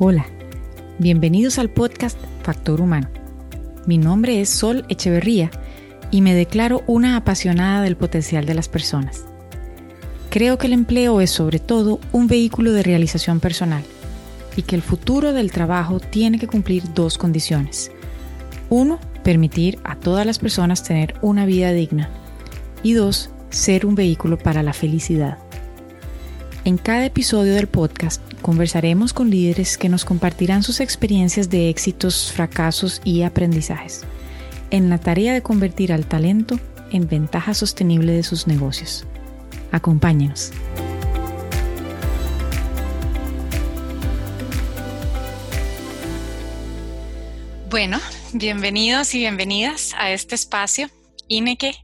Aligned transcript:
Hola, 0.00 0.26
bienvenidos 1.00 1.58
al 1.58 1.70
podcast 1.70 2.16
Factor 2.44 2.80
Humano. 2.80 3.08
Mi 3.84 3.98
nombre 3.98 4.40
es 4.40 4.48
Sol 4.48 4.84
Echeverría 4.88 5.50
y 6.12 6.20
me 6.20 6.36
declaro 6.36 6.84
una 6.86 7.16
apasionada 7.16 7.82
del 7.82 7.96
potencial 7.96 8.46
de 8.46 8.54
las 8.54 8.68
personas. 8.68 9.24
Creo 10.30 10.56
que 10.56 10.68
el 10.68 10.72
empleo 10.74 11.20
es 11.20 11.32
sobre 11.32 11.58
todo 11.58 11.98
un 12.12 12.28
vehículo 12.28 12.70
de 12.70 12.84
realización 12.84 13.40
personal 13.40 13.82
y 14.54 14.62
que 14.62 14.76
el 14.76 14.82
futuro 14.82 15.32
del 15.32 15.50
trabajo 15.50 15.98
tiene 15.98 16.38
que 16.38 16.46
cumplir 16.46 16.84
dos 16.94 17.18
condiciones. 17.18 17.90
Uno, 18.70 19.00
permitir 19.24 19.80
a 19.82 19.96
todas 19.96 20.24
las 20.24 20.38
personas 20.38 20.84
tener 20.84 21.16
una 21.22 21.44
vida 21.44 21.72
digna. 21.72 22.08
Y 22.84 22.92
dos, 22.92 23.30
ser 23.50 23.84
un 23.84 23.96
vehículo 23.96 24.38
para 24.38 24.62
la 24.62 24.74
felicidad. 24.74 25.38
En 26.64 26.78
cada 26.78 27.04
episodio 27.04 27.54
del 27.54 27.66
podcast 27.66 28.22
conversaremos 28.48 29.12
con 29.12 29.28
líderes 29.28 29.76
que 29.76 29.90
nos 29.90 30.06
compartirán 30.06 30.62
sus 30.62 30.80
experiencias 30.80 31.50
de 31.50 31.68
éxitos, 31.68 32.32
fracasos 32.32 33.02
y 33.04 33.20
aprendizajes 33.20 34.06
en 34.70 34.88
la 34.88 34.96
tarea 34.96 35.34
de 35.34 35.42
convertir 35.42 35.92
al 35.92 36.06
talento 36.06 36.58
en 36.90 37.06
ventaja 37.06 37.52
sostenible 37.52 38.12
de 38.12 38.22
sus 38.22 38.46
negocios. 38.46 39.04
Acompáñenos. 39.70 40.50
Bueno, 47.68 48.00
bienvenidos 48.32 49.14
y 49.14 49.18
bienvenidas 49.18 49.92
a 49.98 50.10
este 50.10 50.36
espacio. 50.36 50.88
Ineke, 51.26 51.74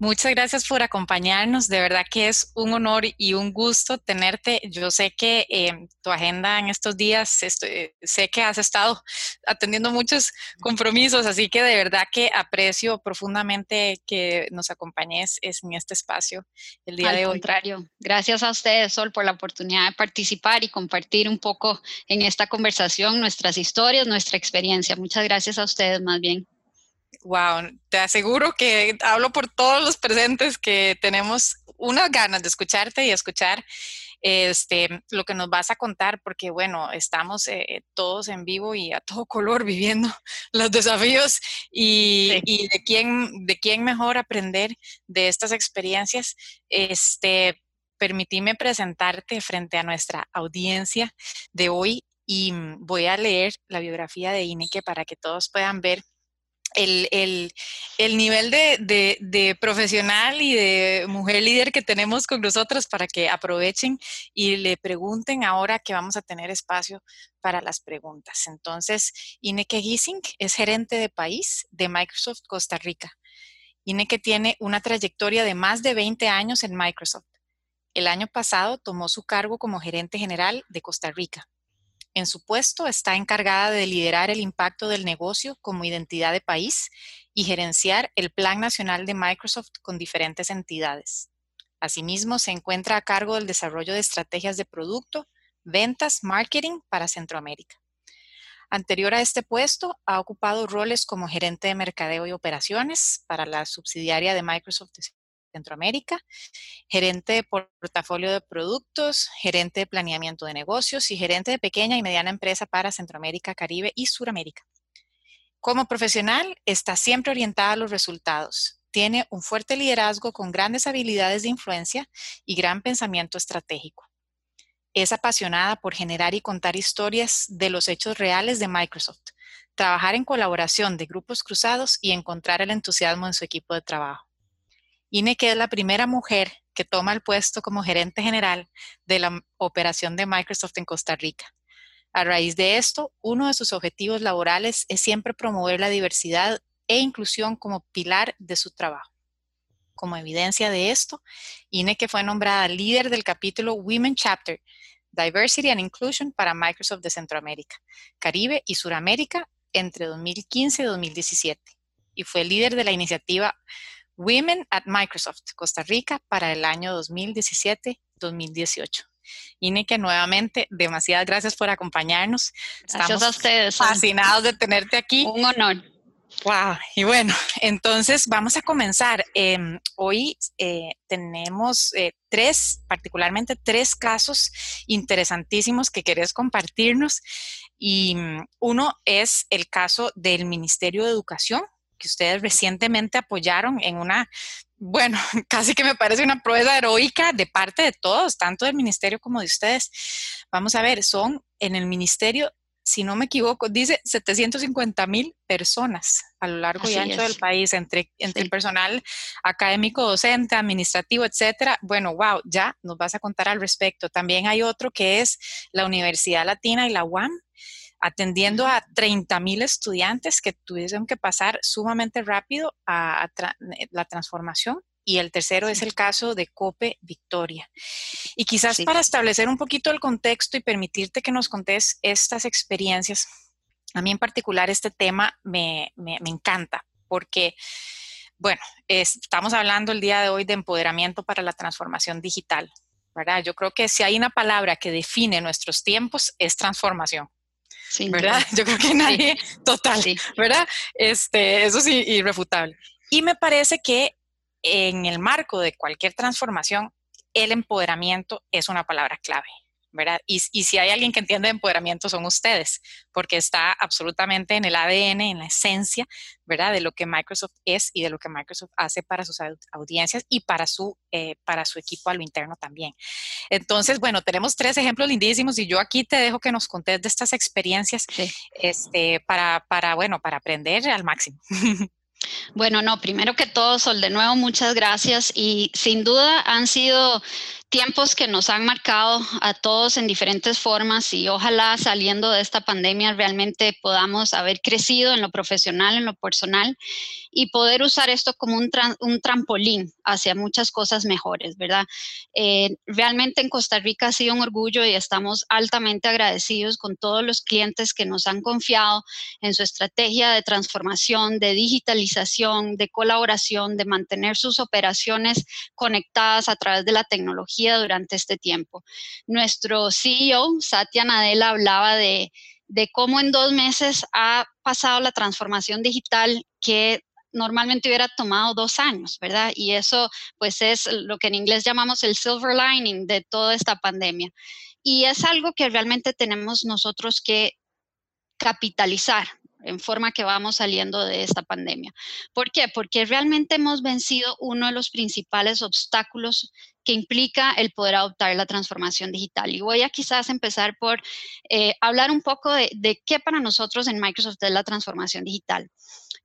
Muchas 0.00 0.32
gracias 0.32 0.66
por 0.66 0.82
acompañarnos. 0.82 1.68
De 1.68 1.78
verdad 1.78 2.06
que 2.10 2.28
es 2.28 2.52
un 2.54 2.72
honor 2.72 3.04
y 3.18 3.34
un 3.34 3.52
gusto 3.52 3.98
tenerte. 3.98 4.58
Yo 4.70 4.90
sé 4.90 5.10
que 5.10 5.44
em, 5.50 5.88
tu 6.02 6.10
agenda 6.10 6.58
en 6.58 6.70
estos 6.70 6.96
días, 6.96 7.42
estoy, 7.42 7.92
sé 8.00 8.30
que 8.30 8.40
has 8.40 8.56
estado 8.56 9.02
atendiendo 9.46 9.90
muchos 9.90 10.32
compromisos, 10.62 11.26
así 11.26 11.50
que 11.50 11.62
de 11.62 11.76
verdad 11.76 12.04
que 12.10 12.30
aprecio 12.34 12.98
profundamente 13.02 14.00
que 14.06 14.48
nos 14.52 14.70
acompañes 14.70 15.38
en 15.42 15.74
este 15.74 15.92
espacio 15.92 16.46
el 16.86 16.96
día 16.96 17.12
de 17.12 17.26
hoy. 17.26 17.34
Al 17.34 17.40
contrario, 17.40 17.86
gracias 17.98 18.42
a 18.42 18.50
ustedes, 18.50 18.94
Sol, 18.94 19.12
por 19.12 19.26
la 19.26 19.32
oportunidad 19.32 19.86
de 19.86 19.92
participar 19.92 20.64
y 20.64 20.68
compartir 20.68 21.28
un 21.28 21.38
poco 21.38 21.78
en 22.06 22.22
esta 22.22 22.46
conversación 22.46 23.20
nuestras 23.20 23.58
historias, 23.58 24.06
nuestra 24.06 24.38
experiencia. 24.38 24.96
Muchas 24.96 25.24
gracias 25.24 25.58
a 25.58 25.64
ustedes 25.64 26.00
más 26.00 26.22
bien. 26.22 26.46
Wow, 27.22 27.78
te 27.88 27.98
aseguro 27.98 28.52
que 28.52 28.96
hablo 29.02 29.30
por 29.30 29.48
todos 29.48 29.82
los 29.82 29.98
presentes 29.98 30.56
que 30.56 30.96
tenemos 31.00 31.56
unas 31.76 32.10
ganas 32.10 32.42
de 32.42 32.48
escucharte 32.48 33.04
y 33.04 33.10
escuchar 33.10 33.64
este, 34.22 35.02
lo 35.10 35.24
que 35.24 35.34
nos 35.34 35.48
vas 35.48 35.70
a 35.70 35.76
contar, 35.76 36.20
porque 36.22 36.50
bueno, 36.50 36.92
estamos 36.92 37.48
eh, 37.48 37.82
todos 37.94 38.28
en 38.28 38.44
vivo 38.44 38.74
y 38.74 38.92
a 38.92 39.00
todo 39.00 39.26
color 39.26 39.64
viviendo 39.64 40.08
los 40.52 40.70
desafíos 40.70 41.40
y, 41.70 42.40
y, 42.44 42.68
de 42.68 42.82
quién, 42.84 43.46
de 43.46 43.58
quién 43.58 43.82
mejor 43.82 44.18
aprender 44.18 44.76
de 45.06 45.28
estas 45.28 45.52
experiencias. 45.52 46.36
Este, 46.68 47.60
permitíme 47.98 48.54
presentarte 48.54 49.40
frente 49.40 49.76
a 49.76 49.82
nuestra 49.82 50.26
audiencia 50.32 51.12
de 51.52 51.68
hoy 51.68 52.02
y 52.26 52.52
voy 52.78 53.06
a 53.06 53.16
leer 53.16 53.52
la 53.68 53.80
biografía 53.80 54.32
de 54.32 54.44
Ineke 54.44 54.82
para 54.82 55.04
que 55.04 55.16
todos 55.16 55.50
puedan 55.50 55.80
ver 55.80 56.02
el, 56.74 57.52
nivel 57.98 58.50
de, 58.50 59.58
profesional 59.60 60.40
y 60.40 60.54
de 60.54 61.06
mujer 61.08 61.42
líder 61.42 61.72
que 61.72 61.82
tenemos 61.82 62.26
con 62.26 62.40
nosotros 62.40 62.86
para 62.86 63.06
que 63.06 63.28
aprovechen 63.28 63.98
y 64.32 64.56
le 64.56 64.76
pregunten 64.76 65.44
ahora 65.44 65.78
que 65.78 65.92
vamos 65.92 66.16
a 66.16 66.22
tener 66.22 66.50
espacio 66.50 67.02
para 67.40 67.60
las 67.60 67.80
preguntas. 67.80 68.44
Entonces, 68.46 69.12
Ineke 69.40 69.80
Gissing 69.80 70.20
es 70.38 70.54
gerente 70.54 70.96
de 70.96 71.08
país 71.08 71.66
de 71.70 71.88
Microsoft 71.88 72.40
Costa 72.46 72.78
Rica. 72.78 73.12
Ineke 73.84 74.18
tiene 74.18 74.56
una 74.60 74.80
trayectoria 74.80 75.44
de 75.44 75.54
más 75.54 75.82
de 75.82 75.94
20 75.94 76.28
años 76.28 76.62
en 76.62 76.76
Microsoft. 76.76 77.24
El 77.92 78.06
año 78.06 78.28
pasado 78.28 78.78
tomó 78.78 79.08
su 79.08 79.24
cargo 79.24 79.58
como 79.58 79.80
gerente 79.80 80.18
general 80.18 80.64
de 80.68 80.80
Costa 80.80 81.10
Rica. 81.10 81.48
En 82.14 82.26
su 82.26 82.44
puesto 82.44 82.86
está 82.86 83.14
encargada 83.14 83.70
de 83.70 83.86
liderar 83.86 84.30
el 84.30 84.40
impacto 84.40 84.88
del 84.88 85.04
negocio 85.04 85.56
como 85.60 85.84
identidad 85.84 86.32
de 86.32 86.40
país 86.40 86.90
y 87.34 87.44
gerenciar 87.44 88.10
el 88.16 88.30
Plan 88.30 88.58
Nacional 88.58 89.06
de 89.06 89.14
Microsoft 89.14 89.70
con 89.80 89.96
diferentes 89.96 90.50
entidades. 90.50 91.30
Asimismo, 91.80 92.38
se 92.38 92.50
encuentra 92.50 92.96
a 92.96 93.02
cargo 93.02 93.36
del 93.36 93.46
desarrollo 93.46 93.94
de 93.94 94.00
estrategias 94.00 94.56
de 94.56 94.64
producto, 94.64 95.28
ventas, 95.62 96.22
marketing 96.22 96.80
para 96.88 97.08
Centroamérica. 97.08 97.76
Anterior 98.70 99.14
a 99.14 99.20
este 99.20 99.42
puesto, 99.42 99.98
ha 100.04 100.20
ocupado 100.20 100.66
roles 100.66 101.06
como 101.06 101.28
gerente 101.28 101.68
de 101.68 101.74
mercadeo 101.74 102.26
y 102.26 102.32
operaciones 102.32 103.24
para 103.26 103.46
la 103.46 103.66
subsidiaria 103.66 104.34
de 104.34 104.42
Microsoft 104.42 104.92
Centroamérica, 105.52 106.18
gerente 106.88 107.34
de 107.34 107.42
portafolio 107.42 108.32
de 108.32 108.40
productos, 108.40 109.28
gerente 109.40 109.80
de 109.80 109.86
planeamiento 109.86 110.46
de 110.46 110.54
negocios 110.54 111.10
y 111.10 111.16
gerente 111.16 111.50
de 111.50 111.58
pequeña 111.58 111.96
y 111.96 112.02
mediana 112.02 112.30
empresa 112.30 112.66
para 112.66 112.92
Centroamérica, 112.92 113.54
Caribe 113.54 113.92
y 113.94 114.06
Suramérica. 114.06 114.62
Como 115.60 115.86
profesional, 115.86 116.56
está 116.64 116.96
siempre 116.96 117.32
orientada 117.32 117.72
a 117.72 117.76
los 117.76 117.90
resultados. 117.90 118.80
Tiene 118.90 119.26
un 119.30 119.42
fuerte 119.42 119.76
liderazgo 119.76 120.32
con 120.32 120.50
grandes 120.50 120.86
habilidades 120.86 121.42
de 121.42 121.50
influencia 121.50 122.08
y 122.46 122.54
gran 122.54 122.80
pensamiento 122.80 123.36
estratégico. 123.36 124.06
Es 124.94 125.12
apasionada 125.12 125.76
por 125.76 125.94
generar 125.94 126.34
y 126.34 126.40
contar 126.40 126.76
historias 126.76 127.44
de 127.48 127.70
los 127.70 127.88
hechos 127.88 128.18
reales 128.18 128.58
de 128.58 128.68
Microsoft, 128.68 129.20
trabajar 129.74 130.14
en 130.14 130.24
colaboración 130.24 130.96
de 130.96 131.06
grupos 131.06 131.42
cruzados 131.42 131.98
y 132.00 132.12
encontrar 132.12 132.62
el 132.62 132.70
entusiasmo 132.70 133.26
en 133.26 133.34
su 133.34 133.44
equipo 133.44 133.74
de 133.74 133.82
trabajo. 133.82 134.29
Ineke 135.10 135.50
es 135.50 135.56
la 135.56 135.68
primera 135.68 136.06
mujer 136.06 136.52
que 136.72 136.84
toma 136.84 137.12
el 137.12 137.20
puesto 137.20 137.62
como 137.62 137.82
gerente 137.82 138.22
general 138.22 138.68
de 139.06 139.18
la 139.18 139.40
operación 139.56 140.16
de 140.16 140.26
Microsoft 140.26 140.76
en 140.76 140.84
Costa 140.84 141.16
Rica. 141.16 141.52
A 142.12 142.24
raíz 142.24 142.56
de 142.56 142.76
esto, 142.76 143.12
uno 143.20 143.48
de 143.48 143.54
sus 143.54 143.72
objetivos 143.72 144.20
laborales 144.20 144.86
es 144.88 145.00
siempre 145.00 145.34
promover 145.34 145.80
la 145.80 145.88
diversidad 145.88 146.60
e 146.88 146.98
inclusión 146.98 147.56
como 147.56 147.86
pilar 147.92 148.34
de 148.38 148.56
su 148.56 148.70
trabajo. 148.70 149.12
Como 149.94 150.16
evidencia 150.16 150.70
de 150.70 150.90
esto, 150.90 151.22
Ineke 151.70 152.08
fue 152.08 152.22
nombrada 152.22 152.66
líder 152.68 153.10
del 153.10 153.22
capítulo 153.22 153.74
Women 153.74 154.14
Chapter, 154.14 154.60
Diversity 155.12 155.70
and 155.70 155.80
Inclusion 155.80 156.32
para 156.32 156.54
Microsoft 156.54 157.02
de 157.02 157.10
Centroamérica, 157.10 157.76
Caribe 158.18 158.62
y 158.64 158.76
Suramérica 158.76 159.48
entre 159.72 160.06
2015 160.06 160.82
y 160.82 160.84
2017, 160.86 161.60
y 162.14 162.24
fue 162.24 162.44
líder 162.44 162.74
de 162.74 162.84
la 162.84 162.92
iniciativa 162.92 163.56
Women 164.20 164.66
at 164.68 164.82
Microsoft 164.84 165.54
Costa 165.56 165.82
Rica 165.82 166.20
para 166.28 166.52
el 166.52 166.66
año 166.66 166.94
2017-2018. 167.00 169.06
Ineke, 169.60 169.96
nuevamente, 169.96 170.66
demasiadas 170.70 171.24
gracias 171.24 171.56
por 171.56 171.70
acompañarnos. 171.70 172.52
Gracias 172.92 173.22
a 173.22 173.30
ustedes. 173.30 173.76
Fascinados 173.76 174.42
de 174.42 174.52
tenerte 174.52 174.98
aquí. 174.98 175.24
Un 175.26 175.46
honor. 175.46 175.82
Wow, 176.44 176.76
y 176.96 177.04
bueno, 177.04 177.34
entonces 177.62 178.26
vamos 178.26 178.58
a 178.58 178.62
comenzar. 178.62 179.24
Em, 179.34 179.80
hoy 179.96 180.36
eh, 180.58 180.90
tenemos 181.08 181.94
eh, 181.94 182.12
tres, 182.28 182.82
particularmente 182.88 183.56
tres 183.56 183.96
casos 183.96 184.52
interesantísimos 184.86 185.90
que 185.90 186.02
querés 186.02 186.34
compartirnos. 186.34 187.22
Y 187.78 188.16
mm, 188.16 188.44
uno 188.58 188.92
es 189.06 189.46
el 189.48 189.70
caso 189.70 190.12
del 190.14 190.44
Ministerio 190.44 191.04
de 191.04 191.10
Educación, 191.10 191.62
que 192.00 192.08
ustedes 192.08 192.42
recientemente 192.42 193.18
apoyaron 193.18 193.78
en 193.80 193.96
una, 193.96 194.28
bueno, 194.76 195.18
casi 195.48 195.74
que 195.74 195.84
me 195.84 195.94
parece 195.94 196.24
una 196.24 196.42
prueba 196.42 196.76
heroica 196.76 197.32
de 197.32 197.46
parte 197.46 197.82
de 197.82 197.92
todos, 197.92 198.36
tanto 198.36 198.64
del 198.64 198.74
ministerio 198.74 199.20
como 199.20 199.38
de 199.40 199.46
ustedes. 199.46 199.90
Vamos 200.50 200.74
a 200.74 200.82
ver, 200.82 201.04
son 201.04 201.40
en 201.60 201.76
el 201.76 201.86
ministerio, 201.86 202.50
si 202.82 203.04
no 203.04 203.14
me 203.14 203.26
equivoco, 203.26 203.68
dice 203.68 204.00
750 204.04 205.06
mil 205.06 205.36
personas 205.46 206.22
a 206.40 206.48
lo 206.48 206.56
largo 206.56 206.88
y 206.88 206.94
ancho 206.96 207.22
del 207.22 207.36
país, 207.36 207.72
entre, 207.74 208.10
entre 208.18 208.42
el 208.42 208.48
personal 208.48 209.02
académico, 209.44 210.02
docente, 210.02 210.56
administrativo, 210.56 211.24
etcétera. 211.24 211.78
Bueno, 211.82 212.16
wow, 212.16 212.40
ya 212.44 212.76
nos 212.82 212.96
vas 212.96 213.14
a 213.14 213.18
contar 213.18 213.48
al 213.48 213.60
respecto. 213.60 214.08
También 214.08 214.46
hay 214.46 214.62
otro 214.62 214.90
que 214.90 215.20
es 215.20 215.38
la 215.72 215.84
Universidad 215.84 216.46
Latina 216.46 216.88
y 216.88 216.92
la 216.92 217.04
UAM, 217.04 217.30
atendiendo 218.00 218.66
a 218.66 218.84
30 218.94 219.38
mil 219.40 219.62
estudiantes 219.62 220.40
que 220.40 220.52
tuvieron 220.52 221.06
que 221.06 221.16
pasar 221.16 221.58
sumamente 221.62 222.22
rápido 222.22 222.74
a, 222.86 223.30
eh, 223.78 223.86
la 223.90 224.04
transformación. 224.04 224.80
Y 225.02 225.18
el 225.18 225.32
tercero 225.32 225.68
es 225.68 225.82
el 225.82 225.94
caso 225.94 226.34
de 226.34 226.46
COPE 226.46 226.98
Victoria. 227.00 227.70
Y 228.36 228.44
quizás 228.44 228.82
para 228.82 229.00
establecer 229.00 229.48
un 229.48 229.56
poquito 229.56 229.90
el 229.90 229.98
contexto 229.98 230.56
y 230.56 230.60
permitirte 230.60 231.22
que 231.22 231.32
nos 231.32 231.48
contés 231.48 231.98
estas 232.02 232.44
experiencias, 232.44 233.26
a 233.94 234.02
mí 234.02 234.10
en 234.10 234.18
particular 234.18 234.68
este 234.70 234.90
tema 234.90 235.34
me, 235.42 235.92
me, 235.96 236.18
me 236.20 236.30
encanta 236.30 236.84
porque, 237.08 237.56
bueno, 238.38 238.60
estamos 238.86 239.52
hablando 239.52 239.90
el 239.90 240.00
día 240.00 240.20
de 240.20 240.28
hoy 240.28 240.44
de 240.44 240.52
empoderamiento 240.52 241.24
para 241.24 241.42
la 241.42 241.52
transformación 241.52 242.20
digital, 242.20 242.70
¿verdad? 243.14 243.42
Yo 243.42 243.54
creo 243.54 243.72
que 243.72 243.88
si 243.88 244.04
hay 244.04 244.16
una 244.16 244.30
palabra 244.30 244.76
que 244.76 244.92
define 244.92 245.40
nuestros 245.40 245.82
tiempos 245.82 246.32
es 246.38 246.56
transformación. 246.56 247.28
¿Verdad? 248.10 248.40
Yo 248.56 248.64
creo 248.64 248.78
que 248.78 248.94
nadie, 248.94 249.38
total, 249.64 250.02
¿verdad? 250.36 250.66
Este, 250.94 251.64
eso 251.64 251.80
sí, 251.80 252.04
irrefutable. 252.06 252.76
Y 253.10 253.22
me 253.22 253.34
parece 253.34 253.80
que 253.82 254.16
en 254.62 255.06
el 255.06 255.18
marco 255.18 255.58
de 255.60 255.72
cualquier 255.74 256.14
transformación, 256.14 256.92
el 257.34 257.52
empoderamiento 257.52 258.42
es 258.50 258.68
una 258.68 258.84
palabra 258.84 259.18
clave. 259.22 259.48
¿Verdad? 259.92 260.20
Y, 260.26 260.40
si 260.40 260.78
hay 260.78 260.90
alguien 260.90 261.12
que 261.12 261.20
entiende 261.20 261.48
empoderamiento 261.48 262.08
son 262.08 262.24
ustedes, 262.24 262.80
porque 263.12 263.36
está 263.36 263.72
absolutamente 263.72 264.54
en 264.54 264.64
el 264.64 264.76
ADN, 264.76 265.20
en 265.20 265.38
la 265.38 265.46
esencia, 265.46 266.06
¿verdad? 266.44 266.72
De 266.72 266.80
lo 266.80 266.92
que 266.92 267.06
Microsoft 267.06 267.54
es 267.64 267.90
y 267.92 268.02
de 268.02 268.10
lo 268.10 268.18
que 268.18 268.28
Microsoft 268.28 268.70
hace 268.76 269.02
para 269.02 269.24
sus 269.24 269.38
audiencias 269.72 270.24
y 270.28 270.40
para 270.40 270.66
su, 270.66 270.96
eh, 271.12 271.36
para 271.44 271.64
su 271.64 271.78
equipo 271.78 272.10
a 272.10 272.14
lo 272.14 272.22
interno 272.22 272.56
también. 272.60 272.94
Entonces, 273.50 273.98
bueno, 273.98 274.22
tenemos 274.22 274.56
tres 274.56 274.76
ejemplos 274.76 275.08
lindísimos 275.08 275.58
y 275.58 275.66
yo 275.66 275.80
aquí 275.80 276.04
te 276.04 276.16
dejo 276.16 276.38
que 276.38 276.52
nos 276.52 276.68
contes 276.68 277.00
de 277.00 277.08
estas 277.08 277.32
experiencias 277.32 278.06
este, 278.54 279.20
para, 279.26 279.64
para, 279.68 279.94
bueno, 279.94 280.20
para 280.20 280.38
aprender 280.38 280.88
al 280.88 281.04
máximo. 281.04 281.40
Bueno, 282.54 282.82
no, 282.82 283.00
primero 283.00 283.34
que 283.34 283.46
todo, 283.46 283.78
Sol, 283.78 284.00
de 284.00 284.10
nuevo, 284.10 284.36
muchas 284.36 284.74
gracias 284.74 285.32
y 285.34 285.70
sin 285.74 286.04
duda 286.04 286.42
han 286.42 286.66
sido 286.66 287.22
tiempos 287.70 288.16
que 288.16 288.26
nos 288.26 288.50
han 288.50 288.64
marcado 288.64 289.20
a 289.40 289.54
todos 289.54 289.96
en 289.96 290.08
diferentes 290.08 290.58
formas 290.58 291.14
y 291.14 291.28
ojalá 291.28 291.78
saliendo 291.78 292.28
de 292.30 292.40
esta 292.40 292.60
pandemia 292.62 293.12
realmente 293.12 293.78
podamos 293.80 294.34
haber 294.34 294.60
crecido 294.60 295.14
en 295.14 295.20
lo 295.20 295.30
profesional, 295.30 295.96
en 295.96 296.04
lo 296.04 296.14
personal 296.14 296.76
y 297.30 297.50
poder 297.50 297.82
usar 297.82 298.10
esto 298.10 298.34
como 298.34 298.56
un, 298.56 298.68
un 298.98 299.20
trampolín 299.20 299.92
hacia 300.04 300.34
muchas 300.34 300.72
cosas 300.72 301.04
mejores, 301.04 301.56
¿verdad? 301.56 301.84
Eh, 302.34 302.70
realmente 302.86 303.40
en 303.40 303.48
Costa 303.48 303.78
Rica 303.78 304.08
ha 304.08 304.12
sido 304.12 304.34
un 304.34 304.40
orgullo 304.40 304.84
y 304.84 304.94
estamos 304.94 305.44
altamente 305.48 306.08
agradecidos 306.08 306.76
con 306.76 306.96
todos 306.96 307.22
los 307.22 307.40
clientes 307.40 307.94
que 307.94 308.04
nos 308.04 308.26
han 308.26 308.42
confiado 308.42 309.04
en 309.40 309.54
su 309.54 309.62
estrategia 309.62 310.32
de 310.32 310.42
transformación, 310.42 311.38
de 311.38 311.52
digitalización, 311.52 312.76
de 312.76 312.88
colaboración, 312.88 313.76
de 313.76 313.84
mantener 313.84 314.36
sus 314.36 314.58
operaciones 314.58 315.44
conectadas 315.76 316.48
a 316.48 316.56
través 316.56 316.84
de 316.84 316.90
la 316.92 317.04
tecnología 317.04 317.59
durante 317.68 318.16
este 318.16 318.36
tiempo. 318.36 318.82
Nuestro 319.26 319.90
CEO, 319.90 320.60
Satya 320.60 321.04
Nadella, 321.04 321.50
hablaba 321.50 321.96
de, 321.96 322.32
de 322.68 322.88
cómo 322.92 323.20
en 323.20 323.32
dos 323.32 323.52
meses 323.52 324.04
ha 324.12 324.46
pasado 324.62 325.00
la 325.00 325.12
transformación 325.12 325.82
digital 325.82 326.44
que 326.60 327.02
normalmente 327.32 327.88
hubiera 327.88 328.08
tomado 328.16 328.54
dos 328.54 328.78
años, 328.78 329.18
¿verdad? 329.20 329.52
Y 329.54 329.72
eso 329.72 330.10
pues 330.38 330.62
es 330.62 330.86
lo 330.90 331.18
que 331.18 331.28
en 331.28 331.34
inglés 331.34 331.64
llamamos 331.64 332.02
el 332.02 332.16
silver 332.16 332.56
lining 332.56 333.06
de 333.06 333.22
toda 333.22 333.54
esta 333.54 333.76
pandemia. 333.76 334.30
Y 334.82 335.04
es 335.04 335.24
algo 335.24 335.52
que 335.52 335.68
realmente 335.68 336.12
tenemos 336.12 336.64
nosotros 336.64 337.20
que 337.20 337.52
capitalizar, 338.38 339.28
en 339.64 339.80
forma 339.80 340.12
que 340.12 340.24
vamos 340.24 340.56
saliendo 340.56 341.04
de 341.04 341.22
esta 341.22 341.42
pandemia. 341.42 341.92
¿Por 342.32 342.50
qué? 342.50 342.66
Porque 342.72 343.04
realmente 343.04 343.56
hemos 343.56 343.82
vencido 343.82 344.36
uno 344.40 344.66
de 344.66 344.72
los 344.72 344.90
principales 344.90 345.62
obstáculos 345.62 346.52
que 346.84 346.92
implica 346.92 347.52
el 347.52 347.70
poder 347.72 347.94
adoptar 347.94 348.34
la 348.36 348.46
transformación 348.46 349.12
digital. 349.12 349.54
Y 349.54 349.60
voy 349.60 349.82
a 349.82 349.90
quizás 349.90 350.30
empezar 350.30 350.76
por 350.78 351.00
eh, 351.48 351.74
hablar 351.80 352.10
un 352.10 352.22
poco 352.22 352.52
de, 352.52 352.70
de 352.74 353.00
qué 353.04 353.20
para 353.20 353.40
nosotros 353.40 353.86
en 353.86 354.00
Microsoft 354.00 354.36
es 354.40 354.50
la 354.50 354.64
transformación 354.64 355.24
digital. 355.24 355.68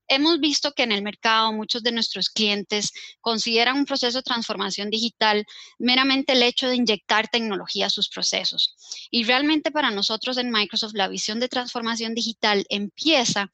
Hemos 0.07 0.39
visto 0.39 0.71
que 0.73 0.83
en 0.83 0.91
el 0.91 1.01
mercado 1.01 1.51
muchos 1.53 1.83
de 1.83 1.91
nuestros 1.91 2.29
clientes 2.29 2.91
consideran 3.21 3.77
un 3.77 3.85
proceso 3.85 4.19
de 4.19 4.23
transformación 4.23 4.89
digital 4.89 5.45
meramente 5.79 6.33
el 6.33 6.43
hecho 6.43 6.67
de 6.67 6.75
inyectar 6.75 7.27
tecnología 7.27 7.87
a 7.87 7.89
sus 7.89 8.09
procesos. 8.09 8.75
Y 9.09 9.23
realmente 9.23 9.71
para 9.71 9.91
nosotros 9.91 10.37
en 10.37 10.51
Microsoft 10.51 10.93
la 10.93 11.07
visión 11.07 11.39
de 11.39 11.49
transformación 11.49 12.13
digital 12.13 12.65
empieza 12.69 13.51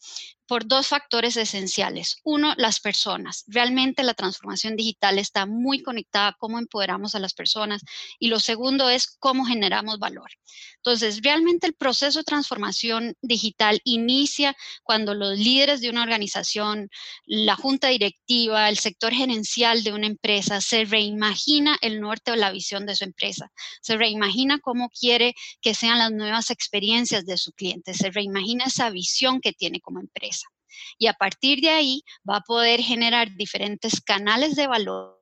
por 0.52 0.68
dos 0.68 0.88
factores 0.88 1.38
esenciales. 1.38 2.18
Uno, 2.26 2.54
las 2.58 2.82
personas. 2.82 3.46
Realmente 3.48 4.04
la 4.04 4.14
transformación 4.14 4.76
digital 4.76 5.18
está 5.18 5.46
muy 5.46 5.82
conectada 5.82 6.28
a 6.28 6.34
cómo 6.34 6.60
empoderamos 6.60 7.16
a 7.16 7.20
las 7.20 7.34
personas. 7.34 7.82
Y 8.20 8.28
lo 8.28 8.38
segundo 8.38 8.90
es 8.90 9.16
cómo 9.18 9.46
generamos 9.46 9.98
valor. 9.98 10.30
Entonces, 10.76 11.22
realmente 11.24 11.68
el 11.68 11.74
proceso 11.74 12.20
de 12.20 12.26
transformación 12.26 13.16
digital 13.22 13.80
inicia 13.86 14.54
cuando 14.84 15.14
los 15.14 15.40
líderes 15.40 15.80
de 15.80 15.90
una 15.90 16.04
organización, 16.04 16.90
la 17.26 17.56
junta 17.56 17.88
directiva, 17.88 18.68
el 18.68 18.78
sector 18.78 19.14
gerencial 19.14 19.84
de 19.84 19.94
una 19.94 20.08
empresa 20.08 20.60
se 20.60 20.84
reimagina 20.84 21.78
el 21.80 22.02
norte 22.02 22.32
o 22.32 22.36
la 22.36 22.52
visión 22.52 22.86
de 22.86 22.98
su 22.98 23.06
empresa. 23.06 23.54
Se 23.82 23.96
reimagina 23.96 24.60
cómo 24.60 24.90
quiere 24.90 25.34
que 25.62 25.76
sean 25.76 26.00
las 26.00 26.12
nuevas 26.12 26.50
experiencias 26.50 27.26
de 27.26 27.38
su 27.38 27.54
cliente. 27.54 27.94
Se 27.94 28.10
reimagina 28.10 28.66
esa 28.66 28.90
visión 28.90 29.40
que 29.40 29.54
tiene 29.54 29.80
como 29.80 30.02
empresa. 30.02 30.41
Y 30.98 31.08
a 31.08 31.14
partir 31.14 31.62
de 31.62 31.70
ahí 31.70 32.04
va 32.30 32.38
a 32.38 32.42
poder 32.42 32.82
generar 32.82 33.36
diferentes 33.36 34.02
canales 34.02 34.56
de 34.56 34.68
valor 34.68 35.22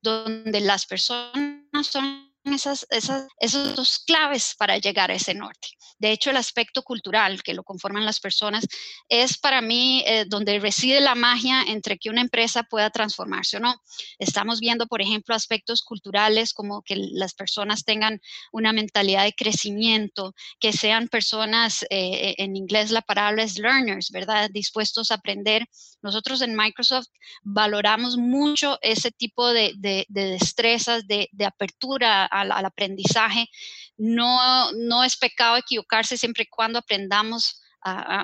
donde 0.00 0.60
las 0.60 0.86
personas 0.86 1.86
son 1.86 2.27
esas, 2.52 2.86
esas, 2.90 3.26
esos 3.38 3.74
dos 3.74 3.98
claves 4.00 4.54
para 4.58 4.78
llegar 4.78 5.10
a 5.10 5.14
ese 5.14 5.34
norte. 5.34 5.68
De 5.98 6.12
hecho, 6.12 6.30
el 6.30 6.36
aspecto 6.36 6.82
cultural 6.82 7.42
que 7.42 7.54
lo 7.54 7.64
conforman 7.64 8.04
las 8.04 8.20
personas 8.20 8.66
es 9.08 9.36
para 9.36 9.60
mí 9.60 10.04
eh, 10.06 10.24
donde 10.28 10.58
reside 10.60 11.00
la 11.00 11.14
magia 11.14 11.62
entre 11.62 11.98
que 11.98 12.10
una 12.10 12.20
empresa 12.20 12.62
pueda 12.62 12.90
transformarse 12.90 13.56
o 13.56 13.60
no. 13.60 13.74
Estamos 14.18 14.60
viendo, 14.60 14.86
por 14.86 15.02
ejemplo, 15.02 15.34
aspectos 15.34 15.82
culturales 15.82 16.52
como 16.54 16.82
que 16.82 16.96
las 16.96 17.34
personas 17.34 17.84
tengan 17.84 18.20
una 18.52 18.72
mentalidad 18.72 19.24
de 19.24 19.34
crecimiento, 19.34 20.34
que 20.60 20.72
sean 20.72 21.08
personas, 21.08 21.84
eh, 21.90 22.36
en 22.38 22.56
inglés 22.56 22.90
la 22.90 23.02
palabra 23.02 23.42
es 23.42 23.58
learners, 23.58 24.10
¿verdad? 24.10 24.50
Dispuestos 24.52 25.10
a 25.10 25.14
aprender. 25.14 25.66
Nosotros 26.00 26.42
en 26.42 26.54
Microsoft 26.54 27.08
valoramos 27.42 28.16
mucho 28.16 28.78
ese 28.82 29.10
tipo 29.10 29.48
de, 29.52 29.72
de, 29.76 30.06
de 30.08 30.24
destrezas, 30.26 31.06
de, 31.08 31.28
de 31.32 31.44
apertura 31.44 32.24
al, 32.40 32.64
aprendizaje. 32.64 33.48
No, 33.96 34.72
no 34.72 35.04
es 35.04 35.16
pecado 35.16 35.56
equivocarse 35.56 36.16
siempre 36.16 36.44
y 36.44 36.48
cuando 36.48 36.78
aprendamos 36.78 37.60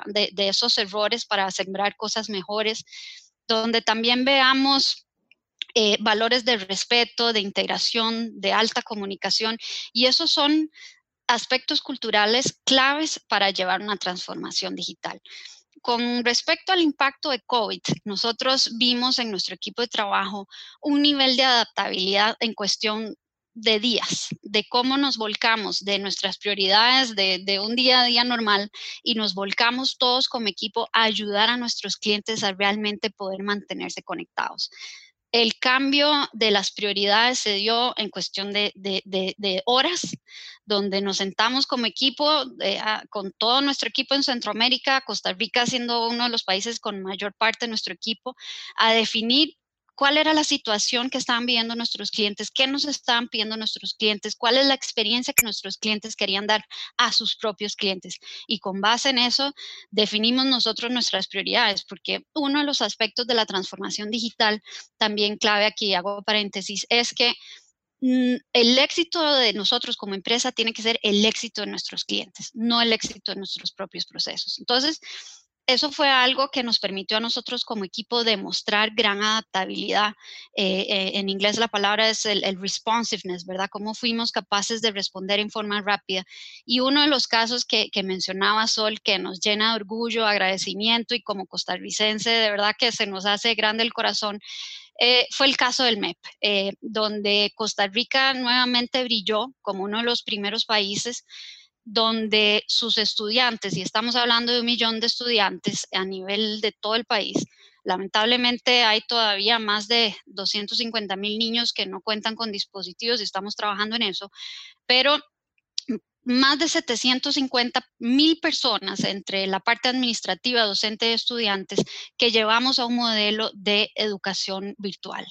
de, 0.06 0.48
esos 0.48 0.76
errores 0.78 1.24
para 1.24 1.50
sembrar 1.50 1.96
cosas 1.96 2.28
mejores, 2.28 2.84
donde 3.46 3.82
también 3.82 4.24
veamos 4.24 5.06
eh, 5.74 5.96
valores 6.00 6.44
de 6.44 6.56
respeto, 6.56 7.32
de 7.32 7.40
integración, 7.40 8.40
de 8.40 8.52
alta 8.52 8.82
comunicación, 8.82 9.58
y 9.92 10.06
esos 10.06 10.30
son 10.30 10.70
aspectos 11.26 11.80
culturales 11.80 12.60
claves 12.64 13.20
para 13.28 13.50
llevar 13.50 13.80
una 13.80 13.96
transformación 13.96 14.74
digital. 14.74 15.20
Con 15.80 16.24
respecto 16.24 16.72
al 16.72 16.80
impacto 16.80 17.30
de 17.30 17.40
COVID, 17.40 17.80
nosotros 18.04 18.70
vimos 18.78 19.18
en 19.18 19.30
nuestro 19.30 19.54
equipo 19.54 19.82
de 19.82 19.88
trabajo 19.88 20.48
un 20.80 21.02
nivel 21.02 21.36
de 21.36 21.44
adaptabilidad 21.44 22.36
en 22.40 22.54
cuestión 22.54 23.14
de 23.54 23.78
días, 23.78 24.28
de 24.42 24.64
cómo 24.68 24.96
nos 24.96 25.16
volcamos 25.16 25.84
de 25.84 25.98
nuestras 25.98 26.38
prioridades 26.38 27.14
de, 27.14 27.60
un 27.60 27.76
día 27.76 28.00
a 28.00 28.04
día 28.04 28.24
normal 28.24 28.70
y 29.02 29.14
nos 29.14 29.34
volcamos 29.34 29.96
todos 29.96 30.28
como 30.28 30.48
equipo 30.48 30.88
a 30.92 31.04
ayudar 31.04 31.48
a 31.48 31.56
nuestros 31.56 31.96
clientes 31.96 32.42
a 32.42 32.52
realmente 32.52 33.10
poder 33.10 33.42
mantenerse 33.42 34.02
conectados. 34.02 34.70
El 35.30 35.58
cambio 35.58 36.12
de 36.32 36.52
las 36.52 36.70
prioridades 36.72 37.40
se 37.40 37.54
dio 37.54 37.92
en 37.96 38.08
cuestión 38.08 38.52
de, 38.52 39.62
horas, 39.66 40.16
donde 40.64 41.00
nos 41.00 41.16
sentamos 41.16 41.66
como 41.66 41.86
equipo, 41.86 42.44
eh, 42.60 42.80
con 43.10 43.32
todo 43.32 43.60
nuestro 43.60 43.88
equipo 43.88 44.14
en 44.14 44.22
Centroamérica, 44.22 45.00
Costa 45.00 45.32
Rica 45.32 45.66
siendo 45.66 46.08
uno 46.08 46.24
de 46.24 46.30
los 46.30 46.44
países 46.44 46.78
con 46.78 47.02
mayor 47.02 47.34
parte 47.34 47.66
de 47.66 47.70
nuestro 47.70 47.94
equipo, 47.94 48.36
a 48.76 48.92
definir 48.92 49.56
cuál 49.94 50.16
era 50.16 50.34
la 50.34 50.44
situación 50.44 51.10
que 51.10 51.18
estaban 51.18 51.46
viviendo 51.46 51.74
nuestros 51.74 52.10
clientes, 52.10 52.50
qué 52.50 52.66
nos 52.66 52.84
estaban 52.84 53.28
pidiendo 53.28 53.56
nuestros 53.56 53.94
clientes, 53.94 54.34
cuál 54.36 54.56
es 54.56 54.66
la 54.66 54.74
experiencia 54.74 55.34
que 55.34 55.44
nuestros 55.44 55.78
clientes 55.78 56.16
querían 56.16 56.46
dar 56.46 56.64
a 56.96 57.12
sus 57.12 57.36
propios 57.36 57.76
clientes. 57.76 58.18
Y 58.46 58.58
con 58.58 58.80
base 58.80 59.10
en 59.10 59.18
eso, 59.18 59.52
definimos 59.90 60.46
nosotros 60.46 60.90
nuestras 60.90 61.28
prioridades, 61.28 61.84
porque 61.84 62.24
uno 62.34 62.60
de 62.60 62.66
los 62.66 62.82
aspectos 62.82 63.26
de 63.26 63.34
la 63.34 63.46
transformación 63.46 64.10
digital, 64.10 64.62
también 64.98 65.36
clave 65.36 65.66
aquí, 65.66 65.94
hago 65.94 66.22
paréntesis, 66.22 66.86
es 66.88 67.12
que 67.14 67.34
mm, 68.00 68.36
el 68.52 68.78
éxito 68.78 69.34
de 69.34 69.52
nosotros 69.52 69.96
como 69.96 70.14
empresa 70.14 70.52
tiene 70.52 70.72
que 70.72 70.82
ser 70.82 70.98
el 71.02 71.24
éxito 71.24 71.62
de 71.62 71.68
nuestros 71.68 72.04
clientes, 72.04 72.50
no 72.54 72.82
el 72.82 72.92
éxito 72.92 73.32
de 73.32 73.38
nuestros 73.38 73.72
propios 73.72 74.06
procesos. 74.06 74.58
Entonces, 74.58 75.00
eso 75.66 75.90
fue 75.90 76.08
algo 76.10 76.50
que 76.50 76.62
nos 76.62 76.78
permitió 76.78 77.16
a 77.16 77.20
nosotros 77.20 77.64
como 77.64 77.84
equipo 77.84 78.22
demostrar 78.22 78.90
gran 78.94 79.22
adaptabilidad. 79.22 80.12
Eh, 80.56 80.86
eh, 80.88 81.12
en 81.14 81.28
inglés 81.28 81.58
la 81.58 81.68
palabra 81.68 82.08
es 82.10 82.26
el, 82.26 82.42
responsiveness, 82.60 83.46
¿verdad? 83.46 83.68
Cómo 83.70 83.94
fuimos 83.94 84.30
capaces 84.30 84.82
de 84.82 84.92
responder 84.92 85.40
en 85.40 85.50
forma 85.50 85.80
rápida. 85.80 86.24
Y 86.66 86.80
uno 86.80 87.02
de 87.02 87.08
los 87.08 87.26
casos 87.26 87.64
que, 87.64 87.90
mencionaba 88.04 88.66
Sol, 88.66 89.00
que 89.00 89.18
nos 89.18 89.40
llena 89.40 89.70
de 89.70 89.76
orgullo, 89.76 90.26
agradecimiento 90.26 91.14
y 91.14 91.22
como 91.22 91.46
costarricense, 91.46 92.28
de 92.28 92.50
verdad 92.50 92.74
que 92.78 92.92
se 92.92 93.06
nos 93.06 93.24
hace 93.24 93.54
grande 93.54 93.84
el 93.84 93.92
corazón, 93.94 94.40
eh, 95.00 95.26
fue 95.30 95.46
el 95.46 95.56
caso 95.56 95.82
del 95.84 95.98
MEP, 95.98 96.18
donde 96.80 97.52
Costa 97.56 97.86
Rica 97.88 98.34
nuevamente 98.34 99.02
brilló 99.02 99.52
como 99.62 99.84
uno 99.84 99.98
de 99.98 100.04
los 100.04 100.22
primeros 100.22 100.66
países 100.66 101.24
donde 101.84 102.64
sus 102.66 102.98
estudiantes, 102.98 103.76
y 103.76 103.82
estamos 103.82 104.16
hablando 104.16 104.52
de 104.52 104.60
un 104.60 104.66
millón 104.66 105.00
de 105.00 105.06
estudiantes 105.06 105.86
a 105.92 106.04
nivel 106.04 106.60
de 106.60 106.72
todo 106.72 106.94
el 106.94 107.04
país, 107.04 107.36
lamentablemente 107.84 108.84
hay 108.84 109.02
todavía 109.02 109.58
más 109.58 109.86
de 109.86 110.16
250 110.26 111.16
mil 111.16 111.38
niños 111.38 111.72
que 111.72 111.86
no 111.86 112.00
cuentan 112.00 112.34
con 112.34 112.50
dispositivos 112.50 113.20
y 113.20 113.24
estamos 113.24 113.54
trabajando 113.54 113.96
en 113.96 114.02
eso, 114.02 114.30
pero 114.86 115.18
más 116.22 116.58
de 116.58 116.68
750 116.68 117.86
mil 117.98 118.40
personas 118.40 119.04
entre 119.04 119.46
la 119.46 119.60
parte 119.60 119.90
administrativa, 119.90 120.62
docente 120.62 121.10
y 121.10 121.12
estudiantes 121.12 121.80
que 122.16 122.30
llevamos 122.30 122.78
a 122.78 122.86
un 122.86 122.96
modelo 122.96 123.50
de 123.52 123.90
educación 123.94 124.74
virtual 124.78 125.26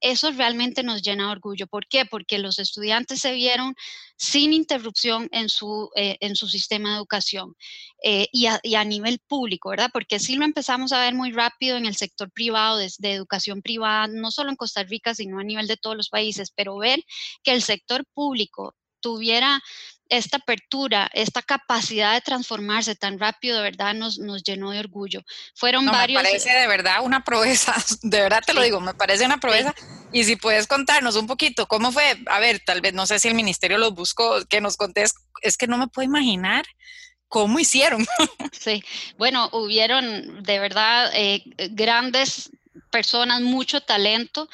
eso 0.00 0.30
realmente 0.32 0.82
nos 0.82 1.02
llena 1.02 1.26
de 1.26 1.32
orgullo. 1.32 1.66
¿Por 1.66 1.86
qué? 1.86 2.04
Porque 2.04 2.38
los 2.38 2.58
estudiantes 2.58 3.20
se 3.20 3.32
vieron 3.32 3.74
sin 4.16 4.52
interrupción 4.52 5.28
en 5.32 5.48
su, 5.48 5.90
eh, 5.96 6.16
en 6.20 6.36
su 6.36 6.48
sistema 6.48 6.90
de 6.90 6.96
educación 6.96 7.54
eh, 8.02 8.28
y, 8.32 8.46
a, 8.46 8.84
nivel 8.84 9.20
público, 9.26 9.70
¿verdad? 9.70 9.90
Porque 9.92 10.18
sí 10.18 10.36
lo 10.36 10.44
empezamos 10.44 10.92
a 10.92 11.00
ver 11.00 11.14
muy 11.14 11.32
rápido 11.32 11.76
en 11.76 11.86
el 11.86 11.96
sector 11.96 12.30
privado, 12.30 12.78
de, 12.78 12.92
de 12.98 13.12
educación 13.12 13.62
privada, 13.62 14.06
no 14.06 14.30
solo 14.30 14.50
en 14.50 14.56
Costa 14.56 14.82
Rica, 14.82 15.14
sino 15.14 15.38
a 15.38 15.44
nivel 15.44 15.66
de 15.66 15.76
todos 15.76 15.96
los 15.96 16.08
países, 16.08 16.52
pero 16.54 16.76
ver 16.78 17.02
que 17.42 17.52
el 17.52 17.62
sector 17.62 18.04
público 18.14 18.74
tuviera 19.00 19.62
esta 20.08 20.38
apertura, 20.38 21.10
esta 21.12 21.42
capacidad 21.42 22.14
de 22.14 22.20
transformarse 22.20 22.94
tan 22.94 23.18
rápido, 23.18 23.56
de 23.56 23.62
verdad 23.62 23.94
nos, 23.94 24.18
nos 24.18 24.42
llenó 24.42 24.70
de 24.70 24.80
orgullo. 24.80 25.22
Fueron 25.54 25.86
varios... 25.86 26.22
Me 26.22 26.28
parece 26.28 26.52
de 26.52 26.66
verdad 26.66 27.02
una 27.02 27.24
proeza, 27.24 27.74
de 28.02 28.20
verdad 28.20 28.42
te 28.44 28.54
lo 28.54 28.62
digo, 28.62 28.80
me 28.80 28.94
parece 28.94 29.26
una 29.26 29.38
proeza. 29.38 29.74
Y 30.12 30.24
si 30.24 30.36
puedes 30.36 30.66
contarnos 30.66 31.16
un 31.16 31.26
poquito, 31.26 31.66
¿cómo 31.66 31.92
fue? 31.92 32.18
A 32.26 32.38
ver, 32.38 32.60
tal 32.64 32.80
vez, 32.80 32.94
no 32.94 33.06
sé 33.06 33.18
si 33.18 33.28
el 33.28 33.34
ministerio 33.34 33.78
los 33.78 33.94
buscó, 33.94 34.44
que 34.46 34.60
nos 34.60 34.76
contés, 34.76 35.14
es 35.42 35.56
que 35.56 35.66
no 35.66 35.76
me 35.76 35.88
puedo 35.88 36.06
imaginar 36.06 36.64
cómo 37.28 37.58
hicieron. 37.58 38.06
Sí, 38.52 38.82
bueno, 39.16 39.48
hubieron 39.52 40.42
de 40.42 40.58
verdad 40.58 41.10
eh, 41.14 41.42
grandes 41.70 42.50
personas, 42.90 43.40
mucho 43.40 43.80
talento. 43.80 44.48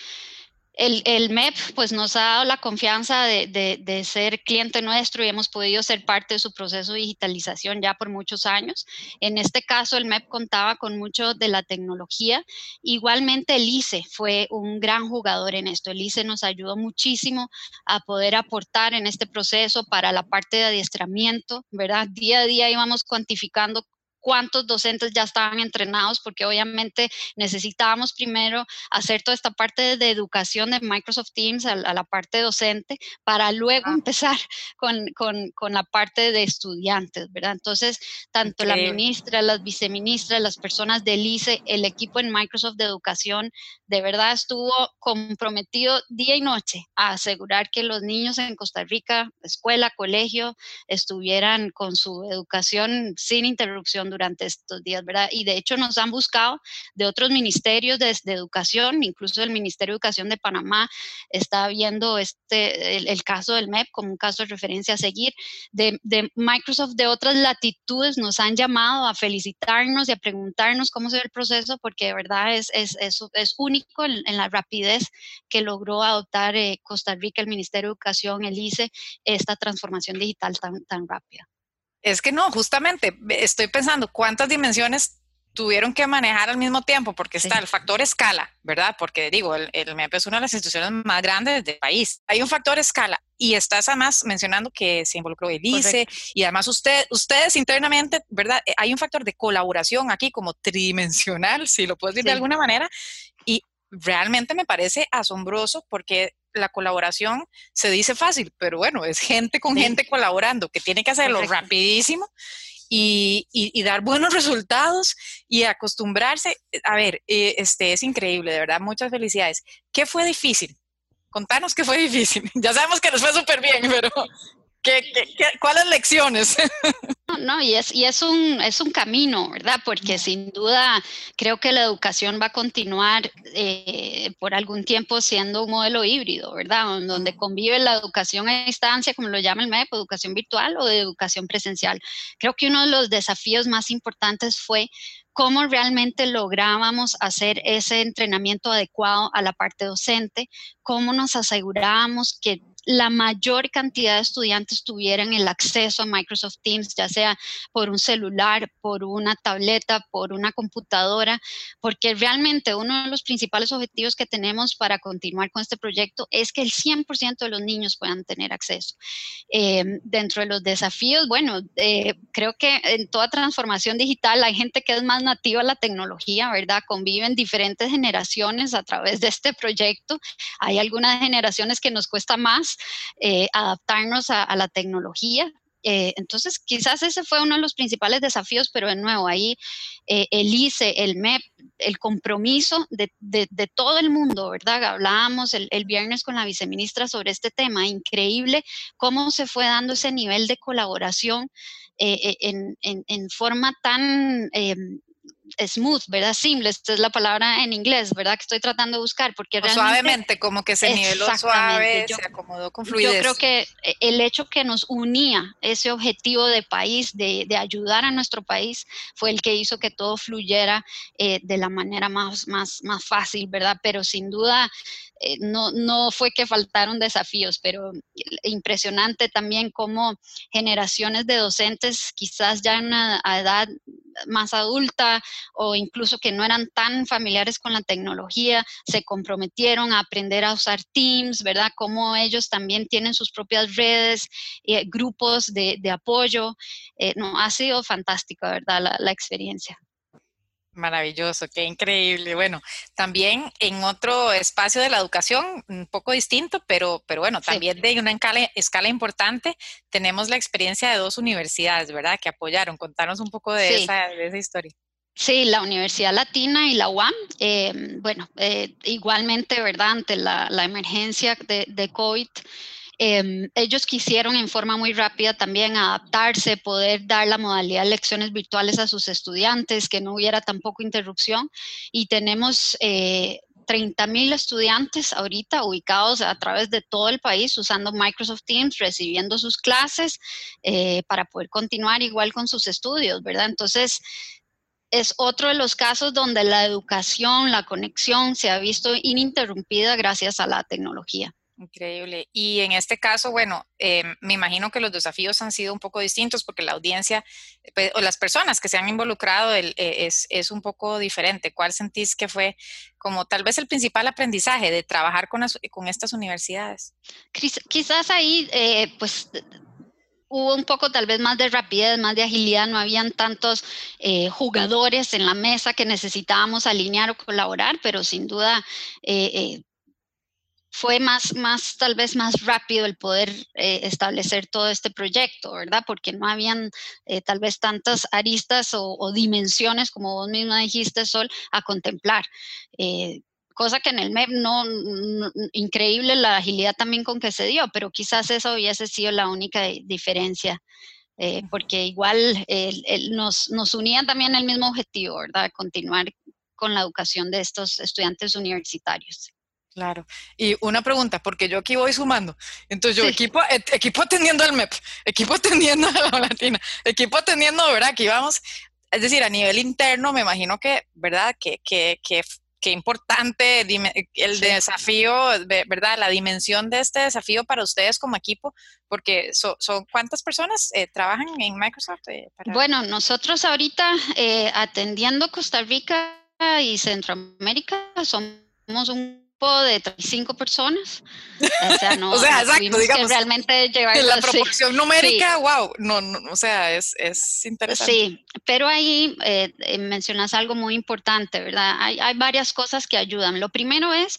El, 0.76 1.30
MEP 1.30 1.54
pues 1.74 1.92
nos 1.92 2.16
ha 2.16 2.20
dado 2.20 2.44
la 2.44 2.56
confianza 2.56 3.24
de, 3.24 4.02
ser 4.04 4.40
cliente 4.42 4.82
nuestro 4.82 5.24
y 5.24 5.28
hemos 5.28 5.48
podido 5.48 5.82
ser 5.82 6.04
parte 6.04 6.34
de 6.34 6.40
su 6.40 6.52
proceso 6.52 6.92
de 6.92 6.98
digitalización 6.98 7.80
ya 7.80 7.94
por 7.94 8.08
muchos 8.08 8.44
años. 8.44 8.86
En 9.20 9.38
este 9.38 9.62
caso 9.62 9.96
el 9.96 10.04
MEP 10.04 10.26
contaba 10.28 10.76
con 10.76 10.98
mucho 10.98 11.34
de 11.34 11.48
la 11.48 11.62
tecnología. 11.62 12.44
Igualmente 12.82 13.54
el 13.56 13.68
ICE 13.68 14.04
fue 14.10 14.48
un 14.50 14.80
gran 14.80 15.08
jugador 15.08 15.54
en 15.54 15.68
esto. 15.68 15.92
El 15.92 16.00
ICE 16.00 16.24
nos 16.24 16.42
ayudó 16.42 16.76
muchísimo 16.76 17.48
a 17.86 18.00
poder 18.00 18.34
aportar 18.34 18.94
en 18.94 19.06
este 19.06 19.26
proceso 19.26 19.84
para 19.84 20.12
la 20.12 20.24
parte 20.24 20.56
de 20.56 20.64
adiestramiento, 20.64 21.64
¿verdad? 21.70 22.08
Día 22.10 22.40
a 22.40 22.46
día 22.46 22.70
íbamos 22.70 23.04
cuantificando 23.04 23.84
cuántos 24.24 24.66
docentes 24.66 25.12
ya 25.12 25.24
estaban 25.24 25.60
entrenados, 25.60 26.18
porque 26.18 26.46
obviamente 26.46 27.10
necesitábamos 27.36 28.14
primero 28.14 28.64
hacer 28.90 29.22
toda 29.22 29.34
esta 29.34 29.50
parte 29.50 29.98
de 29.98 30.10
educación 30.10 30.70
de 30.70 30.80
Microsoft 30.80 31.32
Teams 31.34 31.66
a, 31.66 31.76
la 31.76 32.04
parte 32.04 32.40
docente 32.40 32.98
para 33.22 33.52
luego 33.52 33.90
empezar 33.90 34.38
con, 34.78 35.72
la 35.74 35.82
parte 35.84 36.32
de 36.32 36.42
estudiantes, 36.42 37.30
¿verdad? 37.32 37.52
Entonces, 37.52 37.98
tanto 38.32 38.64
la 38.64 38.76
ministra, 38.76 39.42
las 39.42 39.62
viceministras, 39.62 40.40
las 40.40 40.56
personas 40.56 41.04
del 41.04 41.26
ICE, 41.26 41.60
el 41.66 41.84
equipo 41.84 42.18
en 42.18 42.32
Microsoft 42.32 42.76
de 42.76 42.84
Educación, 42.84 43.50
de 43.86 44.00
verdad 44.00 44.32
estuvo 44.32 44.72
comprometido 45.00 46.00
día 46.08 46.34
y 46.34 46.40
noche 46.40 46.86
a 46.96 47.10
asegurar 47.10 47.68
que 47.68 47.82
los 47.82 48.00
niños 48.00 48.38
en 48.38 48.56
Costa 48.56 48.84
Rica, 48.84 49.28
escuela, 49.42 49.92
colegio, 49.94 50.56
estuvieran 50.88 51.68
con 51.68 51.94
su 51.94 52.24
educación 52.30 53.12
sin 53.18 53.44
interrupción 53.44 54.13
durante 54.14 54.46
estos 54.46 54.82
días, 54.82 55.04
¿verdad? 55.04 55.28
Y 55.30 55.44
de 55.44 55.56
hecho 55.56 55.76
nos 55.76 55.98
han 55.98 56.10
buscado 56.10 56.58
de 56.94 57.06
otros 57.06 57.30
ministerios 57.30 57.98
de, 57.98 58.14
educación, 58.26 59.02
incluso 59.02 59.42
el 59.42 59.50
Ministerio 59.50 59.92
de 59.92 59.96
Educación 59.96 60.28
de 60.28 60.36
Panamá 60.36 60.88
está 61.30 61.68
viendo 61.68 62.18
este, 62.18 62.96
el, 62.96 63.22
caso 63.22 63.54
del 63.54 63.68
MEP 63.68 63.88
como 63.90 64.10
un 64.10 64.16
caso 64.16 64.42
de 64.42 64.48
referencia 64.48 64.94
a 64.94 64.96
seguir. 64.98 65.32
De, 65.72 65.98
Microsoft 66.34 66.94
de 66.94 67.06
otras 67.06 67.34
latitudes 67.34 68.18
nos 68.18 68.40
han 68.40 68.56
llamado 68.56 69.06
a 69.06 69.14
felicitarnos 69.14 70.08
y 70.08 70.12
a 70.12 70.16
preguntarnos 70.16 70.90
cómo 70.90 71.10
se 71.10 71.16
ve 71.16 71.22
el 71.24 71.30
proceso, 71.30 71.78
porque 71.78 72.06
de 72.06 72.14
verdad 72.14 72.54
es, 72.54 72.70
es, 72.72 72.96
es, 73.00 73.54
único 73.58 74.04
en, 74.04 74.22
la 74.36 74.48
rapidez 74.48 75.08
que 75.48 75.60
logró 75.60 76.02
adoptar 76.02 76.56
eh, 76.56 76.80
Costa 76.82 77.14
Rica, 77.14 77.42
el 77.42 77.48
Ministerio 77.48 77.88
de 77.88 77.92
Educación, 77.92 78.44
el 78.44 78.58
ICE, 78.58 78.90
esta 79.24 79.56
transformación 79.56 80.18
digital 80.18 80.58
tan, 80.58 80.84
tan 80.84 81.08
rápida. 81.08 81.48
Es 82.04 82.20
que 82.20 82.32
no, 82.32 82.50
justamente 82.50 83.18
estoy 83.30 83.66
pensando 83.68 84.08
cuántas 84.08 84.48
dimensiones 84.48 85.22
tuvieron 85.54 85.94
que 85.94 86.06
manejar 86.06 86.50
al 86.50 86.58
mismo 86.58 86.82
tiempo, 86.82 87.14
porque 87.14 87.38
está 87.38 87.58
el 87.58 87.66
factor 87.66 88.02
escala, 88.02 88.50
¿verdad? 88.62 88.94
Porque 88.98 89.30
digo, 89.30 89.54
el, 89.54 89.70
MEP 89.94 90.12
es 90.14 90.26
una 90.26 90.36
de 90.36 90.42
las 90.42 90.52
instituciones 90.52 90.90
más 91.04 91.22
grandes 91.22 91.64
del 91.64 91.78
país. 91.78 92.20
Hay 92.26 92.42
un 92.42 92.48
factor 92.48 92.78
escala 92.78 93.22
y 93.38 93.54
estás 93.54 93.88
además 93.88 94.24
mencionando 94.24 94.70
que 94.70 95.06
se 95.06 95.16
involucró 95.16 95.48
el 95.48 95.64
ICE 95.64 96.06
y 96.34 96.42
además 96.42 96.68
usted, 96.68 97.06
ustedes 97.10 97.56
internamente, 97.56 98.20
¿verdad? 98.28 98.60
Eh, 98.66 98.74
hay 98.76 98.92
un 98.92 98.98
factor 98.98 99.24
de 99.24 99.32
colaboración 99.32 100.10
aquí 100.10 100.30
como 100.30 100.52
tridimensional, 100.52 101.68
si 101.68 101.86
lo 101.86 101.96
puedes 101.96 102.16
decir 102.16 102.26
de 102.26 102.32
alguna 102.32 102.58
manera, 102.58 102.90
y 103.46 103.62
realmente 103.90 104.54
me 104.54 104.66
parece 104.66 105.08
asombroso 105.10 105.86
porque 105.88 106.34
la 106.54 106.68
colaboración 106.68 107.44
se 107.72 107.90
dice 107.90 108.14
fácil, 108.14 108.52
pero 108.58 108.78
bueno, 108.78 109.04
es 109.04 109.18
gente 109.18 109.60
con 109.60 109.76
gente 109.76 110.06
colaborando 110.06 110.68
que 110.68 110.80
tiene 110.80 111.04
que 111.04 111.10
hacerlo 111.10 111.42
rapidísimo 111.42 112.28
y, 112.88 113.82
dar 113.82 114.00
buenos 114.00 114.32
resultados 114.32 115.16
y 115.48 115.64
acostumbrarse. 115.64 116.56
A 116.84 116.96
ver, 116.96 117.22
eh, 117.26 117.54
este 117.58 117.92
es 117.92 118.02
increíble, 118.02 118.52
de 118.52 118.60
verdad, 118.60 118.80
muchas 118.80 119.10
felicidades. 119.10 119.62
¿Qué 119.92 120.06
fue 120.06 120.24
difícil? 120.24 120.76
Contanos 121.30 121.74
qué 121.74 121.84
fue 121.84 121.98
difícil. 121.98 122.50
Ya 122.54 122.72
sabemos 122.72 123.00
que 123.00 123.10
nos 123.10 123.20
fue 123.20 123.32
súper 123.32 123.60
bien, 123.60 123.82
pero 123.90 124.10
¿Qué, 124.84 125.02
cuáles 125.60 125.86
lecciones? 125.86 126.56
No, 127.40 127.60
y 127.60 127.74
es, 127.74 127.92
y 127.92 128.04
es 128.04 128.22
un, 128.22 128.60
es 128.60 128.80
un 128.80 128.92
camino, 128.92 129.50
¿verdad? 129.50 129.80
Porque 129.84 130.18
sin 130.18 130.50
duda 130.50 131.02
creo 131.36 131.56
que 131.56 131.72
la 131.72 131.82
educación 131.82 132.38
va 132.40 132.46
a 132.46 132.52
continuar 132.52 133.28
eh, 133.54 134.30
por 134.38 134.54
algún 134.54 134.84
tiempo 134.84 135.20
siendo 135.20 135.64
un 135.64 135.70
modelo 135.70 136.04
híbrido, 136.04 136.54
¿verdad? 136.54 137.00
Donde 137.00 137.34
convive 137.34 137.80
la 137.80 137.94
educación 137.94 138.48
a 138.48 138.66
distancia, 138.66 139.14
como 139.14 139.28
lo 139.28 139.40
llama 139.40 139.64
el 139.64 139.68
MEP, 139.68 139.88
educación 139.92 140.32
virtual 140.32 140.76
o 140.76 140.84
de 140.84 141.00
educación 141.00 141.48
presencial. 141.48 141.98
Creo 142.38 142.54
que 142.54 142.68
uno 142.68 142.82
de 142.82 142.88
los 142.88 143.10
desafíos 143.10 143.66
más 143.66 143.90
importantes 143.90 144.60
fue 144.60 144.88
cómo 145.32 145.66
realmente 145.66 146.26
lográbamos 146.26 147.16
hacer 147.18 147.60
ese 147.64 148.00
entrenamiento 148.00 148.70
adecuado 148.70 149.30
a 149.34 149.42
la 149.42 149.52
parte 149.52 149.86
docente, 149.86 150.48
cómo 150.82 151.12
nos 151.12 151.34
asegurábamos 151.34 152.38
que 152.40 152.60
la 152.86 153.10
mayor 153.10 153.70
cantidad 153.70 154.16
de 154.16 154.22
estudiantes 154.22 154.84
tuvieran 154.84 155.32
el 155.32 155.48
acceso 155.48 156.02
a 156.02 156.06
Microsoft 156.06 156.56
Teams, 156.62 156.94
ya 156.96 157.08
sea 157.08 157.38
por 157.72 157.90
un 157.90 157.98
celular, 157.98 158.70
por 158.80 159.04
una 159.04 159.34
tableta, 159.36 160.06
por 160.10 160.32
una 160.32 160.52
computadora, 160.52 161.40
porque 161.80 162.14
realmente 162.14 162.74
uno 162.74 163.04
de 163.04 163.10
los 163.10 163.22
principales 163.22 163.72
objetivos 163.72 164.16
que 164.16 164.26
tenemos 164.26 164.74
para 164.76 164.98
continuar 164.98 165.50
con 165.50 165.62
este 165.62 165.76
proyecto 165.76 166.26
es 166.30 166.52
que 166.52 166.62
el 166.62 166.70
100% 166.70 167.38
de 167.38 167.48
los 167.48 167.60
niños 167.60 167.96
puedan 167.96 168.24
tener 168.24 168.52
acceso. 168.52 168.96
Eh, 169.52 169.84
dentro 170.02 170.42
de 170.42 170.48
los 170.48 170.62
desafíos, 170.62 171.28
bueno, 171.28 171.60
eh, 171.76 172.14
creo 172.32 172.54
que 172.58 172.80
en 172.84 173.08
toda 173.08 173.28
transformación 173.28 173.98
digital 173.98 174.42
hay 174.44 174.54
gente 174.54 174.82
que 174.82 174.94
es 174.94 175.02
más 175.02 175.22
nativa 175.22 175.60
a 175.60 175.64
la 175.64 175.76
tecnología, 175.76 176.50
¿verdad? 176.50 176.82
Conviven 176.86 177.34
diferentes 177.34 177.90
generaciones 177.90 178.74
a 178.74 178.82
través 178.82 179.20
de 179.20 179.28
este 179.28 179.52
proyecto. 179.52 180.18
Hay 180.60 180.78
algunas 180.78 181.20
generaciones 181.20 181.80
que 181.80 181.90
nos 181.90 182.08
cuesta 182.08 182.36
más 182.36 182.73
eh, 183.20 183.48
adaptarnos 183.52 184.30
a, 184.30 184.54
la 184.56 184.68
tecnología. 184.68 185.50
Eh, 185.82 186.14
entonces, 186.16 186.58
quizás 186.58 187.02
ese 187.02 187.24
fue 187.24 187.42
uno 187.42 187.56
de 187.56 187.60
los 187.60 187.74
principales 187.74 188.20
desafíos, 188.20 188.70
pero 188.72 188.88
de 188.88 188.96
nuevo, 188.96 189.28
ahí 189.28 189.56
eh, 190.06 190.26
el 190.30 190.54
ICE, 190.54 191.04
el 191.04 191.16
MEP, 191.16 191.42
el 191.78 191.98
compromiso 191.98 192.86
de, 192.90 193.10
todo 193.74 193.98
el 193.98 194.10
mundo, 194.10 194.50
¿verdad? 194.50 194.82
Hablábamos 194.84 195.52
el, 195.54 195.84
viernes 195.84 196.22
con 196.22 196.36
la 196.36 196.46
viceministra 196.46 197.06
sobre 197.06 197.30
este 197.30 197.50
tema, 197.50 197.86
increíble 197.86 198.64
cómo 198.96 199.30
se 199.30 199.46
fue 199.46 199.64
dando 199.66 199.92
ese 199.92 200.10
nivel 200.12 200.46
de 200.46 200.56
colaboración 200.56 201.48
en, 201.98 203.30
forma 203.30 203.74
tan 203.82 204.48
smooth, 205.58 206.02
¿verdad? 206.08 206.34
Simple, 206.34 206.68
esta 206.68 206.92
es 206.92 206.98
la 206.98 207.10
palabra 207.10 207.62
en 207.62 207.72
inglés, 207.72 208.12
¿verdad? 208.14 208.36
Que 208.36 208.42
estoy 208.42 208.60
tratando 208.60 208.98
de 208.98 209.02
buscar, 209.02 209.34
porque 209.34 209.60
suavemente, 209.68 210.38
como 210.38 210.62
que 210.64 210.76
se 210.76 210.94
niveló 210.94 211.26
suave, 211.36 212.06
se 212.08 212.14
acomodó 212.26 212.70
con 212.70 212.86
fluidez. 212.86 213.14
Yo 213.14 213.20
creo 213.20 213.34
que 213.34 213.68
eh, 213.82 213.94
el 214.00 214.20
hecho 214.20 214.48
que 214.48 214.64
nos 214.64 214.86
unía 214.88 215.56
ese 215.60 215.90
objetivo 215.90 216.46
de 216.46 216.62
país, 216.62 217.16
de, 217.16 217.44
de 217.46 217.56
ayudar 217.56 218.04
a 218.04 218.10
nuestro 218.10 218.42
país, 218.42 218.86
fue 219.14 219.30
el 219.30 219.40
que 219.40 219.54
hizo 219.54 219.78
que 219.78 219.90
todo 219.90 220.16
fluyera 220.16 220.84
eh, 221.18 221.40
de 221.42 221.56
la 221.56 221.68
manera 221.68 222.08
más, 222.08 222.48
más, 222.48 222.82
más 222.82 223.04
fácil, 223.04 223.46
¿verdad? 223.48 223.78
Pero 223.82 224.04
sin 224.04 224.30
duda 224.30 224.70
eh, 225.20 225.36
no, 225.40 225.70
no 225.72 226.10
fue 226.10 226.30
que 226.32 226.46
faltaron 226.46 226.98
desafíos, 226.98 227.58
pero 227.62 227.92
impresionante 228.42 229.28
también 229.28 229.70
cómo 229.70 230.14
generaciones 230.52 231.26
de 231.26 231.36
docentes, 231.36 232.12
quizás 232.14 232.62
ya 232.62 232.78
en 232.78 232.86
una 232.86 233.22
edad 233.24 233.68
más 234.26 234.54
adulta 234.54 235.22
o 235.54 235.74
incluso 235.74 236.18
que 236.18 236.32
no 236.32 236.44
eran 236.44 236.68
tan 236.74 237.06
familiares 237.06 237.58
con 237.58 237.72
la 237.72 237.82
tecnología, 237.82 238.64
se 238.86 239.02
comprometieron 239.04 239.92
a 239.92 240.00
aprender 240.00 240.44
a 240.44 240.52
usar 240.52 240.80
Teams, 240.92 241.42
¿verdad? 241.42 241.70
Cómo 241.76 242.16
ellos 242.16 242.48
también 242.48 242.86
tienen 242.86 243.14
sus 243.14 243.30
propias 243.30 243.76
redes, 243.76 244.28
eh, 244.64 244.84
grupos 244.86 245.46
de, 245.52 245.80
apoyo. 245.90 246.56
Eh, 246.98 247.12
no, 247.16 247.38
ha 247.38 247.50
sido 247.50 247.82
fantástica, 247.82 248.50
¿verdad? 248.50 248.96
la 248.98 249.12
experiencia. 249.12 249.78
Maravilloso, 250.74 251.46
qué 251.52 251.64
increíble. 251.64 252.34
Bueno, 252.34 252.60
también 252.94 253.52
en 253.60 253.84
otro 253.84 254.32
espacio 254.32 254.80
de 254.80 254.90
la 254.90 254.98
educación, 254.98 255.64
un 255.68 255.86
poco 255.86 256.12
distinto, 256.12 256.62
pero, 256.66 257.02
pero 257.06 257.20
bueno, 257.20 257.40
también 257.40 257.80
de 257.80 258.00
una 258.00 258.10
escala, 258.54 258.88
importante, 258.88 259.56
tenemos 259.88 260.28
la 260.28 260.36
experiencia 260.36 260.90
de 260.90 260.98
dos 260.98 261.16
universidades, 261.16 261.92
¿verdad? 261.92 262.18
Que 262.20 262.28
apoyaron. 262.28 262.76
Contanos 262.76 263.20
un 263.20 263.30
poco 263.30 263.52
de, 263.52 263.84
esa, 263.84 264.08
historia. 264.36 264.72
Sí, 265.14 265.44
la 265.44 265.62
Universidad 265.62 266.12
Latina 266.12 266.68
y 266.68 266.74
la 266.74 266.88
UAM, 266.88 267.14
eh, 267.38 267.72
bueno, 268.00 268.28
eh, 268.36 268.74
igualmente, 268.82 269.62
¿verdad? 269.62 269.92
Ante 269.92 270.16
la, 270.16 270.48
emergencia 270.64 271.38
de, 271.46 271.66
de 271.68 271.88
COVID, 271.88 272.28
Em, 272.98 273.48
ellos 273.54 273.86
quisieron 273.86 274.36
en 274.36 274.48
forma 274.48 274.76
muy 274.76 274.92
rápida 274.92 275.34
también 275.34 275.76
adaptarse, 275.76 276.56
poder 276.56 277.06
dar 277.06 277.26
la 277.26 277.38
modalidad 277.38 277.82
de 277.82 277.90
lecciones 277.90 278.32
virtuales 278.32 278.78
a 278.78 278.86
sus 278.86 279.08
estudiantes, 279.08 279.88
que 279.88 280.00
no 280.00 280.14
hubiera 280.14 280.40
tampoco 280.40 280.82
interrupción. 280.82 281.50
Y 281.90 282.06
tenemos 282.06 282.76
eh, 282.80 283.40
30 283.66 284.06
mil 284.06 284.32
estudiantes 284.32 285.12
ahorita 285.12 285.64
ubicados 285.64 286.20
a 286.20 286.38
través 286.38 286.70
de 286.70 286.82
todo 286.82 287.08
el 287.08 287.18
país 287.18 287.56
usando 287.58 287.92
Microsoft 287.92 288.42
Teams, 288.44 288.78
recibiendo 288.78 289.38
sus 289.38 289.56
clases 289.56 290.18
eh, 290.62 291.02
para 291.08 291.24
poder 291.24 291.48
continuar 291.48 292.02
igual 292.02 292.32
con 292.32 292.46
sus 292.46 292.66
estudios, 292.66 293.22
¿verdad? 293.22 293.46
Entonces, 293.46 294.00
es 294.90 295.14
otro 295.16 295.48
de 295.48 295.54
los 295.54 295.74
casos 295.74 296.14
donde 296.14 296.44
la 296.44 296.64
educación, 296.64 297.50
la 297.50 297.64
conexión 297.64 298.36
se 298.36 298.50
ha 298.50 298.58
visto 298.58 298.90
ininterrumpida 298.94 299.96
gracias 299.96 300.38
a 300.38 300.46
la 300.46 300.62
tecnología. 300.62 301.34
Increíble. 301.56 302.28
Y 302.32 302.60
en 302.60 302.72
este 302.72 302.98
caso, 302.98 303.30
bueno, 303.30 303.64
eh, 303.78 304.02
me 304.20 304.34
imagino 304.34 304.70
que 304.70 304.80
los 304.80 304.90
desafíos 304.90 305.40
han 305.40 305.52
sido 305.52 305.72
un 305.72 305.78
poco 305.78 306.00
distintos 306.00 306.42
porque 306.42 306.64
la 306.64 306.72
audiencia 306.72 307.24
pues, 307.76 307.92
o 307.94 308.00
las 308.00 308.16
personas 308.16 308.60
que 308.60 308.68
se 308.68 308.76
han 308.76 308.88
involucrado 308.88 309.54
eh, 309.54 309.72
es, 309.76 310.50
un 310.50 310.60
poco 310.62 310.98
diferente. 310.98 311.54
¿Cuál 311.54 311.72
sentís 311.72 312.16
que 312.16 312.26
fue 312.26 312.56
como 312.98 313.26
tal 313.26 313.44
vez 313.44 313.58
el 313.58 313.68
principal 313.68 314.08
aprendizaje 314.08 314.72
de 314.72 314.82
trabajar 314.82 315.28
con, 315.28 315.46
con 315.70 315.86
estas 315.86 316.12
universidades? 316.12 316.94
Quizás 317.32 318.10
ahí, 318.10 318.48
eh, 318.52 318.92
pues 318.98 319.30
hubo 320.26 320.56
un 320.56 320.64
poco 320.64 320.90
tal 320.90 321.06
vez 321.06 321.20
más 321.20 321.38
de 321.38 321.50
rapidez, 321.50 321.98
más 321.98 322.16
de 322.16 322.24
agilidad, 322.24 322.66
no 322.66 322.78
habían 322.78 323.12
tantos 323.12 323.62
jugadores 324.32 325.14
en 325.14 325.24
la 325.24 325.34
mesa 325.34 325.72
que 325.72 325.84
necesitábamos 325.84 326.66
alinear 326.66 327.10
o 327.10 327.16
colaborar, 327.16 327.78
pero 327.80 328.02
sin 328.02 328.26
duda 328.26 328.64
fue 330.76 330.98
más, 330.98 331.36
más, 331.36 331.76
tal 331.76 331.94
vez 331.94 332.16
más 332.16 332.44
rápido 332.44 332.84
el 332.84 332.96
poder 332.96 333.30
eh, 333.54 333.80
establecer 333.84 334.48
todo 334.48 334.68
este 334.68 334.90
proyecto, 334.90 335.52
¿verdad? 335.52 335.84
Porque 335.86 336.12
no 336.12 336.26
habían 336.26 336.72
eh, 337.06 337.20
tal 337.20 337.38
vez 337.38 337.60
tantas 337.60 338.08
aristas 338.10 338.70
o, 338.72 339.12
dimensiones, 339.12 339.92
como 339.92 340.14
vos 340.14 340.28
misma 340.28 340.58
dijiste, 340.58 341.06
Sol, 341.06 341.30
a 341.52 341.62
contemplar. 341.62 342.24
Eh, 342.76 343.20
cosa 343.54 343.78
que 343.78 343.90
en 343.90 344.00
el 344.00 344.10
MEP 344.10 344.30
no, 344.30 344.64
increíble 345.52 346.16
la 346.16 346.38
agilidad 346.38 346.74
también 346.76 347.04
con 347.04 347.20
que 347.20 347.30
se 347.30 347.46
dio, 347.46 347.68
pero 347.72 347.92
quizás 347.92 348.28
eso 348.32 348.54
hubiese 348.54 348.88
sido 348.88 349.12
la 349.12 349.28
única 349.28 349.62
diferencia. 349.84 350.60
porque 351.50 351.86
igual 351.86 352.18
nos, 353.12 353.48
nos 353.50 353.74
unía 353.74 354.02
también 354.02 354.34
el 354.34 354.44
mismo 354.44 354.68
objetivo, 354.68 355.18
¿verdad? 355.18 355.52
Continuar 355.54 356.06
con 356.56 356.74
la 356.74 356.80
educación 356.80 357.30
de 357.30 357.40
estos 357.40 357.78
estudiantes 357.78 358.34
universitarios. 358.34 359.33
Claro. 359.74 360.06
Y 360.36 360.56
una 360.60 360.82
pregunta, 360.82 361.20
porque 361.20 361.48
yo 361.48 361.58
aquí 361.58 361.74
voy 361.74 361.92
sumando. 361.92 362.36
Entonces 362.68 362.96
yo, 362.96 363.08
equipo, 363.08 363.40
equipo 363.50 364.02
atendiendo 364.02 364.44
al 364.44 364.52
MEP, 364.52 364.72
equipo 365.04 365.34
atendiendo 365.34 365.88
a 365.88 366.10
la 366.12 366.20
Latina, 366.20 366.60
equipo 366.84 367.16
atendiendo, 367.16 367.66
¿verdad? 367.72 367.90
Aquí 367.90 368.06
vamos. 368.06 368.40
Es 368.90 369.02
decir, 369.02 369.24
a 369.24 369.28
nivel 369.28 369.58
interno, 369.58 370.12
me 370.12 370.20
imagino 370.20 370.58
que, 370.58 370.86
¿verdad? 370.94 371.34
Que, 371.40 371.58
que, 371.64 371.98
que, 372.06 372.22
que 372.60 372.70
importante 372.70 373.66
el 374.14 374.40
desafío, 374.40 375.12
¿verdad? 375.66 375.98
La 375.98 376.08
dimensión 376.08 376.70
de 376.70 376.78
este 376.78 377.00
desafío 377.00 377.42
para 377.42 377.64
ustedes 377.64 377.98
como 377.98 378.16
equipo, 378.16 378.54
porque 378.88 379.30
son, 379.32 379.56
¿cuántas 379.90 380.22
personas 380.22 380.70
eh, 380.72 380.86
trabajan 380.86 381.26
en 381.40 381.58
Microsoft? 381.58 382.06
Eh, 382.06 382.28
bueno, 382.46 382.82
nosotros 382.84 383.44
ahorita 383.44 383.92
eh, 384.14 384.52
atendiendo 384.54 385.32
Costa 385.32 385.62
Rica 385.62 386.14
y 386.62 386.78
Centroamérica 386.78 387.76
somos 388.04 388.88
un 388.88 389.23
de 389.62 389.80
35 389.80 390.34
personas. 390.34 391.02
O 391.40 391.78
sea, 391.78 391.96
no, 391.96 392.12
o 392.12 392.18
sea, 392.18 392.42
exacto, 392.42 392.78
digamos, 392.78 393.08
realmente 393.08 393.68
llevar 393.68 393.96
la 393.96 394.18
proporción 394.18 394.76
numérica, 394.76 395.36
wow, 395.38 395.72
no, 395.78 396.00
no, 396.00 396.20
o 396.30 396.36
sea, 396.36 396.72
es, 396.72 396.94
es 396.98 397.44
interesante. 397.44 397.92
Sí, 397.92 398.24
pero 398.44 398.68
ahí 398.68 399.16
eh, 399.24 399.52
eh, 399.58 399.78
mencionas 399.78 400.34
algo 400.34 400.54
muy 400.54 400.74
importante, 400.74 401.40
¿verdad? 401.40 401.76
Hay, 401.80 401.98
hay 402.00 402.14
varias 402.16 402.52
cosas 402.52 402.86
que 402.86 402.96
ayudan. 402.96 403.40
Lo 403.40 403.48
primero 403.48 403.92
es 403.92 404.18